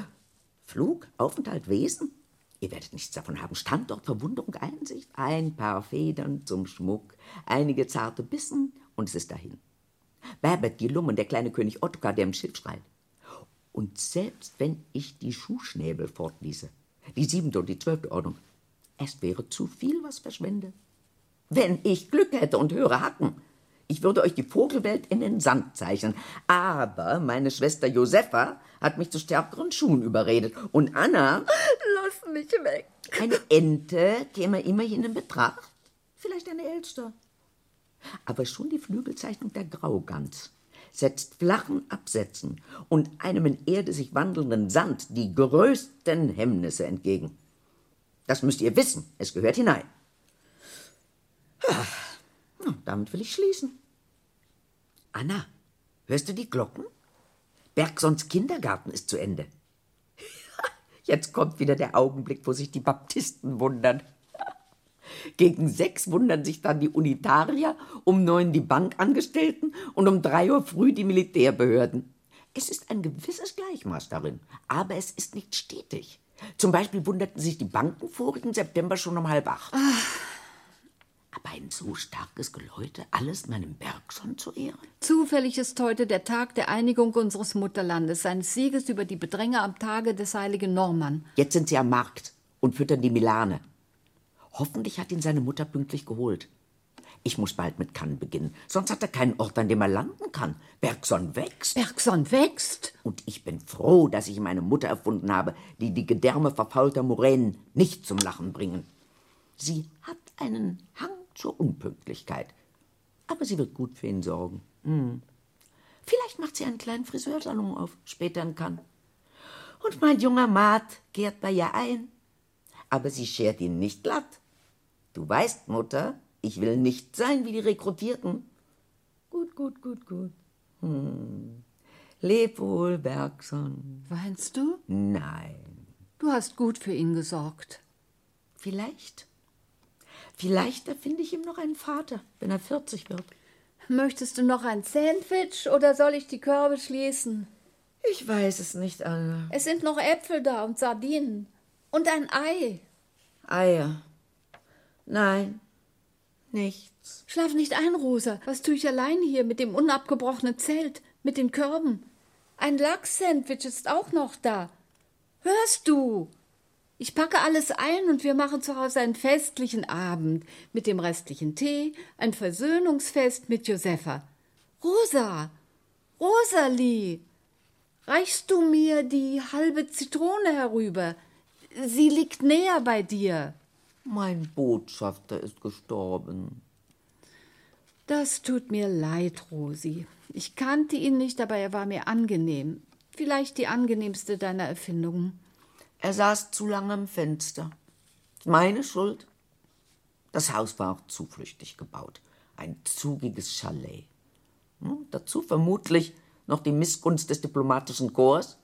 Flug, 0.66 1.08
Aufenthalt, 1.18 1.68
Wesen? 1.68 2.12
Ihr 2.62 2.72
werdet 2.72 2.94
nichts 2.94 3.12
davon 3.12 3.42
haben. 3.42 3.56
Standort, 3.56 4.06
Verwunderung, 4.06 4.56
Einsicht. 4.56 5.10
Ein 5.14 5.56
paar 5.56 5.84
Federn 5.84 6.46
zum 6.46 6.66
Schmuck, 6.66 7.14
einige 7.46 7.88
zarte 7.88 8.24
Bissen 8.24 8.72
und 8.96 9.10
es 9.10 9.16
ist 9.16 9.32
dahin. 9.32 9.58
Berbert, 10.42 10.80
die 10.80 10.88
Lummen, 10.88 11.18
der 11.18 11.26
kleine 11.26 11.52
König 11.52 11.84
Ottokar, 11.84 12.14
der 12.14 12.24
im 12.24 12.34
Schiff 12.34 12.56
schreit. 12.56 12.82
Und 13.74 14.00
selbst 14.00 14.60
wenn 14.60 14.86
ich 14.94 15.18
die 15.18 15.34
Schuhschnäbel 15.34 16.08
fortließe, 16.08 16.70
die 17.18 17.26
siebente 17.26 17.60
und 17.60 17.68
die 17.68 17.80
zwölfte 17.80 18.12
Ordnung, 18.12 18.38
es 18.98 19.22
wäre 19.22 19.50
zu 19.50 19.68
viel, 19.68 20.04
was 20.04 20.20
verschwende. 20.20 20.74
Wenn 21.50 21.80
ich 21.84 22.12
Glück 22.12 22.32
hätte 22.32 22.58
und 22.58 22.74
höre 22.74 23.02
Hacken, 23.02 23.36
ich 23.88 24.02
würde 24.02 24.22
euch 24.22 24.34
die 24.34 24.44
Vogelwelt 24.44 25.08
in 25.08 25.20
den 25.20 25.40
Sand 25.40 25.76
zeichnen. 25.76 26.16
Aber 26.48 27.20
meine 27.20 27.52
Schwester 27.52 27.88
Josefa 27.88 28.60
hat 28.82 28.98
mich 28.98 29.12
zu 29.12 29.20
stärkeren 29.20 29.72
Schuhen 29.72 30.02
überredet. 30.02 30.54
Und 30.72 30.96
Anna. 30.96 31.46
Lass 31.96 32.34
mich 32.34 32.52
weg. 32.52 32.88
Eine 33.20 33.40
Ente 33.50 34.26
käme 34.34 34.62
immerhin 34.62 35.04
in 35.04 35.14
Betracht. 35.14 35.70
Vielleicht 36.16 36.50
eine 36.50 36.64
Elster. 36.64 37.14
Aber 38.26 38.46
schon 38.46 38.70
die 38.70 38.80
Flügelzeichnung 38.80 39.54
der 39.54 39.66
Graugans 39.66 40.52
setzt 40.92 41.36
flachen 41.36 41.84
Absätzen 41.90 42.62
und 42.90 43.10
einem 43.20 43.46
in 43.46 43.58
Erde 43.66 43.94
sich 43.94 44.14
wandelnden 44.14 44.70
Sand 44.70 45.08
die 45.18 45.34
größten 45.34 46.30
Hemmnisse 46.30 46.86
entgegen. 46.86 47.38
Das 48.28 48.44
müsst 48.44 48.62
ihr 48.62 48.76
wissen, 48.76 49.06
es 49.18 49.34
gehört 49.34 49.56
hinein. 49.56 49.84
Ah, 51.68 52.74
damit 52.86 53.12
will 53.14 53.22
ich 53.22 53.34
schließen. 53.34 53.80
Anna, 55.12 55.46
hörst 56.08 56.30
du 56.30 56.34
die 56.34 56.50
Glocken? 56.50 56.86
Bergsons 57.76 58.30
Kindergarten 58.30 58.92
ist 58.92 59.10
zu 59.10 59.18
Ende. 59.18 59.46
Jetzt 61.04 61.34
kommt 61.34 61.60
wieder 61.60 61.76
der 61.76 61.96
Augenblick, 61.96 62.42
wo 62.46 62.54
sich 62.54 62.72
die 62.72 62.80
Baptisten 62.80 63.60
wundern. 63.60 64.02
Gegen 65.38 65.70
sechs 65.70 66.10
wundern 66.10 66.46
sich 66.46 66.62
dann 66.62 66.80
die 66.80 66.90
Unitarier, 66.90 67.76
um 68.04 68.24
neun 68.24 68.54
die 68.54 68.62
Bankangestellten 68.62 69.76
und 69.94 70.08
um 70.08 70.22
drei 70.22 70.52
Uhr 70.52 70.64
früh 70.64 70.94
die 70.94 71.04
Militärbehörden. 71.04 72.14
Es 72.54 72.70
ist 72.70 72.92
ein 72.92 73.02
gewisses 73.02 73.56
Gleichmaß 73.56 74.10
darin, 74.10 74.40
aber 74.68 74.96
es 74.96 75.12
ist 75.12 75.34
nicht 75.34 75.56
stetig. 75.56 76.20
Zum 76.58 76.72
Beispiel 76.72 77.06
wunderten 77.06 77.42
sich 77.42 77.58
die 77.58 77.66
Banken 77.66 78.10
vorigen 78.10 78.54
September 78.54 78.98
schon 78.98 79.18
um 79.18 79.28
halb 79.28 79.48
acht. 79.48 79.74
Aber 81.36 81.50
ein 81.50 81.70
so 81.72 81.96
starkes 81.96 82.54
Geläute, 82.54 83.04
alles 83.12 83.48
meinem 83.48 83.74
Bergson 83.74 84.38
zu 84.38 84.52
ehren? 84.54 84.78
Zufällig 85.00 85.58
ist 85.58 85.80
heute 85.80 86.06
der 86.06 86.24
Tag 86.24 86.56
der 86.56 86.70
Einigung 86.70 87.14
unseres 87.14 87.56
Mutterlandes, 87.56 88.22
seines 88.22 88.54
Sieges 88.54 88.88
über 88.88 89.04
die 89.04 89.16
Bedränger 89.16 89.64
am 89.64 89.78
Tage 89.80 90.14
des 90.14 90.36
heiligen 90.36 90.74
Norman. 90.74 91.26
Jetzt 91.36 91.54
sind 91.54 91.70
sie 91.70 91.78
am 91.78 91.90
Markt 91.90 92.34
und 92.60 92.76
füttern 92.76 93.02
die 93.02 93.10
Milane. 93.10 93.60
Hoffentlich 94.54 95.00
hat 95.00 95.12
ihn 95.12 95.22
seine 95.22 95.42
Mutter 95.42 95.66
pünktlich 95.66 96.06
geholt. 96.06 96.48
Ich 97.26 97.38
muss 97.38 97.54
bald 97.54 97.80
mit 97.80 97.94
Cannes 97.94 98.20
beginnen, 98.20 98.54
sonst 98.68 98.92
hat 98.92 99.02
er 99.02 99.08
keinen 99.08 99.40
Ort, 99.40 99.58
an 99.58 99.70
dem 99.70 99.82
er 99.82 99.88
landen 99.88 100.32
kann. 100.34 100.56
Bergson 100.82 101.36
wächst. 101.38 101.76
Bergson 101.76 102.30
wächst. 102.32 102.94
Und 103.04 103.24
ich 103.26 103.46
bin 103.46 103.62
froh, 103.62 104.10
dass 104.10 104.28
ich 104.28 104.36
ihm 104.36 104.48
eine 104.48 104.62
Mutter 104.62 104.90
erfunden 104.90 105.32
habe, 105.32 105.56
die 105.80 105.94
die 105.94 106.06
Gedärme 106.06 106.52
verfaulter 106.52 107.02
Moränen 107.02 107.58
nicht 107.74 108.06
zum 108.06 108.18
Lachen 108.18 108.52
bringen. 108.52 108.86
Sie 109.56 109.86
hat 110.02 110.18
einen 110.38 110.84
Hang 110.96 111.12
zur 111.34 111.58
Unpünktlichkeit. 111.58 112.48
Aber 113.28 113.46
sie 113.46 113.58
wird 113.58 113.74
gut 113.74 113.98
für 113.98 114.08
ihn 114.08 114.22
sorgen. 114.22 114.62
Hm. 114.84 115.22
Vielleicht 116.06 116.40
macht 116.40 116.58
sie 116.58 116.66
einen 116.66 116.78
kleinen 116.78 117.06
Friseursalon 117.06 117.78
auf, 117.78 117.96
später 118.04 118.42
in 118.42 118.56
Cannes. 118.56 118.82
Und 119.82 120.02
mein 120.02 120.20
junger 120.20 120.48
Maat 120.48 121.02
kehrt 121.14 121.40
bei 121.40 121.52
ihr 121.52 121.74
ein. 121.74 122.10
Aber 122.90 123.10
sie 123.10 123.26
schert 123.26 123.62
ihn 123.62 123.80
nicht 123.80 124.04
glatt. 124.04 124.40
Du 125.14 125.28
weißt, 125.28 125.68
Mutter, 125.70 126.20
ich 126.44 126.60
will 126.60 126.78
nicht 126.78 127.16
sein 127.16 127.46
wie 127.46 127.54
die 127.54 127.60
Rekrutierten. 127.60 128.50
Gut, 129.30 129.56
gut, 129.56 129.82
gut, 129.82 130.06
gut. 130.06 130.32
Hm. 130.82 131.64
Leb 132.20 132.60
wohl, 132.60 132.98
Bergson. 132.98 134.06
Weinst 134.10 134.58
du? 134.58 134.78
Nein. 134.88 135.56
Du 136.20 136.32
hast 136.32 136.56
gut 136.58 136.78
für 136.78 136.94
ihn 136.94 137.16
gesorgt. 137.16 137.80
Vielleicht. 138.58 139.26
Vielleicht 140.36 140.88
erfinde 140.90 141.22
ich 141.22 141.34
ihm 141.34 141.42
noch 141.42 141.58
einen 141.58 141.76
Vater, 141.76 142.22
wenn 142.40 142.52
er 142.52 142.60
40 142.60 143.10
wird. 143.10 143.24
Möchtest 143.88 144.38
du 144.38 144.44
noch 144.44 144.64
ein 144.64 144.84
Sandwich 144.84 145.70
oder 145.70 145.96
soll 145.96 146.14
ich 146.14 146.28
die 146.28 146.40
Körbe 146.40 146.78
schließen? 146.78 147.48
Ich 148.12 148.28
weiß 148.28 148.60
es 148.60 148.74
nicht, 148.74 149.06
Anna. 149.06 149.48
Es 149.50 149.64
sind 149.64 149.82
noch 149.84 149.98
Äpfel 149.98 150.44
da 150.44 150.66
und 150.66 150.78
Sardinen. 150.78 151.48
Und 151.90 152.08
ein 152.10 152.30
Ei. 152.32 152.82
Eier. 153.48 154.02
Nein, 155.06 155.60
nichts. 156.54 157.24
Schlaf 157.28 157.54
nicht 157.54 157.74
ein, 157.78 157.96
Rosa. 157.96 158.40
Was 158.46 158.62
tue 158.62 158.76
ich 158.76 158.88
allein 158.88 159.22
hier 159.22 159.44
mit 159.44 159.60
dem 159.60 159.76
unabgebrochenen 159.76 160.58
Zelt, 160.58 161.02
mit 161.24 161.38
den 161.38 161.52
Körben? 161.52 162.04
Ein 162.58 162.78
Lachs-Sandwich 162.78 163.66
ist 163.66 163.90
auch 163.90 164.12
noch 164.12 164.36
da. 164.36 164.70
Hörst 165.42 165.88
du? 165.88 166.30
Ich 166.98 167.16
packe 167.16 167.40
alles 167.40 167.72
ein 167.72 168.06
und 168.10 168.24
wir 168.24 168.34
machen 168.34 168.62
zu 168.62 168.78
Hause 168.78 169.02
einen 169.02 169.16
festlichen 169.16 169.84
Abend 169.90 170.46
mit 170.72 170.88
dem 170.88 171.00
restlichen 171.00 171.56
Tee, 171.56 171.94
ein 172.18 172.34
Versöhnungsfest 172.34 173.50
mit 173.50 173.68
Josefa. 173.68 174.24
Rosa, 174.82 175.50
Rosalie, 176.20 177.20
reichst 178.08 178.50
du 178.52 178.62
mir 178.62 179.04
die 179.04 179.42
halbe 179.42 179.90
Zitrone 179.90 180.54
herüber? 180.54 181.16
Sie 181.86 182.10
liegt 182.10 182.42
näher 182.42 182.80
bei 182.80 183.02
dir. 183.02 183.54
Mein 184.04 184.52
Botschafter 184.54 185.40
ist 185.40 185.62
gestorben. 185.62 186.62
Das 188.08 188.42
tut 188.42 188.70
mir 188.70 188.90
leid, 188.90 189.46
Rosi. 189.50 190.06
Ich 190.34 190.56
kannte 190.56 190.96
ihn 190.96 191.18
nicht, 191.18 191.40
aber 191.40 191.56
er 191.56 191.72
war 191.72 191.86
mir 191.86 192.08
angenehm. 192.08 192.82
Vielleicht 193.12 193.58
die 193.58 193.68
angenehmste 193.68 194.38
deiner 194.38 194.64
Erfindungen. 194.64 195.40
Er 196.00 196.14
saß 196.14 196.52
zu 196.52 196.68
lange 196.68 196.94
am 196.94 197.08
Fenster. 197.08 197.70
Meine 198.44 198.84
Schuld. 198.84 199.26
Das 200.34 200.54
Haus 200.54 200.78
war 200.80 200.92
auch 200.92 201.08
zuflüchtig 201.08 201.78
gebaut. 201.78 202.20
Ein 202.58 202.76
zugiges 202.84 203.56
Chalet. 203.56 204.06
Hm, 204.82 205.08
dazu 205.12 205.42
vermutlich 205.42 206.14
noch 206.46 206.60
die 206.60 206.72
Missgunst 206.72 207.30
des 207.30 207.40
diplomatischen 207.40 208.12
Korps, 208.12 208.58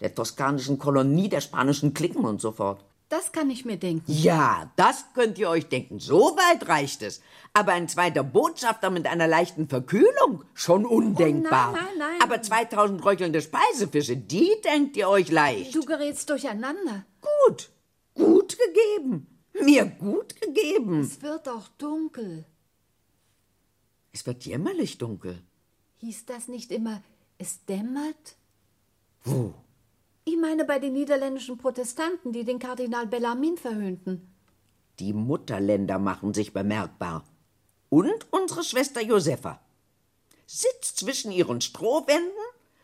der 0.00 0.14
toskanischen 0.14 0.78
Kolonie, 0.78 1.28
der 1.28 1.40
spanischen 1.40 1.94
Klicken 1.94 2.24
und 2.24 2.40
so 2.40 2.50
fort. 2.50 2.84
Das 3.14 3.30
kann 3.30 3.48
ich 3.48 3.64
mir 3.64 3.76
denken. 3.76 4.10
Ja, 4.12 4.72
das 4.74 5.04
könnt 5.14 5.38
ihr 5.38 5.48
euch 5.48 5.68
denken. 5.68 6.00
So 6.00 6.36
weit 6.36 6.68
reicht 6.68 7.00
es. 7.00 7.20
Aber 7.52 7.70
ein 7.70 7.88
zweiter 7.88 8.24
Botschafter 8.24 8.90
mit 8.90 9.06
einer 9.06 9.28
leichten 9.28 9.68
Verkühlung? 9.68 10.42
Schon 10.52 10.84
undenkbar. 10.84 11.70
Oh 11.70 11.76
nein, 11.76 11.84
nein, 11.96 12.08
nein. 12.18 12.22
Aber 12.22 12.42
2000 12.42 13.04
röchelnde 13.04 13.40
Speisefische, 13.40 14.16
die 14.16 14.50
denkt 14.64 14.96
ihr 14.96 15.08
euch 15.08 15.30
leicht. 15.30 15.76
Du 15.76 15.84
gerätst 15.84 16.28
durcheinander. 16.28 17.06
Gut, 17.46 17.70
gut 18.14 18.58
gegeben. 18.58 19.28
Mir 19.62 19.84
gut 19.84 20.40
gegeben. 20.40 21.02
Es 21.02 21.22
wird 21.22 21.48
auch 21.48 21.68
dunkel. 21.78 22.44
Es 24.10 24.26
wird 24.26 24.44
jämmerlich 24.44 24.98
dunkel. 24.98 25.40
Hieß 25.98 26.26
das 26.26 26.48
nicht 26.48 26.72
immer, 26.72 27.00
es 27.38 27.64
dämmert? 27.64 28.34
Wo? 29.22 29.54
Ich 30.26 30.38
meine 30.38 30.64
bei 30.64 30.78
den 30.78 30.94
niederländischen 30.94 31.58
Protestanten, 31.58 32.32
die 32.32 32.44
den 32.44 32.58
Kardinal 32.58 33.06
Bellarmin 33.06 33.58
verhöhnten. 33.58 34.34
Die 34.98 35.12
Mutterländer 35.12 35.98
machen 35.98 36.32
sich 36.32 36.54
bemerkbar. 36.54 37.24
Und 37.90 38.26
unsere 38.30 38.64
Schwester 38.64 39.02
Josefa 39.02 39.60
sitzt 40.46 40.98
zwischen 40.98 41.30
ihren 41.30 41.60
Strohwänden, 41.60 42.30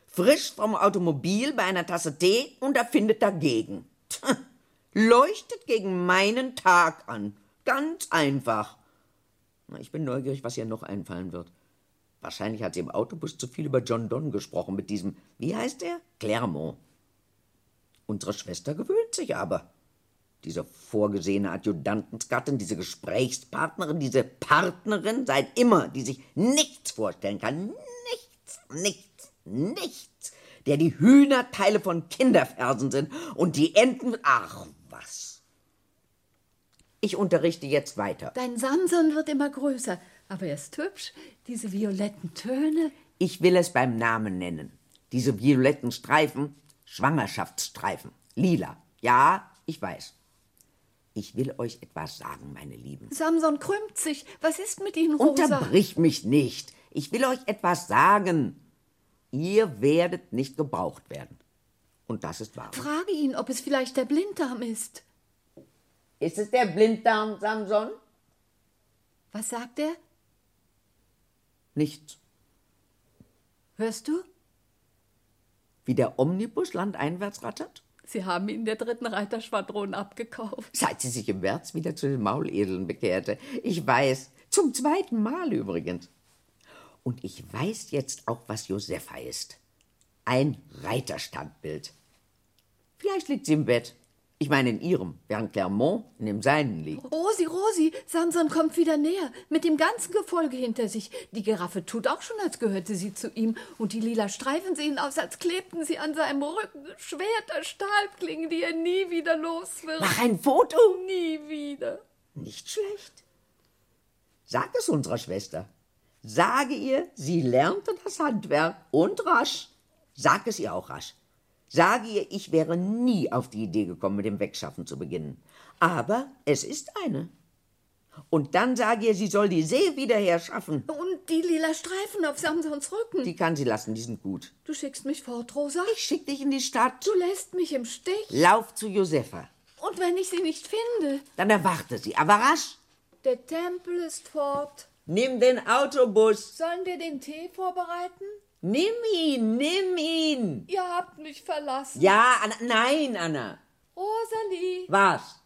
frisch 0.07 0.53
vom 0.53 0.75
Automobil 0.75 1.55
bei 1.55 1.63
einer 1.63 1.87
Tasse 1.87 2.19
Tee 2.19 2.57
und 2.61 2.77
erfindet 2.77 3.23
dagegen. 3.23 3.87
Tch, 4.11 4.23
leuchtet 4.93 5.67
gegen 5.67 6.05
meinen 6.05 6.57
Tag 6.57 7.09
an. 7.09 7.37
Ganz 7.65 8.09
einfach. 8.11 8.77
Ich 9.79 9.93
bin 9.93 10.05
neugierig, 10.05 10.45
was 10.45 10.57
ihr 10.57 10.65
noch 10.67 10.83
einfallen 10.83 11.33
wird. 11.33 11.53
Wahrscheinlich 12.21 12.63
hat 12.63 12.75
sie 12.75 12.81
im 12.81 12.91
Autobus 12.91 13.39
zu 13.39 13.47
viel 13.47 13.67
über 13.67 13.79
John 13.79 14.11
Donne 14.11 14.31
gesprochen 14.31 14.77
mit 14.77 14.91
diesem, 14.91 15.17
wie 15.39 15.57
heißt 15.57 15.83
er? 15.83 16.01
Clermont. 16.19 16.77
Unsere 18.11 18.33
Schwester 18.33 18.75
gewöhnt 18.75 19.15
sich 19.15 19.37
aber. 19.37 19.71
Diese 20.43 20.65
vorgesehene 20.65 21.53
Adjutantengattin, 21.53 22.59
diese 22.59 22.75
Gesprächspartnerin, 22.75 24.01
diese 24.01 24.25
Partnerin 24.25 25.27
seit 25.27 25.57
immer, 25.57 25.87
die 25.87 26.03
sich 26.03 26.21
nichts 26.35 26.91
vorstellen 26.91 27.39
kann. 27.39 27.67
Nichts, 27.69 28.59
nichts, 28.83 29.33
nichts. 29.45 30.33
Der 30.67 30.77
die 30.77 30.99
Hühnerteile 30.99 31.79
von 31.79 32.09
Kinderfersen 32.09 32.91
sind 32.91 33.13
und 33.37 33.55
die 33.55 33.77
Enten. 33.77 34.17
Ach, 34.25 34.67
was. 34.89 35.43
Ich 37.01 37.15
unterrichte 37.15 37.67
jetzt 37.67 37.97
weiter. 37.97 38.33
Dein 38.35 38.59
Samson 38.59 39.15
wird 39.15 39.29
immer 39.29 39.51
größer, 39.51 40.01
aber 40.29 40.47
er 40.47 40.57
ist 40.57 40.77
hübsch. 40.79 41.13
Diese 41.47 41.71
violetten 41.71 42.35
Töne. 42.35 42.91
Ich 43.19 43.41
will 43.41 43.55
es 43.55 43.73
beim 43.73 43.99
Namen 43.99 44.39
nennen. 44.39 44.73
Diese 45.13 45.39
violetten 45.39 45.93
Streifen, 45.93 46.57
Schwangerschaftsstreifen. 46.91 48.11
Lila. 48.35 48.77
Ja, 49.01 49.49
ich 49.65 49.81
weiß. 49.81 50.13
Ich 51.15 51.37
will 51.37 51.55
euch 51.59 51.79
etwas 51.83 52.19
sagen, 52.19 52.53
meine 52.53 52.75
Lieben. 52.75 53.13
Samson 53.13 53.61
krümmt 53.61 53.97
sich. 53.97 54.27
Was 54.41 54.59
ist 54.59 54.81
mit 54.81 54.97
Ihnen, 54.97 55.15
Rosa? 55.15 55.45
Unterbrich 55.45 55.97
mich 55.99 56.25
nicht. 56.25 56.73
Ich 56.91 57.13
will 57.13 57.25
euch 57.27 57.39
etwas 57.47 57.87
sagen. 57.87 58.61
Ihr 59.31 59.81
werdet 59.81 60.33
nicht 60.33 60.57
gebraucht 60.57 61.09
werden. 61.11 61.39
Und 62.09 62.25
das 62.25 62.41
ist 62.41 62.57
wahr. 62.57 62.73
Frage 62.73 63.13
ihn, 63.13 63.37
ob 63.37 63.49
es 63.51 63.61
vielleicht 63.61 63.97
der 63.97 64.05
Blinddarm 64.05 64.61
ist. 64.63 65.05
Ist 66.19 66.39
es 66.39 66.51
der 66.51 66.67
Blinddarm, 66.67 67.39
Samson? 67.39 67.91
Was 69.31 69.51
sagt 69.51 69.79
er? 69.79 69.95
Nichts. 71.77 72.19
Hörst 73.77 74.09
du? 74.09 74.25
Wie 75.91 75.95
der 75.97 76.21
Omnibus 76.21 76.73
landeinwärts 76.73 77.43
rattert? 77.43 77.83
Sie 78.05 78.25
haben 78.25 78.49
ihn 78.49 78.65
der 78.65 78.77
dritten 78.77 79.07
Reiterschwadron 79.07 79.93
abgekauft. 79.93 80.71
Seit 80.73 81.01
sie 81.01 81.09
sich 81.09 81.29
im 81.29 81.41
März 81.41 81.75
wieder 81.75 81.97
zu 81.97 82.09
den 82.09 82.23
Mauledeln 82.23 82.87
bekehrte. 82.87 83.39
Ich 83.65 83.85
weiß. 83.85 84.31
Zum 84.51 84.73
zweiten 84.73 85.21
Mal 85.21 85.53
übrigens. 85.53 86.09
Und 87.03 87.25
ich 87.25 87.43
weiß 87.53 87.91
jetzt 87.91 88.29
auch, 88.29 88.39
was 88.47 88.69
Josefa 88.69 89.17
ist. 89.17 89.59
Ein 90.25 90.59
Reiterstandbild. 90.85 91.93
Vielleicht 92.99 93.27
liegt 93.27 93.47
sie 93.47 93.55
im 93.55 93.65
Bett. 93.65 93.97
Ich 94.43 94.49
meine 94.49 94.71
in 94.71 94.81
ihrem, 94.81 95.19
während 95.29 95.53
Clermont 95.53 96.07
in 96.19 96.25
dem 96.25 96.41
seinen 96.41 96.83
liegt. 96.83 97.05
Rosi, 97.13 97.45
Rosi, 97.45 97.93
Samson 98.07 98.49
kommt 98.49 98.79
wieder 98.79 98.97
näher, 98.97 99.31
mit 99.51 99.65
dem 99.65 99.77
ganzen 99.77 100.13
Gefolge 100.13 100.57
hinter 100.57 100.89
sich. 100.89 101.11
Die 101.33 101.43
Giraffe 101.43 101.85
tut 101.85 102.09
auch 102.09 102.23
schon, 102.23 102.39
als 102.43 102.59
gehörte 102.59 102.95
sie 102.95 103.13
zu 103.13 103.29
ihm. 103.33 103.55
Und 103.77 103.93
die 103.93 104.01
lila 104.01 104.31
Streifen 104.31 104.75
sehen 104.75 104.99
aus, 104.99 105.19
als 105.19 105.41
klebten 105.41 105.85
sie 105.85 105.99
an 105.99 106.15
seinem 106.15 106.43
Rücken. 106.43 106.87
Schwerter, 106.97 107.63
Stahlklingen, 107.63 108.49
die 108.49 108.63
er 108.63 108.73
nie 108.73 109.11
wieder 109.11 109.37
los 109.37 109.83
wird. 109.85 110.01
Mach 110.01 110.19
ein 110.23 110.41
Foto. 110.41 110.79
Nie 111.05 111.39
wieder. 111.47 111.99
Nicht 112.33 112.71
schlecht. 112.71 113.13
Sag 114.47 114.71
es 114.75 114.89
unserer 114.89 115.19
Schwester. 115.19 115.69
Sage 116.23 116.73
ihr, 116.73 117.11
sie 117.15 117.43
lernte 117.43 117.95
das 118.05 118.19
Handwerk 118.19 118.77
und 118.91 119.23
rasch. 119.27 119.69
Sag 120.15 120.47
es 120.47 120.59
ihr 120.59 120.73
auch 120.73 120.89
rasch. 120.89 121.13
Sage 121.73 122.09
ihr, 122.09 122.27
ich 122.31 122.51
wäre 122.51 122.77
nie 122.77 123.31
auf 123.31 123.49
die 123.49 123.63
Idee 123.63 123.85
gekommen, 123.85 124.17
mit 124.17 124.27
dem 124.27 124.41
Wegschaffen 124.41 124.87
zu 124.87 124.99
beginnen. 124.99 125.41
Aber 125.79 126.27
es 126.45 126.65
ist 126.65 126.91
eine. 127.05 127.29
Und 128.29 128.57
dann 128.57 128.75
sage 128.75 129.07
ihr, 129.07 129.15
sie 129.15 129.29
soll 129.29 129.49
die 129.49 129.63
See 129.63 129.97
wieder 129.97 130.17
herschaffen. 130.17 130.83
Und 130.89 131.29
die 131.29 131.41
lila 131.41 131.73
Streifen 131.73 132.25
auf 132.25 132.41
Samsons 132.41 132.91
Rücken. 132.91 133.23
Die 133.23 133.37
kann 133.37 133.55
sie 133.55 133.63
lassen, 133.63 133.95
die 133.95 134.03
sind 134.03 134.21
gut. 134.21 134.53
du 134.65 134.75
schickst 134.75 135.05
mich 135.05 135.23
fort, 135.23 135.55
Rosa? 135.55 135.85
Ich 135.93 136.01
schick 136.01 136.27
dich 136.27 136.41
in 136.41 136.51
die 136.51 136.61
Stadt. 136.61 137.07
Du 137.07 137.15
lässt 137.15 137.55
mich 137.55 137.73
im 137.73 137.85
Stich. 137.85 138.27
Lauf 138.31 138.75
zu 138.75 138.89
Josefa. 138.89 139.49
Und 139.81 140.01
wenn 140.01 140.17
ich 140.17 140.29
sie 140.29 140.43
nicht 140.43 140.67
finde? 140.67 141.21
Dann 141.37 141.51
erwarte 141.51 141.99
sie, 141.99 142.17
aber 142.17 142.35
rasch. 142.35 142.79
Der 143.25 143.47
Tempel 143.47 143.97
ist 144.03 144.27
fort. 144.27 144.89
Nimm 145.07 145.39
den 145.39 145.65
Autobus. 145.69 146.57
Sollen 146.57 146.85
wir 146.85 146.99
den 146.99 147.21
Tee 147.21 147.49
vorbereiten? 147.55 148.25
Nimm 148.63 148.95
ihn, 149.17 149.57
nimm 149.57 149.97
ihn. 149.97 150.65
Ihr 150.69 150.83
habt 150.87 151.19
mich 151.19 151.43
verlassen. 151.43 152.01
Ja, 152.01 152.37
Anna, 152.43 152.55
nein, 152.61 153.17
Anna. 153.17 153.59
Rosalie, 153.97 154.85
Was? 154.89 155.37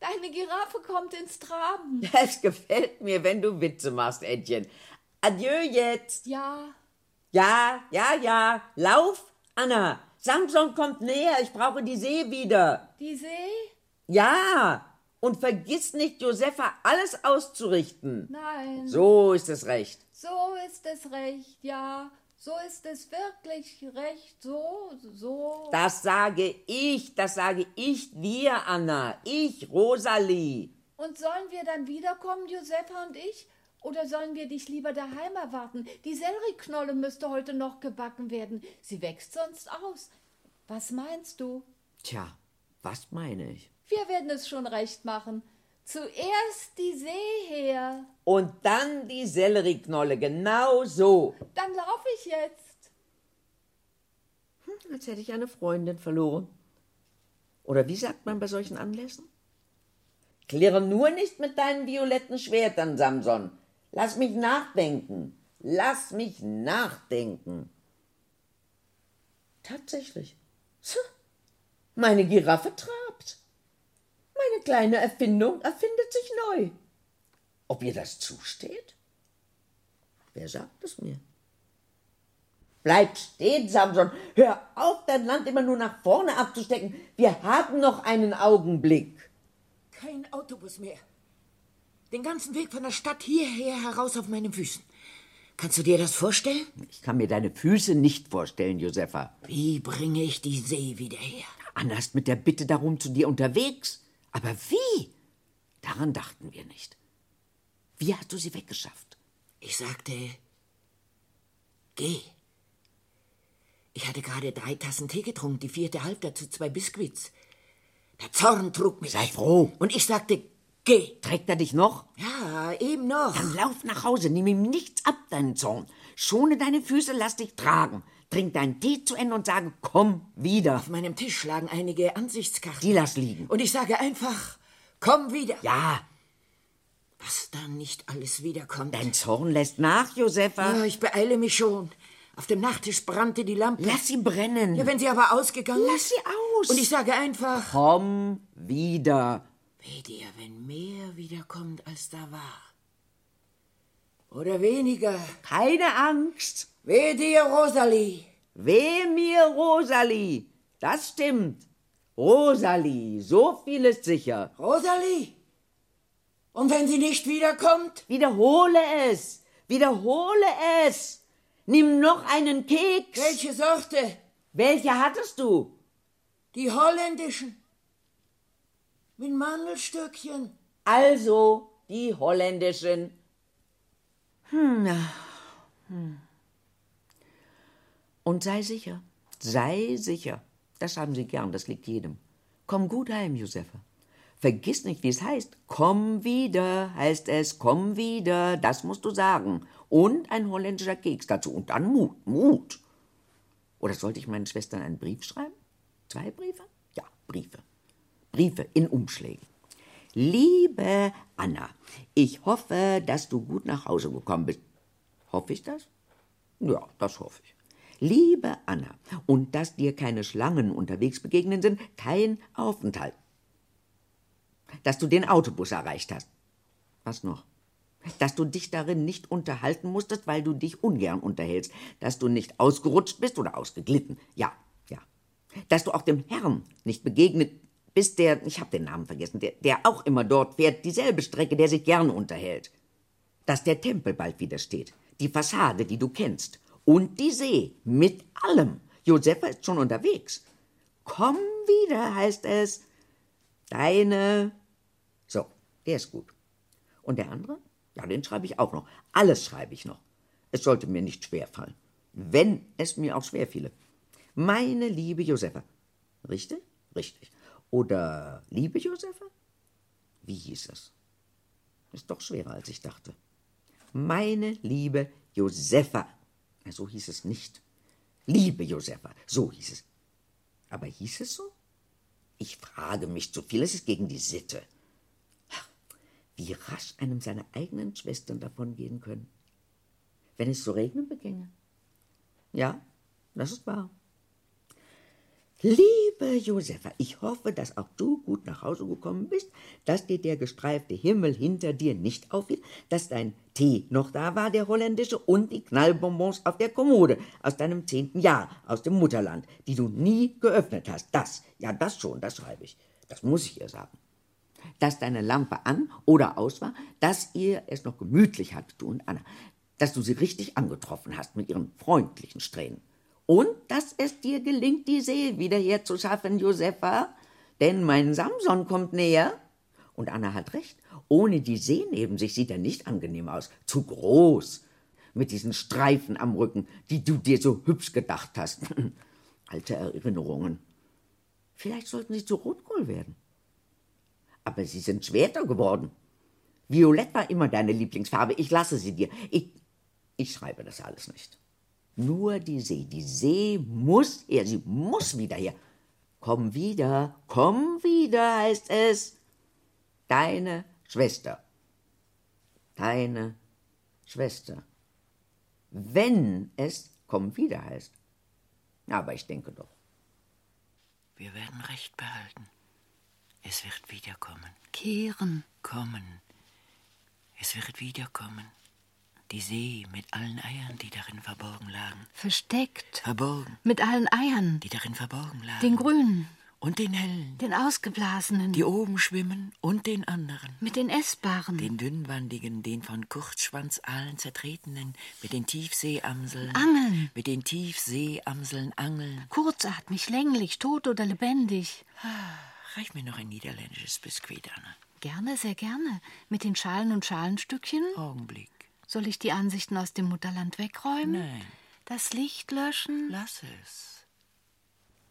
deine 0.00 0.30
Giraffe 0.30 0.78
kommt 0.86 1.14
ins 1.14 1.38
Traben. 1.38 2.02
Es 2.12 2.40
gefällt 2.40 3.00
mir, 3.00 3.22
wenn 3.24 3.42
du 3.42 3.60
Witze 3.60 3.90
machst, 3.90 4.22
Ädchen. 4.22 4.66
Adieu 5.20 5.60
jetzt. 5.62 6.26
Ja, 6.26 6.68
Ja, 7.32 7.80
ja, 7.90 8.14
ja. 8.14 8.62
Lauf, 8.76 9.24
Anna. 9.54 10.00
Samson 10.18 10.74
kommt 10.74 11.00
näher. 11.00 11.36
Ich 11.42 11.52
brauche 11.52 11.82
die 11.82 11.96
See 11.96 12.30
wieder. 12.30 12.94
die 13.00 13.14
See? 13.16 13.26
Ja. 14.08 14.84
Und 15.20 15.40
vergiss 15.40 15.92
nicht, 15.94 16.20
Josefa 16.22 16.74
alles 16.82 17.24
auszurichten. 17.24 18.28
Nein. 18.30 18.86
So 18.86 19.32
ist 19.32 19.48
es 19.48 19.66
recht. 19.66 20.00
So 20.12 20.54
ist 20.66 20.84
es 20.86 21.10
recht, 21.10 21.58
ja. 21.62 22.10
So 22.36 22.52
ist 22.66 22.84
es 22.86 23.10
wirklich 23.10 23.82
recht. 23.94 24.42
So, 24.42 24.92
so. 25.14 25.68
Das 25.72 26.02
sage 26.02 26.54
ich, 26.66 27.14
das 27.14 27.34
sage 27.34 27.66
ich 27.74 28.10
dir, 28.12 28.66
Anna. 28.66 29.18
Ich, 29.24 29.70
Rosalie. 29.70 30.70
Und 30.96 31.18
sollen 31.18 31.50
wir 31.50 31.64
dann 31.64 31.86
wiederkommen, 31.86 32.46
Josefa 32.46 33.04
und 33.06 33.16
ich? 33.16 33.48
Oder 33.82 34.06
sollen 34.06 34.34
wir 34.34 34.48
dich 34.48 34.68
lieber 34.68 34.92
daheim 34.92 35.36
erwarten? 35.36 35.86
Die 36.04 36.14
Sellerieknolle 36.14 36.94
müsste 36.94 37.30
heute 37.30 37.54
noch 37.54 37.80
gebacken 37.80 38.30
werden. 38.30 38.62
Sie 38.80 39.00
wächst 39.00 39.32
sonst 39.32 39.70
aus. 39.70 40.10
Was 40.68 40.90
meinst 40.90 41.40
du? 41.40 41.62
Tja, 42.02 42.36
was 42.82 43.12
meine 43.12 43.50
ich? 43.52 43.70
Wir 43.88 44.08
werden 44.08 44.30
es 44.30 44.48
schon 44.48 44.66
recht 44.66 45.04
machen. 45.04 45.42
Zuerst 45.86 46.76
die 46.78 46.98
See 46.98 47.46
her. 47.48 48.04
Und 48.24 48.52
dann 48.62 49.06
die 49.06 49.24
Sellerieknolle, 49.24 50.18
genau 50.18 50.84
so. 50.84 51.36
Dann 51.54 51.72
laufe 51.74 52.08
ich 52.16 52.24
jetzt. 52.26 52.90
Als 54.92 55.06
hätte 55.06 55.20
ich 55.20 55.32
eine 55.32 55.46
Freundin 55.46 55.96
verloren. 55.96 56.48
Oder 57.62 57.86
wie 57.86 57.94
sagt 57.94 58.26
man 58.26 58.40
bei 58.40 58.48
solchen 58.48 58.76
Anlässen? 58.76 59.28
Klirre 60.48 60.80
nur 60.80 61.10
nicht 61.10 61.38
mit 61.38 61.56
deinen 61.56 61.86
violetten 61.86 62.40
Schwertern, 62.40 62.98
Samson. 62.98 63.52
Lass 63.92 64.16
mich 64.16 64.32
nachdenken. 64.32 65.38
Lass 65.60 66.10
mich 66.10 66.42
nachdenken. 66.42 67.70
Tatsächlich. 69.62 70.36
Meine 71.94 72.24
Giraffe 72.26 72.74
trabt. 72.74 73.05
Meine 74.36 74.62
kleine 74.62 74.96
Erfindung 74.96 75.60
erfindet 75.62 76.12
sich 76.12 76.30
neu. 76.48 76.70
Ob 77.68 77.82
ihr 77.82 77.94
das 77.94 78.18
zusteht? 78.18 78.94
Wer 80.34 80.48
sagt 80.48 80.84
es 80.84 80.98
mir? 80.98 81.18
Bleib 82.82 83.16
stehen, 83.16 83.68
Samson. 83.68 84.12
Hör 84.34 84.60
auf, 84.76 85.04
dein 85.06 85.26
Land 85.26 85.48
immer 85.48 85.62
nur 85.62 85.76
nach 85.76 86.00
vorne 86.02 86.36
abzustecken. 86.36 86.94
Wir 87.16 87.42
haben 87.42 87.80
noch 87.80 88.04
einen 88.04 88.32
Augenblick. 88.32 89.28
Kein 89.90 90.32
Autobus 90.32 90.78
mehr. 90.78 90.98
Den 92.12 92.22
ganzen 92.22 92.54
Weg 92.54 92.70
von 92.70 92.84
der 92.84 92.92
Stadt 92.92 93.24
hierher 93.24 93.82
heraus 93.82 94.16
auf 94.16 94.28
meinen 94.28 94.52
Füßen. 94.52 94.82
Kannst 95.56 95.78
du 95.78 95.82
dir 95.82 95.98
das 95.98 96.14
vorstellen? 96.14 96.66
Ich 96.90 97.02
kann 97.02 97.16
mir 97.16 97.26
deine 97.26 97.50
Füße 97.50 97.94
nicht 97.94 98.28
vorstellen, 98.28 98.78
Josefa. 98.78 99.34
Wie 99.46 99.80
bringe 99.80 100.22
ich 100.22 100.42
die 100.42 100.60
See 100.60 100.98
wieder 100.98 101.18
her? 101.18 101.46
Anna 101.74 101.98
ist 101.98 102.14
mit 102.14 102.28
der 102.28 102.36
Bitte 102.36 102.66
darum 102.66 103.00
zu 103.00 103.08
dir 103.08 103.26
unterwegs. 103.26 104.05
Aber 104.36 104.54
wie? 104.68 105.10
Daran 105.80 106.12
dachten 106.12 106.52
wir 106.52 106.66
nicht. 106.66 106.98
Wie 107.96 108.14
hast 108.14 108.30
du 108.30 108.36
sie 108.36 108.52
weggeschafft? 108.52 109.16
Ich 109.60 109.78
sagte, 109.78 110.12
geh. 111.94 112.20
Ich 113.94 114.06
hatte 114.06 114.20
gerade 114.20 114.52
drei 114.52 114.74
Tassen 114.74 115.08
Tee 115.08 115.22
getrunken, 115.22 115.60
die 115.60 115.70
vierte 115.70 116.04
halb 116.04 116.20
dazu 116.20 116.46
zwei 116.48 116.68
Biskuits. 116.68 117.32
Der 118.20 118.30
Zorn 118.30 118.74
trug 118.74 119.00
mich. 119.00 119.12
Sei 119.12 119.26
froh. 119.26 119.72
Und 119.78 119.96
ich 119.96 120.04
sagte, 120.04 120.42
geh. 120.84 121.16
Trägt 121.22 121.48
er 121.48 121.56
dich 121.56 121.72
noch? 121.72 122.04
Ja, 122.18 122.74
eben 122.74 123.06
noch. 123.06 123.34
Dann 123.34 123.54
lauf 123.54 123.84
nach 123.84 124.04
Hause, 124.04 124.28
nimm 124.28 124.46
ihm 124.48 124.60
nichts 124.60 125.06
ab, 125.06 125.16
deinen 125.30 125.56
Zorn. 125.56 125.86
Schone 126.14 126.58
deine 126.58 126.82
Füße, 126.82 127.14
lass 127.14 127.36
dich 127.36 127.54
tragen. 127.54 128.02
Trink 128.30 128.54
deinen 128.54 128.80
Tee 128.80 129.04
zu 129.04 129.14
Ende 129.14 129.34
und 129.34 129.46
sage, 129.46 129.72
komm 129.80 130.26
wieder. 130.34 130.76
Auf 130.76 130.88
meinem 130.88 131.14
Tisch 131.14 131.44
lagen 131.44 131.68
einige 131.68 132.16
Ansichtskarten. 132.16 132.80
Die 132.80 132.92
lass 132.92 133.16
liegen. 133.16 133.46
Und 133.46 133.60
ich 133.60 133.70
sage 133.72 133.98
einfach, 134.00 134.58
Komm 134.98 135.32
wieder. 135.32 135.56
Ja, 135.62 136.00
Was 137.18 137.50
dann 137.50 137.76
nicht 137.76 138.08
alles 138.08 138.42
wiederkommt. 138.42 138.94
dein 138.94 139.12
Zorn 139.12 139.50
lässt 139.52 139.78
nach, 139.78 140.16
Josefa. 140.16 140.76
Ja, 140.78 140.84
ich 140.84 140.98
beeile 141.00 141.36
mich 141.38 141.54
schon. 141.56 141.90
Auf 142.34 142.46
dem 142.46 142.60
Nachttisch 142.60 143.06
brannte 143.06 143.44
die 143.44 143.54
Lampe. 143.54 143.82
Lass 143.84 144.06
sie 144.08 144.16
brennen. 144.18 144.74
Ja, 144.74 144.84
wenn 144.86 144.98
sie 144.98 145.08
aber 145.08 145.32
ausgegangen 145.32 145.84
Lass 145.86 146.02
ist. 146.02 146.08
sie 146.10 146.16
aus. 146.60 146.70
Und 146.70 146.78
ich 146.78 146.88
sage 146.88 147.12
einfach, 147.14 147.62
Komm 147.72 148.40
wieder. 148.54 149.44
weh 149.80 150.02
dir, 150.02 150.26
wenn 150.38 150.66
mehr 150.66 151.16
wiederkommt, 151.16 151.86
als 151.86 152.08
da 152.10 152.30
war. 152.30 152.60
Oder 154.36 154.60
weniger. 154.60 155.18
Keine 155.40 155.94
Angst. 155.96 156.68
Weh 156.82 157.14
dir, 157.14 157.44
Rosalie. 157.44 158.26
Weh 158.52 159.06
mir, 159.06 159.44
Rosalie. 159.46 160.44
Das 160.78 161.08
stimmt. 161.08 161.62
Rosalie, 162.18 163.22
so 163.22 163.62
viel 163.64 163.86
ist 163.86 164.04
sicher. 164.04 164.50
Rosalie? 164.58 165.32
Und 166.52 166.70
wenn 166.70 166.86
sie 166.86 166.98
nicht 166.98 167.26
wiederkommt? 167.26 168.04
Wiederhole 168.08 168.78
es. 169.10 169.42
Wiederhole 169.68 170.50
es. 170.86 171.22
Nimm 171.64 172.00
noch 172.00 172.22
einen 172.26 172.66
Keks. 172.66 173.18
Welche 173.18 173.54
Sorte? 173.54 174.18
Welche 174.52 174.90
hattest 174.90 175.38
du? 175.38 175.78
Die 176.54 176.70
holländischen. 176.70 177.56
Mit 179.16 179.32
Mandelstückchen. 179.32 180.50
Also 180.84 181.70
die 181.88 182.14
holländischen. 182.14 183.12
Hm, 184.50 184.88
hm. 185.88 186.18
Und 188.22 188.42
sei 188.42 188.62
sicher, 188.62 189.02
sei 189.38 189.96
sicher. 189.96 190.42
Das 190.78 190.96
haben 190.96 191.14
sie 191.14 191.26
gern, 191.26 191.52
das 191.52 191.68
liegt 191.68 191.86
jedem. 191.86 192.18
Komm 192.66 192.88
gut 192.88 193.10
heim, 193.10 193.36
Josefa. 193.36 193.80
Vergiss 194.38 194.84
nicht, 194.84 195.02
wie 195.02 195.08
es 195.08 195.22
heißt. 195.22 195.56
Komm 195.66 196.24
wieder, 196.24 196.94
heißt 196.94 197.28
es. 197.28 197.58
Komm 197.58 197.96
wieder, 197.96 198.56
das 198.56 198.84
musst 198.84 199.04
du 199.04 199.10
sagen. 199.10 199.66
Und 199.88 200.30
ein 200.30 200.50
holländischer 200.50 200.96
Keks 200.96 201.26
dazu. 201.26 201.52
Und 201.52 201.70
dann 201.70 201.84
Mut, 201.84 202.26
Mut. 202.26 202.80
Oder 203.78 203.94
sollte 203.94 204.18
ich 204.18 204.26
meinen 204.26 204.46
Schwestern 204.46 204.82
einen 204.82 204.98
Brief 204.98 205.24
schreiben? 205.24 205.54
Zwei 206.08 206.30
Briefe? 206.30 206.62
Ja, 206.94 207.04
Briefe. 207.26 207.58
Briefe 208.32 208.68
in 208.74 208.88
Umschlägen. 208.88 209.46
Liebe 210.18 211.12
Anna, 211.36 211.68
ich 212.14 212.46
hoffe, 212.46 213.02
dass 213.04 213.28
du 213.28 213.42
gut 213.42 213.66
nach 213.66 213.84
Hause 213.84 214.10
gekommen 214.10 214.46
bist. 214.46 214.60
Hoffe 215.30 215.52
ich 215.52 215.62
das? 215.62 215.88
Ja, 216.58 216.88
das 216.96 217.20
hoffe 217.20 217.42
ich. 217.44 217.54
Liebe 218.00 218.56
Anna, 218.64 218.94
und 219.26 219.54
dass 219.54 219.76
dir 219.76 219.94
keine 219.94 220.24
Schlangen 220.24 220.70
unterwegs 220.70 221.20
begegnen 221.20 221.60
sind, 221.60 221.78
kein 221.98 222.38
Aufenthalt. 222.54 223.12
Dass 224.84 224.96
du 224.96 225.06
den 225.06 225.28
Autobus 225.28 225.72
erreicht 225.72 226.10
hast. 226.12 226.30
Was 227.04 227.22
noch? 227.22 227.44
Dass 228.18 228.34
du 228.34 228.46
dich 228.46 228.70
darin 228.70 229.04
nicht 229.04 229.30
unterhalten 229.30 229.90
musstest, 229.90 230.26
weil 230.26 230.42
du 230.42 230.54
dich 230.54 230.82
ungern 230.82 231.20
unterhältst. 231.20 231.72
Dass 232.00 232.18
du 232.18 232.28
nicht 232.28 232.58
ausgerutscht 232.58 233.20
bist 233.20 233.38
oder 233.38 233.58
ausgeglitten. 233.58 234.18
Ja, 234.34 234.54
ja. 234.88 234.98
Dass 235.68 235.84
du 235.84 235.92
auch 235.92 236.00
dem 236.00 236.24
Herrn 236.28 236.62
nicht 236.84 237.04
begegnet 237.04 237.52
bist, 237.96 238.18
der, 238.18 238.46
ich 238.46 238.60
habe 238.60 238.70
den 238.70 238.84
Namen 238.84 239.06
vergessen, 239.06 239.40
der, 239.40 239.52
der 239.64 239.80
auch 239.84 240.04
immer 240.04 240.22
dort 240.22 240.56
fährt, 240.56 240.84
dieselbe 240.84 241.22
Strecke, 241.22 241.56
der 241.56 241.66
sich 241.66 241.82
gern 241.82 242.10
unterhält. 242.10 242.70
Dass 243.46 243.64
der 243.64 243.80
Tempel 243.80 244.12
bald 244.12 244.38
wieder 244.38 244.58
steht. 244.58 244.92
Die 245.18 245.30
Fassade, 245.30 245.86
die 245.86 245.98
du 245.98 246.10
kennst. 246.10 246.60
Und 246.84 247.18
die 247.18 247.30
See. 247.30 247.74
Mit 247.84 248.22
allem. 248.42 248.80
Josefa 249.04 249.46
ist 249.46 249.64
schon 249.64 249.78
unterwegs. 249.78 250.44
Komm 251.04 251.36
wieder, 251.36 252.14
heißt 252.14 252.44
es. 252.44 252.82
Deine. 253.70 254.52
So, 255.26 255.46
der 255.86 255.96
ist 255.96 256.10
gut. 256.10 256.34
Und 257.00 257.18
der 257.18 257.30
andere? 257.30 257.56
Ja, 257.94 258.06
den 258.06 258.22
schreibe 258.22 258.44
ich 258.44 258.58
auch 258.58 258.74
noch. 258.74 258.86
Alles 259.12 259.42
schreibe 259.42 259.72
ich 259.72 259.86
noch. 259.86 260.00
Es 260.52 260.62
sollte 260.64 260.86
mir 260.86 261.00
nicht 261.00 261.24
schwerfallen. 261.24 261.74
Wenn 262.12 262.66
es 262.76 262.98
mir 262.98 263.16
auch 263.16 263.24
schwer 263.24 263.46
fiele. 263.46 263.70
Meine 264.34 264.86
liebe 264.86 265.22
Josefa. 265.22 265.62
Richtig? 266.28 266.58
Richtig. 266.94 267.30
Oder 267.70 268.42
liebe 268.50 268.78
Josefa? 268.78 269.26
Wie 270.22 270.34
hieß 270.34 270.70
es? 270.70 270.92
Ist 271.92 272.10
doch 272.10 272.20
schwerer, 272.20 272.52
als 272.52 272.68
ich 272.68 272.80
dachte. 272.80 273.14
Meine 273.92 274.52
liebe 274.62 275.10
Josefa. 275.34 276.08
So 276.70 276.88
hieß 276.88 277.08
es 277.08 277.24
nicht. 277.24 277.62
Liebe 278.26 278.64
Josefa, 278.64 279.14
so 279.26 279.52
hieß 279.52 279.72
es. 279.72 279.84
Aber 280.68 280.86
hieß 280.86 281.20
es 281.20 281.34
so? 281.34 281.52
Ich 282.38 282.56
frage 282.56 283.06
mich 283.06 283.32
zu 283.32 283.42
viel, 283.42 283.62
es 283.62 283.74
ist 283.74 283.86
gegen 283.86 284.08
die 284.08 284.18
Sitte. 284.18 284.62
Wie 286.34 286.52
rasch 286.52 286.94
einem 286.98 287.20
seine 287.20 287.46
eigenen 287.52 287.96
Schwestern 287.96 288.40
davongehen 288.40 289.00
können. 289.00 289.30
Wenn 290.36 290.50
es 290.50 290.64
zu 290.64 290.72
regnen 290.72 291.08
beginge. 291.08 291.48
Ja, 292.52 292.84
das 293.34 293.52
ist 293.52 293.66
wahr. 293.66 293.88
Liebe 295.62 296.05
Josefa, 296.20 296.90
ich 296.98 297.20
hoffe, 297.20 297.52
dass 297.52 297.76
auch 297.76 297.88
du 297.96 298.22
gut 298.22 298.46
nach 298.46 298.62
Hause 298.62 298.86
gekommen 298.86 299.28
bist, 299.28 299.50
dass 299.84 300.06
dir 300.06 300.20
der 300.20 300.36
gestreifte 300.36 300.94
Himmel 300.94 301.34
hinter 301.34 301.72
dir 301.72 301.94
nicht 301.94 302.32
auffiel, 302.32 302.60
dass 302.88 303.08
dein 303.08 303.34
Tee 303.54 303.86
noch 303.90 304.10
da 304.10 304.34
war, 304.34 304.50
der 304.50 304.68
holländische, 304.68 305.18
und 305.18 305.52
die 305.52 305.62
Knallbonbons 305.62 306.44
auf 306.44 306.58
der 306.58 306.70
Kommode 306.70 307.18
aus 307.42 307.56
deinem 307.56 307.86
zehnten 307.86 308.20
Jahr, 308.20 308.50
aus 308.66 308.82
dem 308.82 308.94
Mutterland, 308.94 309.46
die 309.66 309.74
du 309.74 309.88
nie 309.88 310.38
geöffnet 310.40 310.88
hast. 310.88 311.08
Das, 311.12 311.42
ja, 311.58 311.72
das 311.72 311.98
schon, 311.98 312.20
das 312.20 312.36
schreibe 312.36 312.64
ich. 312.64 312.76
Das 313.08 313.22
muss 313.22 313.46
ich 313.46 313.60
ihr 313.60 313.68
sagen. 313.68 313.96
Dass 314.78 314.98
deine 314.98 315.20
Lampe 315.20 315.64
an 315.64 315.90
oder 316.04 316.38
aus 316.38 316.60
war, 316.60 316.74
dass 317.00 317.30
ihr 317.34 317.62
es 317.66 317.84
noch 317.84 317.98
gemütlich 317.98 318.54
hattet, 318.54 318.80
du 318.80 318.88
und 318.88 319.06
Anna, 319.06 319.20
dass 319.78 319.92
du 319.92 320.02
sie 320.02 320.12
richtig 320.12 320.56
angetroffen 320.56 321.16
hast 321.16 321.36
mit 321.36 321.48
ihren 321.48 321.72
freundlichen 321.76 322.40
Strähnen. 322.40 322.80
Und 323.26 323.48
dass 323.68 323.94
es 323.98 324.20
dir 324.20 324.40
gelingt, 324.40 324.86
die 324.86 325.00
See 325.00 325.36
wieder 325.38 325.58
herzuschaffen, 325.58 326.38
Josefa. 326.38 327.14
Denn 327.60 327.82
mein 327.82 328.14
Samson 328.14 328.66
kommt 328.66 328.92
näher. 328.92 329.38
Und 329.94 330.10
Anna 330.10 330.32
hat 330.32 330.54
recht. 330.54 330.78
Ohne 331.08 331.40
die 331.40 331.56
See 331.56 331.86
neben 331.90 332.18
sich 332.18 332.34
sieht 332.34 332.50
er 332.50 332.58
nicht 332.58 332.86
angenehm 332.86 333.28
aus. 333.28 333.50
Zu 333.66 333.82
groß. 333.82 334.64
Mit 335.14 335.30
diesen 335.30 335.52
Streifen 335.52 336.16
am 336.18 336.36
Rücken, 336.36 336.68
die 336.90 337.02
du 337.02 337.16
dir 337.16 337.40
so 337.40 337.62
hübsch 337.64 337.92
gedacht 337.92 338.30
hast. 338.36 338.60
Alte 339.48 339.74
Erinnerungen. 339.74 340.58
Vielleicht 341.54 341.86
sollten 341.86 342.14
sie 342.14 342.24
zu 342.24 342.34
Rotkohl 342.36 342.86
werden. 342.86 343.16
Aber 344.44 344.64
sie 344.66 344.80
sind 344.80 345.04
Schwerter 345.04 345.46
geworden. 345.46 345.90
Violett 346.68 347.14
war 347.14 347.30
immer 347.30 347.48
deine 347.48 347.72
Lieblingsfarbe. 347.72 348.34
Ich 348.34 348.50
lasse 348.50 348.76
sie 348.78 348.92
dir. 348.92 349.08
Ich, 349.30 349.50
ich 350.16 350.32
schreibe 350.32 350.62
das 350.62 350.80
alles 350.80 351.08
nicht. 351.08 351.38
Nur 351.96 352.38
die 352.38 352.60
See. 352.60 352.84
Die 352.84 353.02
See 353.02 353.58
muss 353.58 354.24
her. 354.28 354.46
Sie 354.46 354.62
muss 354.64 355.16
wieder 355.16 355.36
her. 355.36 355.54
Komm 356.20 356.54
wieder, 356.54 357.14
komm 357.26 357.82
wieder, 357.82 358.38
heißt 358.38 358.70
es. 358.70 359.16
Deine 360.08 360.64
Schwester. 360.88 361.42
Deine 362.74 363.34
Schwester. 364.04 364.62
Wenn 365.70 366.50
es 366.56 366.90
komm 367.06 367.36
wieder 367.36 367.64
heißt. 367.64 367.92
Aber 368.88 369.14
ich 369.14 369.26
denke 369.26 369.52
doch. 369.52 369.68
Wir 371.16 371.32
werden 371.34 371.60
Recht 371.62 371.96
behalten. 371.96 372.48
Es 373.42 373.64
wird 373.64 373.90
wiederkommen. 373.90 374.50
Kehren. 374.72 375.44
Kommen. 375.62 376.20
Es 377.40 377.56
wird 377.56 377.80
wiederkommen. 377.80 378.46
Die 379.32 379.40
See 379.40 379.86
mit 379.92 380.04
allen 380.12 380.38
Eiern, 380.40 380.78
die 380.80 380.90
darin 380.90 381.20
verborgen 381.20 381.68
lagen. 381.68 382.06
Versteckt. 382.14 382.98
Verborgen, 383.04 383.58
Mit 383.64 383.80
allen 383.80 384.06
Eiern. 384.12 384.60
die 384.60 384.68
darin 384.68 384.94
verborgen 384.94 385.42
lagen. 385.42 385.60
Den 385.60 385.76
grünen. 385.76 386.28
Und 386.58 386.78
den 386.78 386.94
hellen, 386.94 387.36
Den 387.38 387.52
ausgeblasenen. 387.52 388.52
die 388.52 388.64
oben 388.64 388.98
schwimmen 388.98 389.52
und 389.60 389.86
den 389.86 390.08
anderen. 390.08 390.54
mit 390.60 390.74
den 390.76 390.88
essbaren. 390.88 391.58
Den 391.58 391.76
dünnwandigen, 391.76 392.62
den 392.62 392.82
von 392.82 393.08
Kurzschwanzaalen 393.08 394.16
zertretenen, 394.16 394.94
mit 395.22 395.32
den 395.32 395.44
Tiefseeamseln. 395.46 396.54
Angeln. 396.56 397.10
Mit 397.14 397.26
den 397.26 397.44
Tiefseeamseln 397.44 398.72
angeln. 398.76 399.26
Kurzatmig, 399.28 400.08
länglich, 400.08 400.58
tot 400.58 400.86
oder 400.88 401.04
lebendig. 401.04 401.84
Reich 402.74 402.94
mir 402.94 403.02
noch 403.04 403.18
ein 403.18 403.28
niederländisches 403.28 403.98
Biskuit, 403.98 404.48
Anna. 404.56 404.76
Gerne, 405.00 405.36
sehr 405.36 405.54
gerne. 405.54 406.00
Mit 406.30 406.42
den 406.42 406.56
Schalen 406.56 406.90
und 406.92 407.04
Schalenstückchen. 407.04 407.84
Augenblick. 407.96 408.50
Soll 408.96 409.08
ich 409.08 409.18
die 409.18 409.32
Ansichten 409.32 409.76
aus 409.76 409.92
dem 409.92 410.06
Mutterland 410.06 410.56
wegräumen? 410.56 411.20
Nein. 411.20 411.46
Das 411.84 412.14
Licht 412.14 412.50
löschen? 412.50 413.10
Lass 413.10 413.42
es. 413.62 414.06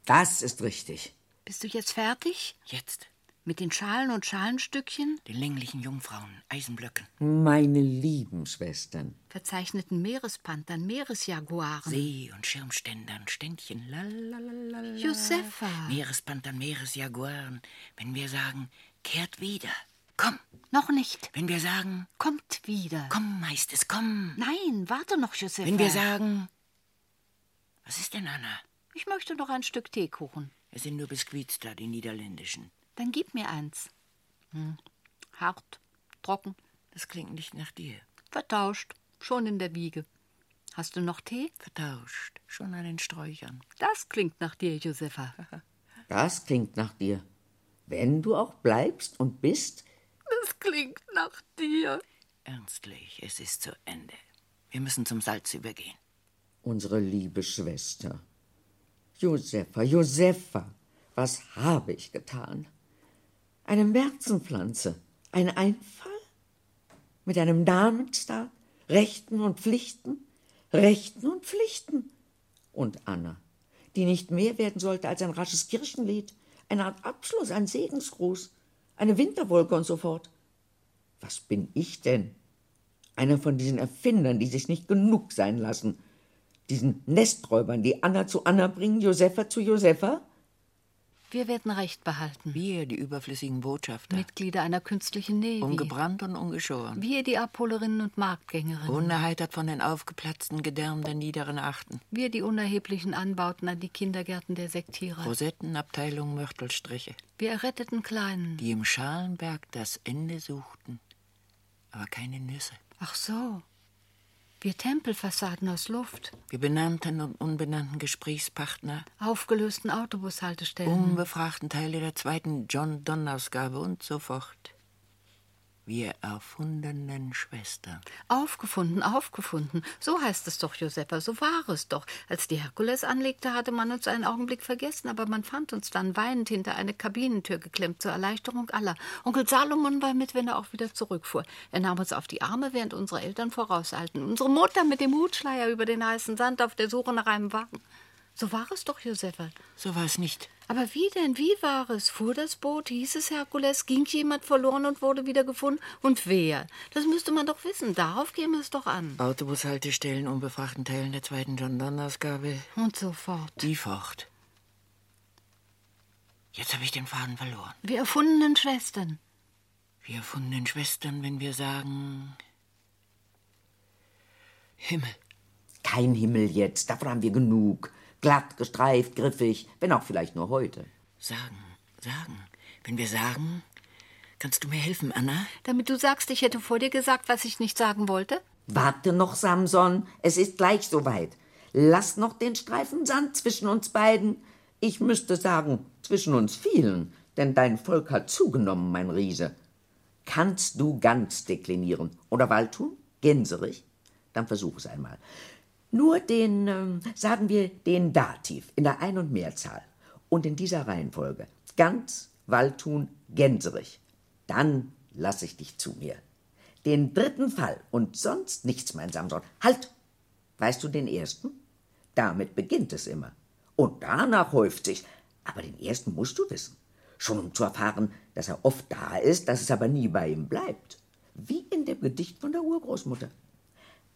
Das 0.05 0.41
ist 0.41 0.63
richtig. 0.63 1.13
Bist 1.45 1.63
du 1.63 1.67
jetzt 1.67 1.91
fertig? 1.91 2.55
Jetzt. 2.65 3.05
Mit 3.43 3.59
den 3.59 3.69
Schalen 3.69 4.09
und 4.09 4.25
Schalenstückchen? 4.25 5.19
Den 5.27 5.35
länglichen 5.35 5.81
Jungfrauen, 5.81 6.41
Eisenblöcken, 6.49 7.05
Meine 7.19 7.79
lieben 7.79 8.47
Schwestern. 8.47 9.13
Verzeichneten 9.29 10.01
Meerespanthern, 10.01 10.83
Meeresjaguaren. 10.87 11.91
See- 11.91 12.31
und 12.35 12.47
Schirmständern, 12.47 13.27
Ständchen, 13.27 13.87
lalalala. 13.87 14.97
Josefa. 14.97 15.69
Meerespanthern, 15.89 16.57
Meeresjaguaren. 16.57 17.61
Wenn 17.97 18.15
wir 18.15 18.29
sagen, 18.29 18.67
kehrt 19.03 19.39
wieder. 19.41 19.69
Komm, 20.17 20.39
Noch 20.71 20.89
nicht. 20.89 21.29
wenn 21.33 21.47
wir 21.47 21.59
sagen, 21.59 22.07
Kommt 22.17 22.61
wieder. 22.65 23.07
komm, 23.11 23.47
heißt 23.47 23.73
es, 23.73 23.87
komm. 23.87 24.33
Nein, 24.37 24.89
warte 24.89 25.17
noch, 25.19 25.35
Josefa. 25.35 25.67
Wenn 25.67 25.79
wir 25.79 25.89
sagen, 25.91 26.47
was 27.85 27.97
ist 27.97 28.13
denn, 28.13 28.27
Anna? 28.27 28.59
Ich 28.93 29.05
möchte 29.07 29.35
noch 29.35 29.49
ein 29.49 29.63
Stück 29.63 29.91
Teekuchen. 29.91 30.51
Es 30.71 30.83
sind 30.83 30.97
nur 30.97 31.07
Biskuits 31.07 31.59
da, 31.59 31.73
die 31.73 31.87
niederländischen. 31.87 32.71
Dann 32.95 33.11
gib 33.11 33.33
mir 33.33 33.49
eins. 33.49 33.89
Hm. 34.51 34.77
Hart, 35.33 35.79
trocken, 36.21 36.55
Das 36.91 37.07
klingt 37.07 37.33
nicht 37.33 37.53
nach 37.53 37.71
dir. 37.71 37.95
vertauscht, 38.31 38.93
schon 39.19 39.45
in 39.45 39.59
der 39.59 39.73
Wiege. 39.75 40.05
Hast 40.73 40.95
du 40.97 41.01
noch 41.01 41.21
Tee? 41.21 41.51
Vertauscht, 41.57 42.39
schon 42.47 42.73
an 42.73 42.83
den 42.83 42.99
Sträuchern. 42.99 43.61
Das 43.79 44.09
klingt 44.09 44.39
nach 44.41 44.55
dir, 44.55 44.77
Josefa. 44.77 45.33
Das 46.07 46.45
klingt 46.45 46.75
nach 46.77 46.93
dir. 46.93 47.23
Wenn 47.87 48.21
du 48.21 48.35
auch 48.35 48.53
bleibst 48.55 49.19
und 49.19 49.41
bist, 49.41 49.84
Das 50.45 50.59
klingt 50.59 51.01
nach 51.15 51.41
dir. 51.57 51.99
Ernstlich, 52.43 53.19
es 53.23 53.39
ist 53.39 53.63
zu 53.63 53.71
Ende. 53.83 54.13
Wir 54.69 54.79
müssen 54.79 55.03
zum 55.03 55.19
Salz 55.19 55.55
übergehen. 55.55 55.95
unsere 56.61 56.99
liebe 56.99 57.41
Schwester. 57.41 58.21
Josefa, 59.17 59.81
Josefa, 59.81 60.71
was 61.15 61.41
habe 61.55 61.93
ich 61.93 62.11
getan? 62.11 62.67
Eine 63.63 63.85
Märzenpflanze, 63.85 65.01
ein 65.31 65.49
Einfall? 65.49 66.11
Mit 67.25 67.39
einem 67.39 67.63
Namenstag, 67.63 68.51
Rechten 68.87 69.41
und 69.41 69.59
Pflichten, 69.59 70.27
Rechten 70.71 71.25
und 71.25 71.43
Pflichten. 71.45 72.11
Und 72.71 73.07
Anna, 73.07 73.41
die 73.95 74.05
nicht 74.05 74.29
mehr 74.29 74.59
werden 74.59 74.79
sollte 74.79 75.09
als 75.09 75.23
ein 75.23 75.31
rasches 75.31 75.69
Kirchenlied, 75.69 76.35
eine 76.69 76.85
Art 76.85 77.03
Abschluss, 77.03 77.49
ein 77.49 77.65
Segensgruß, 77.65 78.51
eine 78.95 79.17
Winterwolke 79.17 79.73
und 79.73 79.85
so 79.85 79.97
fort. 79.97 80.29
Was 81.21 81.39
bin 81.39 81.69
ich 81.73 82.01
denn? 82.01 82.35
Einer 83.15 83.37
von 83.37 83.57
diesen 83.57 83.77
Erfindern, 83.77 84.39
die 84.39 84.47
sich 84.47 84.67
nicht 84.67 84.87
genug 84.87 85.31
sein 85.31 85.57
lassen. 85.57 85.97
Diesen 86.69 87.03
Nesträubern, 87.05 87.83
die 87.83 88.03
Anna 88.03 88.27
zu 88.27 88.43
Anna 88.43 88.67
bringen, 88.67 89.01
Josefa 89.01 89.49
zu 89.49 89.61
Josefa? 89.61 90.21
Wir 91.35 91.49
werden 91.49 91.69
Recht 91.69 92.01
behalten. 92.05 92.53
Wir, 92.53 92.85
die 92.85 92.95
überflüssigen 92.95 93.59
Botschafter. 93.59 94.15
Mitglieder 94.15 94.61
einer 94.61 94.79
künstlichen 94.79 95.41
Navy. 95.41 95.61
Ungebrannt 95.61 96.23
und 96.23 96.37
ungeschoren. 96.37 97.01
Wir, 97.01 97.23
die 97.23 97.37
Abholerinnen 97.37 97.99
und 97.99 98.17
Marktgängerinnen. 98.17 98.89
Unerheitert 98.95 99.51
von 99.51 99.67
den 99.67 99.81
aufgeplatzten 99.81 100.63
Gedärmen 100.63 101.03
der 101.03 101.13
niederen 101.13 101.59
Achten. 101.59 101.99
Wir, 102.09 102.29
die 102.29 102.41
unerheblichen 102.41 103.13
Anbauten 103.13 103.67
an 103.67 103.81
die 103.81 103.89
Kindergärten 103.89 104.55
der 104.55 104.69
Sektierer. 104.69 105.25
Rosettenabteilung 105.25 106.35
Mörtelstriche. 106.35 107.15
Wir 107.37 107.51
erretteten 107.51 108.01
Kleinen. 108.01 108.55
Die 108.55 108.71
im 108.71 108.85
Schalenberg 108.85 109.69
das 109.71 109.99
Ende 110.05 110.39
suchten. 110.39 111.01
Aber 111.91 112.05
keine 112.05 112.39
Nüsse. 112.39 112.75
Ach 113.01 113.13
so. 113.13 113.61
Wir 114.65 114.75
Tempelfassaden 114.75 115.69
aus 115.69 115.89
Luft. 115.89 116.31
Wir 116.49 116.57
benannten 116.57 117.21
und 117.21 117.39
unbenannten 117.39 117.99
Gesprächspartner. 117.99 119.05
Aufgelösten 119.19 119.91
Autobushaltestellen. 119.91 120.91
Unbefragten 120.91 121.69
Teile 121.69 121.99
der 121.99 122.15
zweiten 122.15 122.65
John 122.67 123.03
Donner-Ausgabe 123.03 123.77
und 123.77 124.01
so 124.01 124.17
fort. 124.17 124.74
Wir 125.87 126.15
erfundenen 126.21 127.35
Schwestern. 127.35 128.01
Aufgefunden, 128.27 129.03
aufgefunden. 129.03 129.83
So 129.99 130.19
heißt 130.19 130.47
es 130.47 130.57
doch, 130.57 130.73
Josefa, 130.73 131.21
so 131.21 131.39
war 131.39 131.69
es 131.69 131.87
doch. 131.87 132.07
Als 132.27 132.47
die 132.47 132.55
Herkules 132.55 133.03
anlegte, 133.03 133.53
hatte 133.53 133.71
man 133.71 133.91
uns 133.91 134.07
einen 134.07 134.25
Augenblick 134.25 134.63
vergessen, 134.63 135.09
aber 135.09 135.27
man 135.27 135.43
fand 135.43 135.73
uns 135.73 135.91
dann 135.91 136.17
weinend 136.17 136.49
hinter 136.49 136.73
eine 136.73 136.95
Kabinentür 136.95 137.59
geklemmt, 137.59 138.01
zur 138.01 138.11
Erleichterung 138.11 138.71
aller. 138.71 138.95
Onkel 139.23 139.47
Salomon 139.47 140.01
war 140.01 140.15
mit, 140.15 140.33
wenn 140.33 140.47
er 140.47 140.57
auch 140.57 140.73
wieder 140.73 140.91
zurückfuhr. 140.91 141.43
Er 141.71 141.81
nahm 141.81 141.99
uns 141.99 142.13
auf 142.13 142.27
die 142.27 142.41
Arme, 142.41 142.73
während 142.73 142.95
unsere 142.95 143.21
Eltern 143.21 143.51
vorauseilten. 143.51 144.23
Unsere 144.23 144.49
Mutter 144.49 144.85
mit 144.85 145.01
dem 145.01 145.13
Hutschleier 145.13 145.67
über 145.67 145.85
den 145.85 146.03
heißen 146.03 146.35
Sand 146.35 146.63
auf 146.63 146.73
der 146.73 146.89
Suche 146.89 147.13
nach 147.13 147.27
einem 147.27 147.53
Wagen. 147.53 147.79
So 148.33 148.51
war 148.51 148.65
es 148.73 148.85
doch, 148.85 148.99
Josefa. 149.01 149.49
So 149.75 149.93
war 149.93 150.05
es 150.05 150.17
nicht. 150.17 150.49
Aber 150.67 150.87
wie 150.93 151.09
denn? 151.13 151.37
Wie 151.37 151.53
war 151.61 151.89
es? 151.91 152.09
Fuhr 152.09 152.33
das 152.33 152.55
Boot? 152.55 152.89
Hieß 152.89 153.15
es 153.15 153.29
Herkules? 153.29 153.85
Ging 153.85 154.05
jemand 154.05 154.45
verloren 154.45 154.85
und 154.85 155.01
wurde 155.01 155.25
wieder 155.25 155.43
gefunden? 155.43 155.79
Und 156.01 156.25
wer? 156.25 156.65
Das 156.91 157.05
müsste 157.05 157.31
man 157.31 157.45
doch 157.45 157.63
wissen. 157.63 157.93
Darauf 157.93 158.33
käme 158.33 158.57
es 158.57 158.71
doch 158.71 158.87
an. 158.87 159.15
Autobushaltestellen, 159.19 160.27
unbefragten 160.27 160.83
Teilen 160.83 161.11
der 161.11 161.21
zweiten 161.21 161.55
John 161.55 161.77
Donner-Ausgabe. 161.77 162.57
Und 162.75 162.95
so 162.95 163.11
fort. 163.11 163.51
Die 163.61 163.75
fort. 163.75 164.27
Jetzt 166.53 166.73
habe 166.73 166.83
ich 166.83 166.91
den 166.91 167.05
Faden 167.05 167.37
verloren. 167.37 167.73
Wir 167.83 167.99
erfundenen 167.99 168.55
Schwestern. 168.55 169.19
Wir 170.03 170.17
erfundenen 170.17 170.65
Schwestern, 170.65 171.21
wenn 171.21 171.39
wir 171.39 171.53
sagen. 171.53 172.35
Himmel. 174.77 175.09
Kein 175.83 176.15
Himmel 176.15 176.49
jetzt, 176.49 176.89
davon 176.89 177.09
haben 177.09 177.21
wir 177.21 177.31
genug. 177.31 177.91
Glatt, 178.25 178.57
gestreift, 178.57 179.15
griffig, 179.15 179.67
wenn 179.79 179.91
auch 179.91 180.01
vielleicht 180.01 180.35
nur 180.35 180.49
heute. 180.49 180.83
Sagen, 181.19 181.59
sagen. 182.01 182.39
Wenn 182.83 182.97
wir 182.97 183.05
sagen. 183.05 183.61
Kannst 184.39 184.63
du 184.63 184.67
mir 184.67 184.79
helfen, 184.79 185.11
Anna? 185.11 185.45
Damit 185.61 185.89
du 185.89 185.99
sagst, 185.99 186.31
ich 186.31 186.41
hätte 186.41 186.59
vor 186.59 186.79
dir 186.79 186.89
gesagt, 186.89 187.29
was 187.29 187.45
ich 187.45 187.59
nicht 187.59 187.77
sagen 187.77 188.07
wollte? 188.09 188.41
Warte 188.65 189.13
noch, 189.13 189.35
Samson, 189.35 190.07
es 190.23 190.37
ist 190.37 190.57
gleich 190.57 190.87
soweit. 190.87 191.37
Lass 191.71 192.17
noch 192.17 192.33
den 192.33 192.55
Streifen 192.55 193.05
Sand 193.05 193.37
zwischen 193.37 193.67
uns 193.67 193.89
beiden. 193.89 194.37
Ich 194.79 194.99
müsste 194.99 195.35
sagen, 195.35 195.85
zwischen 196.01 196.33
uns 196.33 196.55
vielen, 196.55 197.13
denn 197.37 197.53
dein 197.53 197.77
Volk 197.77 198.09
hat 198.09 198.31
zugenommen, 198.31 198.91
mein 198.91 199.11
Riese. 199.11 199.55
Kannst 200.25 200.81
du 200.81 200.99
ganz 200.99 201.45
deklinieren 201.45 202.17
oder 202.31 202.49
Waldtun? 202.49 202.97
Gänserich? 203.21 203.83
Dann 204.33 204.47
versuch 204.47 204.77
es 204.77 204.87
einmal. 204.87 205.19
Nur 205.91 206.19
den, 206.19 206.67
ähm, 206.67 206.99
sagen 207.15 207.49
wir, 207.49 207.69
den 207.69 208.13
Dativ 208.13 208.71
in 208.75 208.83
der 208.83 209.01
Ein- 209.01 209.17
und 209.17 209.31
Mehrzahl 209.31 209.81
und 210.29 210.45
in 210.45 210.55
dieser 210.55 210.87
Reihenfolge. 210.87 211.47
Ganz, 211.77 212.29
Waldtun, 212.47 213.09
Gänserich. 213.29 213.99
Dann 214.47 214.91
lass 215.13 215.41
ich 215.41 215.57
dich 215.57 215.77
zu 215.77 215.93
mir. 215.93 216.15
Den 216.85 217.13
dritten 217.13 217.49
Fall 217.49 217.79
und 217.91 218.15
sonst 218.15 218.65
nichts, 218.65 218.93
mein 218.93 219.11
Samson. 219.11 219.41
Halt! 219.61 219.91
Weißt 220.57 220.83
du 220.83 220.87
den 220.87 221.07
ersten? 221.07 221.51
Damit 222.13 222.55
beginnt 222.55 222.93
es 222.93 223.07
immer. 223.07 223.31
Und 223.75 224.03
danach 224.03 224.53
häuft 224.53 224.85
sich. 224.85 225.03
Aber 225.43 225.61
den 225.61 225.79
ersten 225.79 226.13
musst 226.13 226.39
du 226.39 226.49
wissen. 226.49 226.77
Schon 227.17 227.39
um 227.39 227.53
zu 227.53 227.63
erfahren, 227.63 228.11
dass 228.33 228.49
er 228.49 228.63
oft 228.63 228.85
da 228.89 229.17
ist, 229.17 229.47
dass 229.47 229.61
es 229.61 229.71
aber 229.71 229.87
nie 229.87 230.07
bei 230.07 230.29
ihm 230.29 230.47
bleibt. 230.47 230.97
Wie 231.33 231.65
in 231.71 231.85
dem 231.85 232.01
Gedicht 232.01 232.39
von 232.39 232.51
der 232.51 232.63
Urgroßmutter. 232.63 233.29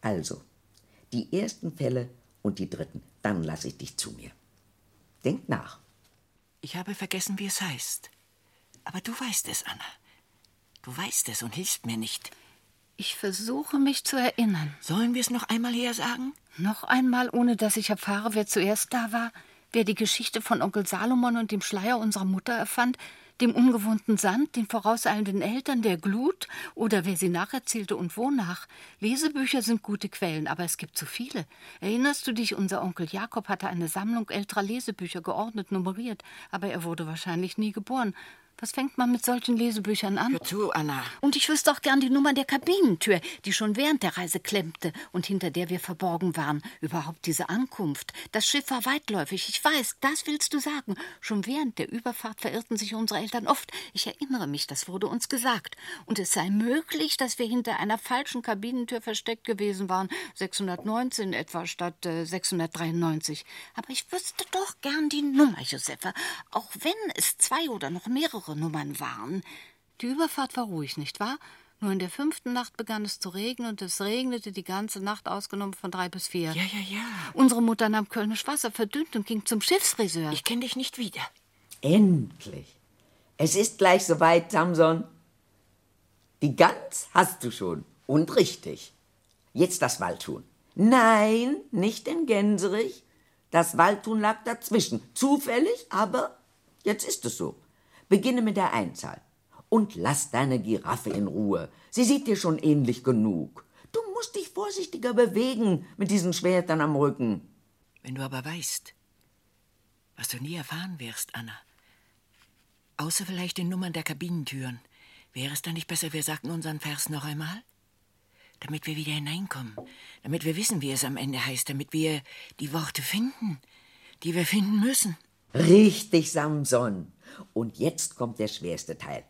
Also, 0.01 0.41
die 1.11 1.31
ersten 1.37 1.75
Fälle 1.75 2.09
und 2.41 2.59
die 2.59 2.69
dritten, 2.69 3.01
dann 3.21 3.43
lass 3.43 3.65
ich 3.65 3.77
dich 3.77 3.97
zu 3.97 4.11
mir. 4.11 4.31
Denk 5.23 5.49
nach. 5.49 5.79
Ich 6.61 6.75
habe 6.75 6.95
vergessen, 6.95 7.39
wie 7.39 7.47
es 7.47 7.61
heißt. 7.61 8.09
Aber 8.83 9.01
du 9.01 9.11
weißt 9.11 9.47
es, 9.47 9.65
Anna. 9.65 9.85
Du 10.81 10.95
weißt 10.95 11.29
es 11.29 11.43
und 11.43 11.55
hilfst 11.55 11.85
mir 11.85 11.97
nicht. 11.97 12.31
Ich 12.97 13.15
versuche 13.15 13.79
mich 13.79 14.03
zu 14.03 14.17
erinnern. 14.17 14.75
Sollen 14.81 15.13
wir 15.13 15.21
es 15.21 15.29
noch 15.29 15.43
einmal 15.43 15.73
her 15.73 15.93
sagen? 15.93 16.33
Noch 16.57 16.83
einmal, 16.83 17.29
ohne 17.29 17.55
dass 17.55 17.77
ich 17.77 17.89
erfahre, 17.89 18.33
wer 18.33 18.45
zuerst 18.45 18.93
da 18.93 19.11
war, 19.11 19.31
wer 19.71 19.83
die 19.83 19.95
Geschichte 19.95 20.41
von 20.41 20.61
Onkel 20.61 20.85
Salomon 20.85 21.37
und 21.37 21.51
dem 21.51 21.61
Schleier 21.61 21.97
unserer 21.97 22.25
Mutter 22.25 22.53
erfand, 22.53 22.97
dem 23.41 23.55
ungewohnten 23.55 24.17
Sand, 24.17 24.55
den 24.55 24.67
vorauseilenden 24.67 25.41
Eltern, 25.41 25.81
der 25.81 25.97
Glut 25.97 26.47
oder 26.75 27.05
wer 27.05 27.15
sie 27.15 27.29
nacherzählte 27.29 27.95
und 27.95 28.15
wonach. 28.17 28.67
Lesebücher 28.99 29.61
sind 29.61 29.81
gute 29.81 30.09
Quellen, 30.09 30.47
aber 30.47 30.63
es 30.63 30.77
gibt 30.77 30.97
zu 30.97 31.05
viele. 31.05 31.45
Erinnerst 31.79 32.27
du 32.27 32.33
dich, 32.33 32.55
unser 32.55 32.81
Onkel 32.81 33.07
Jakob 33.09 33.47
hatte 33.47 33.67
eine 33.67 33.87
Sammlung 33.87 34.29
älterer 34.29 34.63
Lesebücher 34.63 35.21
geordnet 35.21 35.71
nummeriert, 35.71 36.23
aber 36.51 36.67
er 36.67 36.83
wurde 36.83 37.07
wahrscheinlich 37.07 37.57
nie 37.57 37.71
geboren. 37.71 38.13
Was 38.61 38.71
fängt 38.71 38.97
man 38.97 39.09
mit 39.09 39.23
solchen 39.23 39.55
Lesebüchern 39.55 40.17
an? 40.17 40.33
Hör 40.33 40.41
zu, 40.41 40.71
Anna. 40.71 41.01
Und 41.21 41.37
ich 41.37 41.47
wüsste 41.47 41.71
auch 41.71 41.81
gern 41.81 42.01
die 42.01 42.09
Nummer 42.09 42.33
der 42.33 42.43
Kabinentür, 42.43 43.21
die 43.45 43.53
schon 43.53 43.77
während 43.77 44.03
der 44.03 44.17
Reise 44.17 44.41
klemmte 44.41 44.91
und 45.13 45.25
hinter 45.25 45.49
der 45.49 45.69
wir 45.69 45.79
verborgen 45.79 46.35
waren. 46.35 46.61
Überhaupt 46.81 47.25
diese 47.25 47.47
Ankunft. 47.47 48.11
Das 48.33 48.45
Schiff 48.45 48.69
war 48.69 48.83
weitläufig, 48.85 49.47
ich 49.47 49.63
weiß, 49.63 49.95
das 50.01 50.27
willst 50.27 50.53
du 50.53 50.59
sagen. 50.59 50.95
Schon 51.21 51.45
während 51.45 51.77
der 51.79 51.89
Überfahrt 51.89 52.41
verirrten 52.41 52.75
sich 52.75 52.95
unsere 52.95 53.21
Eltern 53.21 53.47
oft. 53.47 53.71
Ich 53.93 54.07
erinnere 54.07 54.45
mich, 54.45 54.67
das 54.67 54.89
wurde 54.89 55.07
uns 55.07 55.29
gesagt. 55.29 55.77
Und 56.05 56.19
es 56.19 56.33
sei 56.33 56.49
möglich, 56.49 57.15
dass 57.15 57.39
wir 57.39 57.45
hinter 57.45 57.79
einer 57.79 57.97
falschen 57.97 58.41
Kabinentür 58.41 58.99
versteckt 58.99 59.45
gewesen 59.45 59.87
waren. 59.87 60.09
619 60.35 61.31
etwa 61.31 61.65
statt 61.65 62.05
äh, 62.05 62.25
693. 62.25 63.45
Aber 63.75 63.89
ich 63.89 64.11
wüsste 64.11 64.43
doch 64.51 64.75
gern 64.81 65.07
die 65.07 65.21
Nummer, 65.21 65.61
Josefa. 65.61 66.13
Auch 66.51 66.69
wenn 66.81 66.91
es 67.15 67.37
zwei 67.37 67.69
oder 67.69 67.89
noch 67.89 68.07
mehrere 68.07 68.48
Nummern 68.55 68.99
waren. 68.99 69.43
Die 70.01 70.07
Überfahrt 70.07 70.55
war 70.57 70.65
ruhig, 70.65 70.97
nicht 70.97 71.19
wahr? 71.19 71.37
Nur 71.81 71.91
in 71.91 71.99
der 71.99 72.09
fünften 72.09 72.51
Nacht 72.51 72.75
begann 72.75 73.05
es 73.05 73.19
zu 73.19 73.29
regnen 73.29 73.69
und 73.69 73.81
es 73.81 74.01
regnete 74.01 74.51
die 74.51 74.63
ganze 74.63 74.99
Nacht, 74.99 75.29
ausgenommen 75.29 75.73
von 75.73 75.91
drei 75.91 76.09
bis 76.09 76.27
vier. 76.27 76.51
Ja, 76.51 76.63
ja, 76.63 76.79
ja. 76.89 77.05
Unsere 77.33 77.61
Mutter 77.61 77.87
nahm 77.87 78.09
Kölnisch 78.09 78.45
Wasser 78.47 78.69
verdünnt 78.69 79.15
und 79.15 79.25
ging 79.25 79.45
zum 79.45 79.61
Schiffsfriseur. 79.61 80.31
Ich 80.33 80.43
kenne 80.43 80.61
dich 80.61 80.75
nicht 80.75 80.97
wieder. 80.97 81.21
Endlich. 81.81 82.75
Es 83.37 83.55
ist 83.55 83.77
gleich 83.77 84.05
soweit, 84.05 84.51
Samson. 84.51 85.05
Die 86.41 86.55
Gans 86.55 87.07
hast 87.13 87.43
du 87.43 87.51
schon. 87.51 87.85
Und 88.07 88.35
richtig. 88.35 88.93
Jetzt 89.53 89.81
das 89.81 90.01
Waldhuhn. 90.01 90.43
Nein, 90.75 91.57
nicht 91.71 92.07
den 92.07 92.25
Gänserich. 92.25 93.03
Das 93.51 93.77
Waldhuhn 93.77 94.19
lag 94.19 94.43
dazwischen. 94.43 95.01
Zufällig, 95.13 95.87
aber 95.89 96.37
jetzt 96.83 97.07
ist 97.07 97.23
es 97.25 97.37
so. 97.37 97.55
Beginne 98.09 98.41
mit 98.41 98.57
der 98.57 98.73
Einzahl. 98.73 99.21
Und 99.69 99.95
lass 99.95 100.31
deine 100.31 100.59
Giraffe 100.59 101.11
in 101.11 101.27
Ruhe. 101.27 101.71
Sie 101.91 102.03
sieht 102.03 102.25
dir 102.25 102.35
schon 102.35 102.57
ähnlich 102.57 103.03
genug. 103.03 103.65
Du 103.91 103.99
musst 104.13 104.35
dich 104.35 104.49
vorsichtiger 104.49 105.13
bewegen 105.13 105.85
mit 105.95 106.09
diesen 106.09 106.33
Schwertern 106.33 106.81
am 106.81 106.95
Rücken. 106.95 107.47
Wenn 108.01 108.15
du 108.15 108.23
aber 108.23 108.43
weißt, 108.43 108.93
was 110.17 110.27
du 110.27 110.37
nie 110.37 110.55
erfahren 110.55 110.99
wirst, 110.99 111.35
Anna, 111.35 111.53
außer 112.97 113.25
vielleicht 113.25 113.57
den 113.59 113.69
Nummern 113.69 113.93
der 113.93 114.03
Kabinentüren, 114.03 114.79
wäre 115.33 115.53
es 115.53 115.61
dann 115.61 115.75
nicht 115.75 115.87
besser, 115.87 116.11
wir 116.11 116.23
sagten 116.23 116.49
unseren 116.49 116.79
Vers 116.79 117.09
noch 117.09 117.23
einmal? 117.23 117.63
Damit 118.59 118.87
wir 118.87 118.95
wieder 118.95 119.13
hineinkommen, 119.13 119.75
damit 120.23 120.43
wir 120.43 120.57
wissen, 120.57 120.81
wie 120.81 120.91
es 120.91 121.05
am 121.05 121.15
Ende 121.15 121.45
heißt, 121.45 121.69
damit 121.69 121.93
wir 121.93 122.21
die 122.59 122.73
Worte 122.73 123.01
finden, 123.01 123.59
die 124.23 124.35
wir 124.35 124.45
finden 124.45 124.79
müssen. 124.81 125.15
Richtig, 125.53 126.31
Samson. 126.31 127.11
Und 127.53 127.77
jetzt 127.77 128.15
kommt 128.15 128.39
der 128.39 128.47
schwerste 128.47 128.97
Teil. 128.97 129.23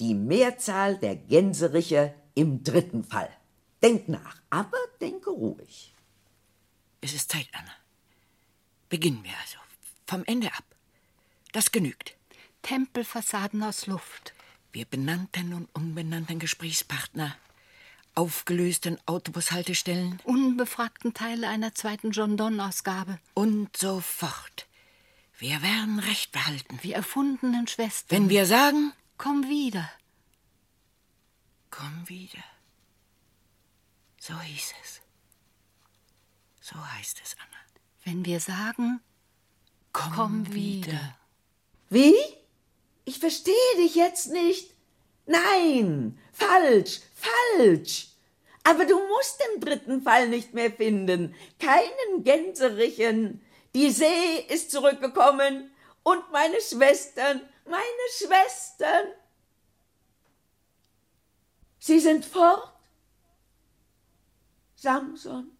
Die 0.00 0.14
Mehrzahl 0.14 0.96
der 0.98 1.16
Gänseriche 1.16 2.14
im 2.34 2.62
dritten 2.64 3.04
Fall. 3.04 3.30
Denk 3.82 4.08
nach, 4.08 4.36
aber 4.50 4.78
denke 5.00 5.30
ruhig. 5.30 5.94
Es 7.00 7.14
ist 7.14 7.30
Zeit, 7.30 7.48
Anna. 7.52 7.72
Beginnen 8.88 9.24
wir 9.24 9.32
also. 9.40 9.58
Vom 10.06 10.24
Ende 10.26 10.48
ab. 10.48 10.64
Das 11.52 11.72
genügt. 11.72 12.16
Tempelfassaden 12.62 13.62
aus 13.62 13.86
Luft. 13.86 14.34
Wir 14.72 14.84
benannten 14.86 15.52
und 15.52 15.68
unbenannten 15.74 16.38
Gesprächspartner, 16.38 17.36
aufgelösten 18.14 18.98
Autobushaltestellen 19.06 20.18
Unbefragten 20.24 21.12
Teile 21.12 21.48
einer 21.48 21.74
zweiten 21.74 22.10
John 22.12 22.36
Donne-Ausgabe. 22.36 23.18
und 23.34 23.76
so 23.76 24.00
fort. 24.00 24.66
Wir 25.42 25.60
werden 25.60 25.98
Recht 25.98 26.30
behalten. 26.30 26.78
Die 26.84 26.92
erfundenen 26.92 27.66
Schwestern. 27.66 28.16
Wenn 28.16 28.28
wir 28.28 28.46
sagen, 28.46 28.92
Komm 29.18 29.48
wieder. 29.48 29.90
komm 31.68 32.08
wieder. 32.08 32.44
So 34.20 34.38
hieß 34.38 34.72
es. 34.84 35.00
So 36.60 36.76
heißt 36.76 37.20
es, 37.24 37.34
Anna. 37.40 37.58
Wenn 38.04 38.24
wir 38.24 38.38
sagen, 38.38 39.00
Komm, 39.92 40.12
komm 40.14 40.54
wieder. 40.54 41.18
Wie? 41.90 42.14
Ich 43.04 43.18
verstehe 43.18 43.76
dich 43.78 43.96
jetzt 43.96 44.30
nicht. 44.30 44.72
Nein, 45.26 46.20
falsch, 46.32 47.00
falsch. 47.16 48.10
Aber 48.62 48.84
du 48.84 48.94
musst 49.08 49.40
den 49.40 49.60
dritten 49.60 50.02
Fall 50.02 50.28
nicht 50.28 50.54
mehr 50.54 50.70
finden. 50.70 51.34
Keinen 51.58 52.22
Gänserichen. 52.22 53.40
Die 53.74 53.90
See 53.90 54.40
ist 54.48 54.70
zurückgekommen 54.70 55.70
und 56.02 56.30
meine 56.30 56.60
Schwestern, 56.60 57.40
meine 57.64 58.06
Schwestern. 58.18 59.06
Sie 61.78 61.98
sind 61.98 62.24
fort. 62.24 62.72
Samson. 64.76 65.56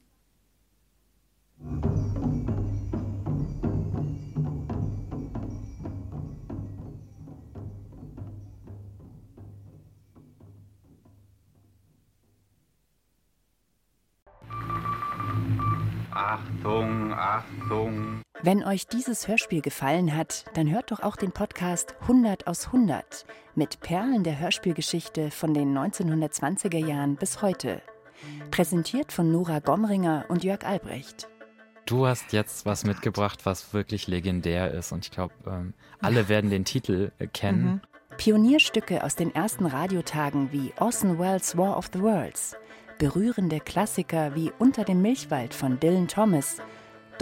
Achtung, 16.14 17.12
Achtung. 17.14 18.01
Wenn 18.44 18.64
euch 18.64 18.88
dieses 18.88 19.28
Hörspiel 19.28 19.62
gefallen 19.62 20.16
hat, 20.16 20.46
dann 20.54 20.68
hört 20.68 20.90
doch 20.90 20.98
auch 20.98 21.14
den 21.14 21.30
Podcast 21.30 21.94
100 22.02 22.48
aus 22.48 22.66
100 22.66 23.24
mit 23.54 23.78
Perlen 23.78 24.24
der 24.24 24.40
Hörspielgeschichte 24.40 25.30
von 25.30 25.54
den 25.54 25.78
1920er 25.78 26.84
Jahren 26.84 27.14
bis 27.14 27.40
heute. 27.40 27.82
Präsentiert 28.50 29.12
von 29.12 29.30
Nora 29.30 29.60
Gomringer 29.60 30.24
und 30.28 30.42
Jörg 30.42 30.64
Albrecht. 30.64 31.28
Du 31.86 32.04
hast 32.04 32.32
jetzt 32.32 32.66
was 32.66 32.84
mitgebracht, 32.84 33.46
was 33.46 33.72
wirklich 33.74 34.08
legendär 34.08 34.72
ist 34.72 34.90
und 34.90 35.04
ich 35.04 35.12
glaube, 35.12 35.34
ähm, 35.46 35.74
alle 36.00 36.28
werden 36.28 36.50
den 36.50 36.64
Titel 36.64 37.12
äh, 37.20 37.28
kennen. 37.28 37.80
Pionierstücke 38.16 39.04
aus 39.04 39.14
den 39.14 39.32
ersten 39.32 39.66
Radiotagen 39.66 40.50
wie 40.50 40.72
Orson 40.80 41.20
Welles' 41.20 41.56
War 41.56 41.78
of 41.78 41.90
the 41.92 42.00
Worlds, 42.00 42.56
berührende 42.98 43.60
Klassiker 43.60 44.34
wie 44.34 44.50
Unter 44.58 44.82
dem 44.82 45.00
Milchwald 45.00 45.54
von 45.54 45.78
Dylan 45.78 46.08
Thomas, 46.08 46.56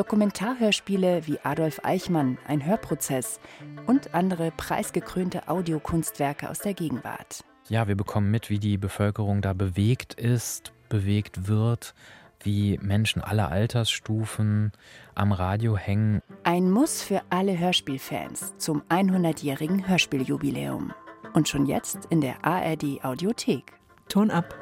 Dokumentarhörspiele 0.01 1.26
wie 1.26 1.40
Adolf 1.42 1.80
Eichmann, 1.84 2.38
ein 2.46 2.64
Hörprozess 2.64 3.38
und 3.86 4.14
andere 4.14 4.51
preisgekrönte 4.51 5.46
Audiokunstwerke 5.46 6.48
aus 6.48 6.61
der 6.61 6.72
Gegenwart. 6.72 7.44
Ja, 7.68 7.86
wir 7.86 7.96
bekommen 7.96 8.30
mit, 8.30 8.48
wie 8.48 8.59
die 8.59 8.78
Bevölkerung 8.78 9.42
da 9.42 9.53
bewegt 9.53 10.14
ist, 10.14 10.72
bewegt 10.88 11.48
wird, 11.48 11.94
wie 12.42 12.78
Menschen 12.80 13.20
aller 13.20 13.51
Altersstufen 13.51 14.72
am 15.14 15.32
Radio 15.32 15.76
hängen. 15.76 16.22
Ein 16.44 16.70
Muss 16.70 17.03
für 17.03 17.20
alle 17.28 17.59
Hörspielfans 17.59 18.57
zum 18.57 18.80
100-jährigen 18.88 19.86
Hörspieljubiläum. 19.86 20.94
Und 21.34 21.51
schon 21.51 21.66
jetzt 21.66 22.07
in 22.09 22.22
der 22.22 22.42
ARD 22.42 23.05
Audiothek. 23.05 23.74
Ton 24.09 24.30
ab. 24.30 24.55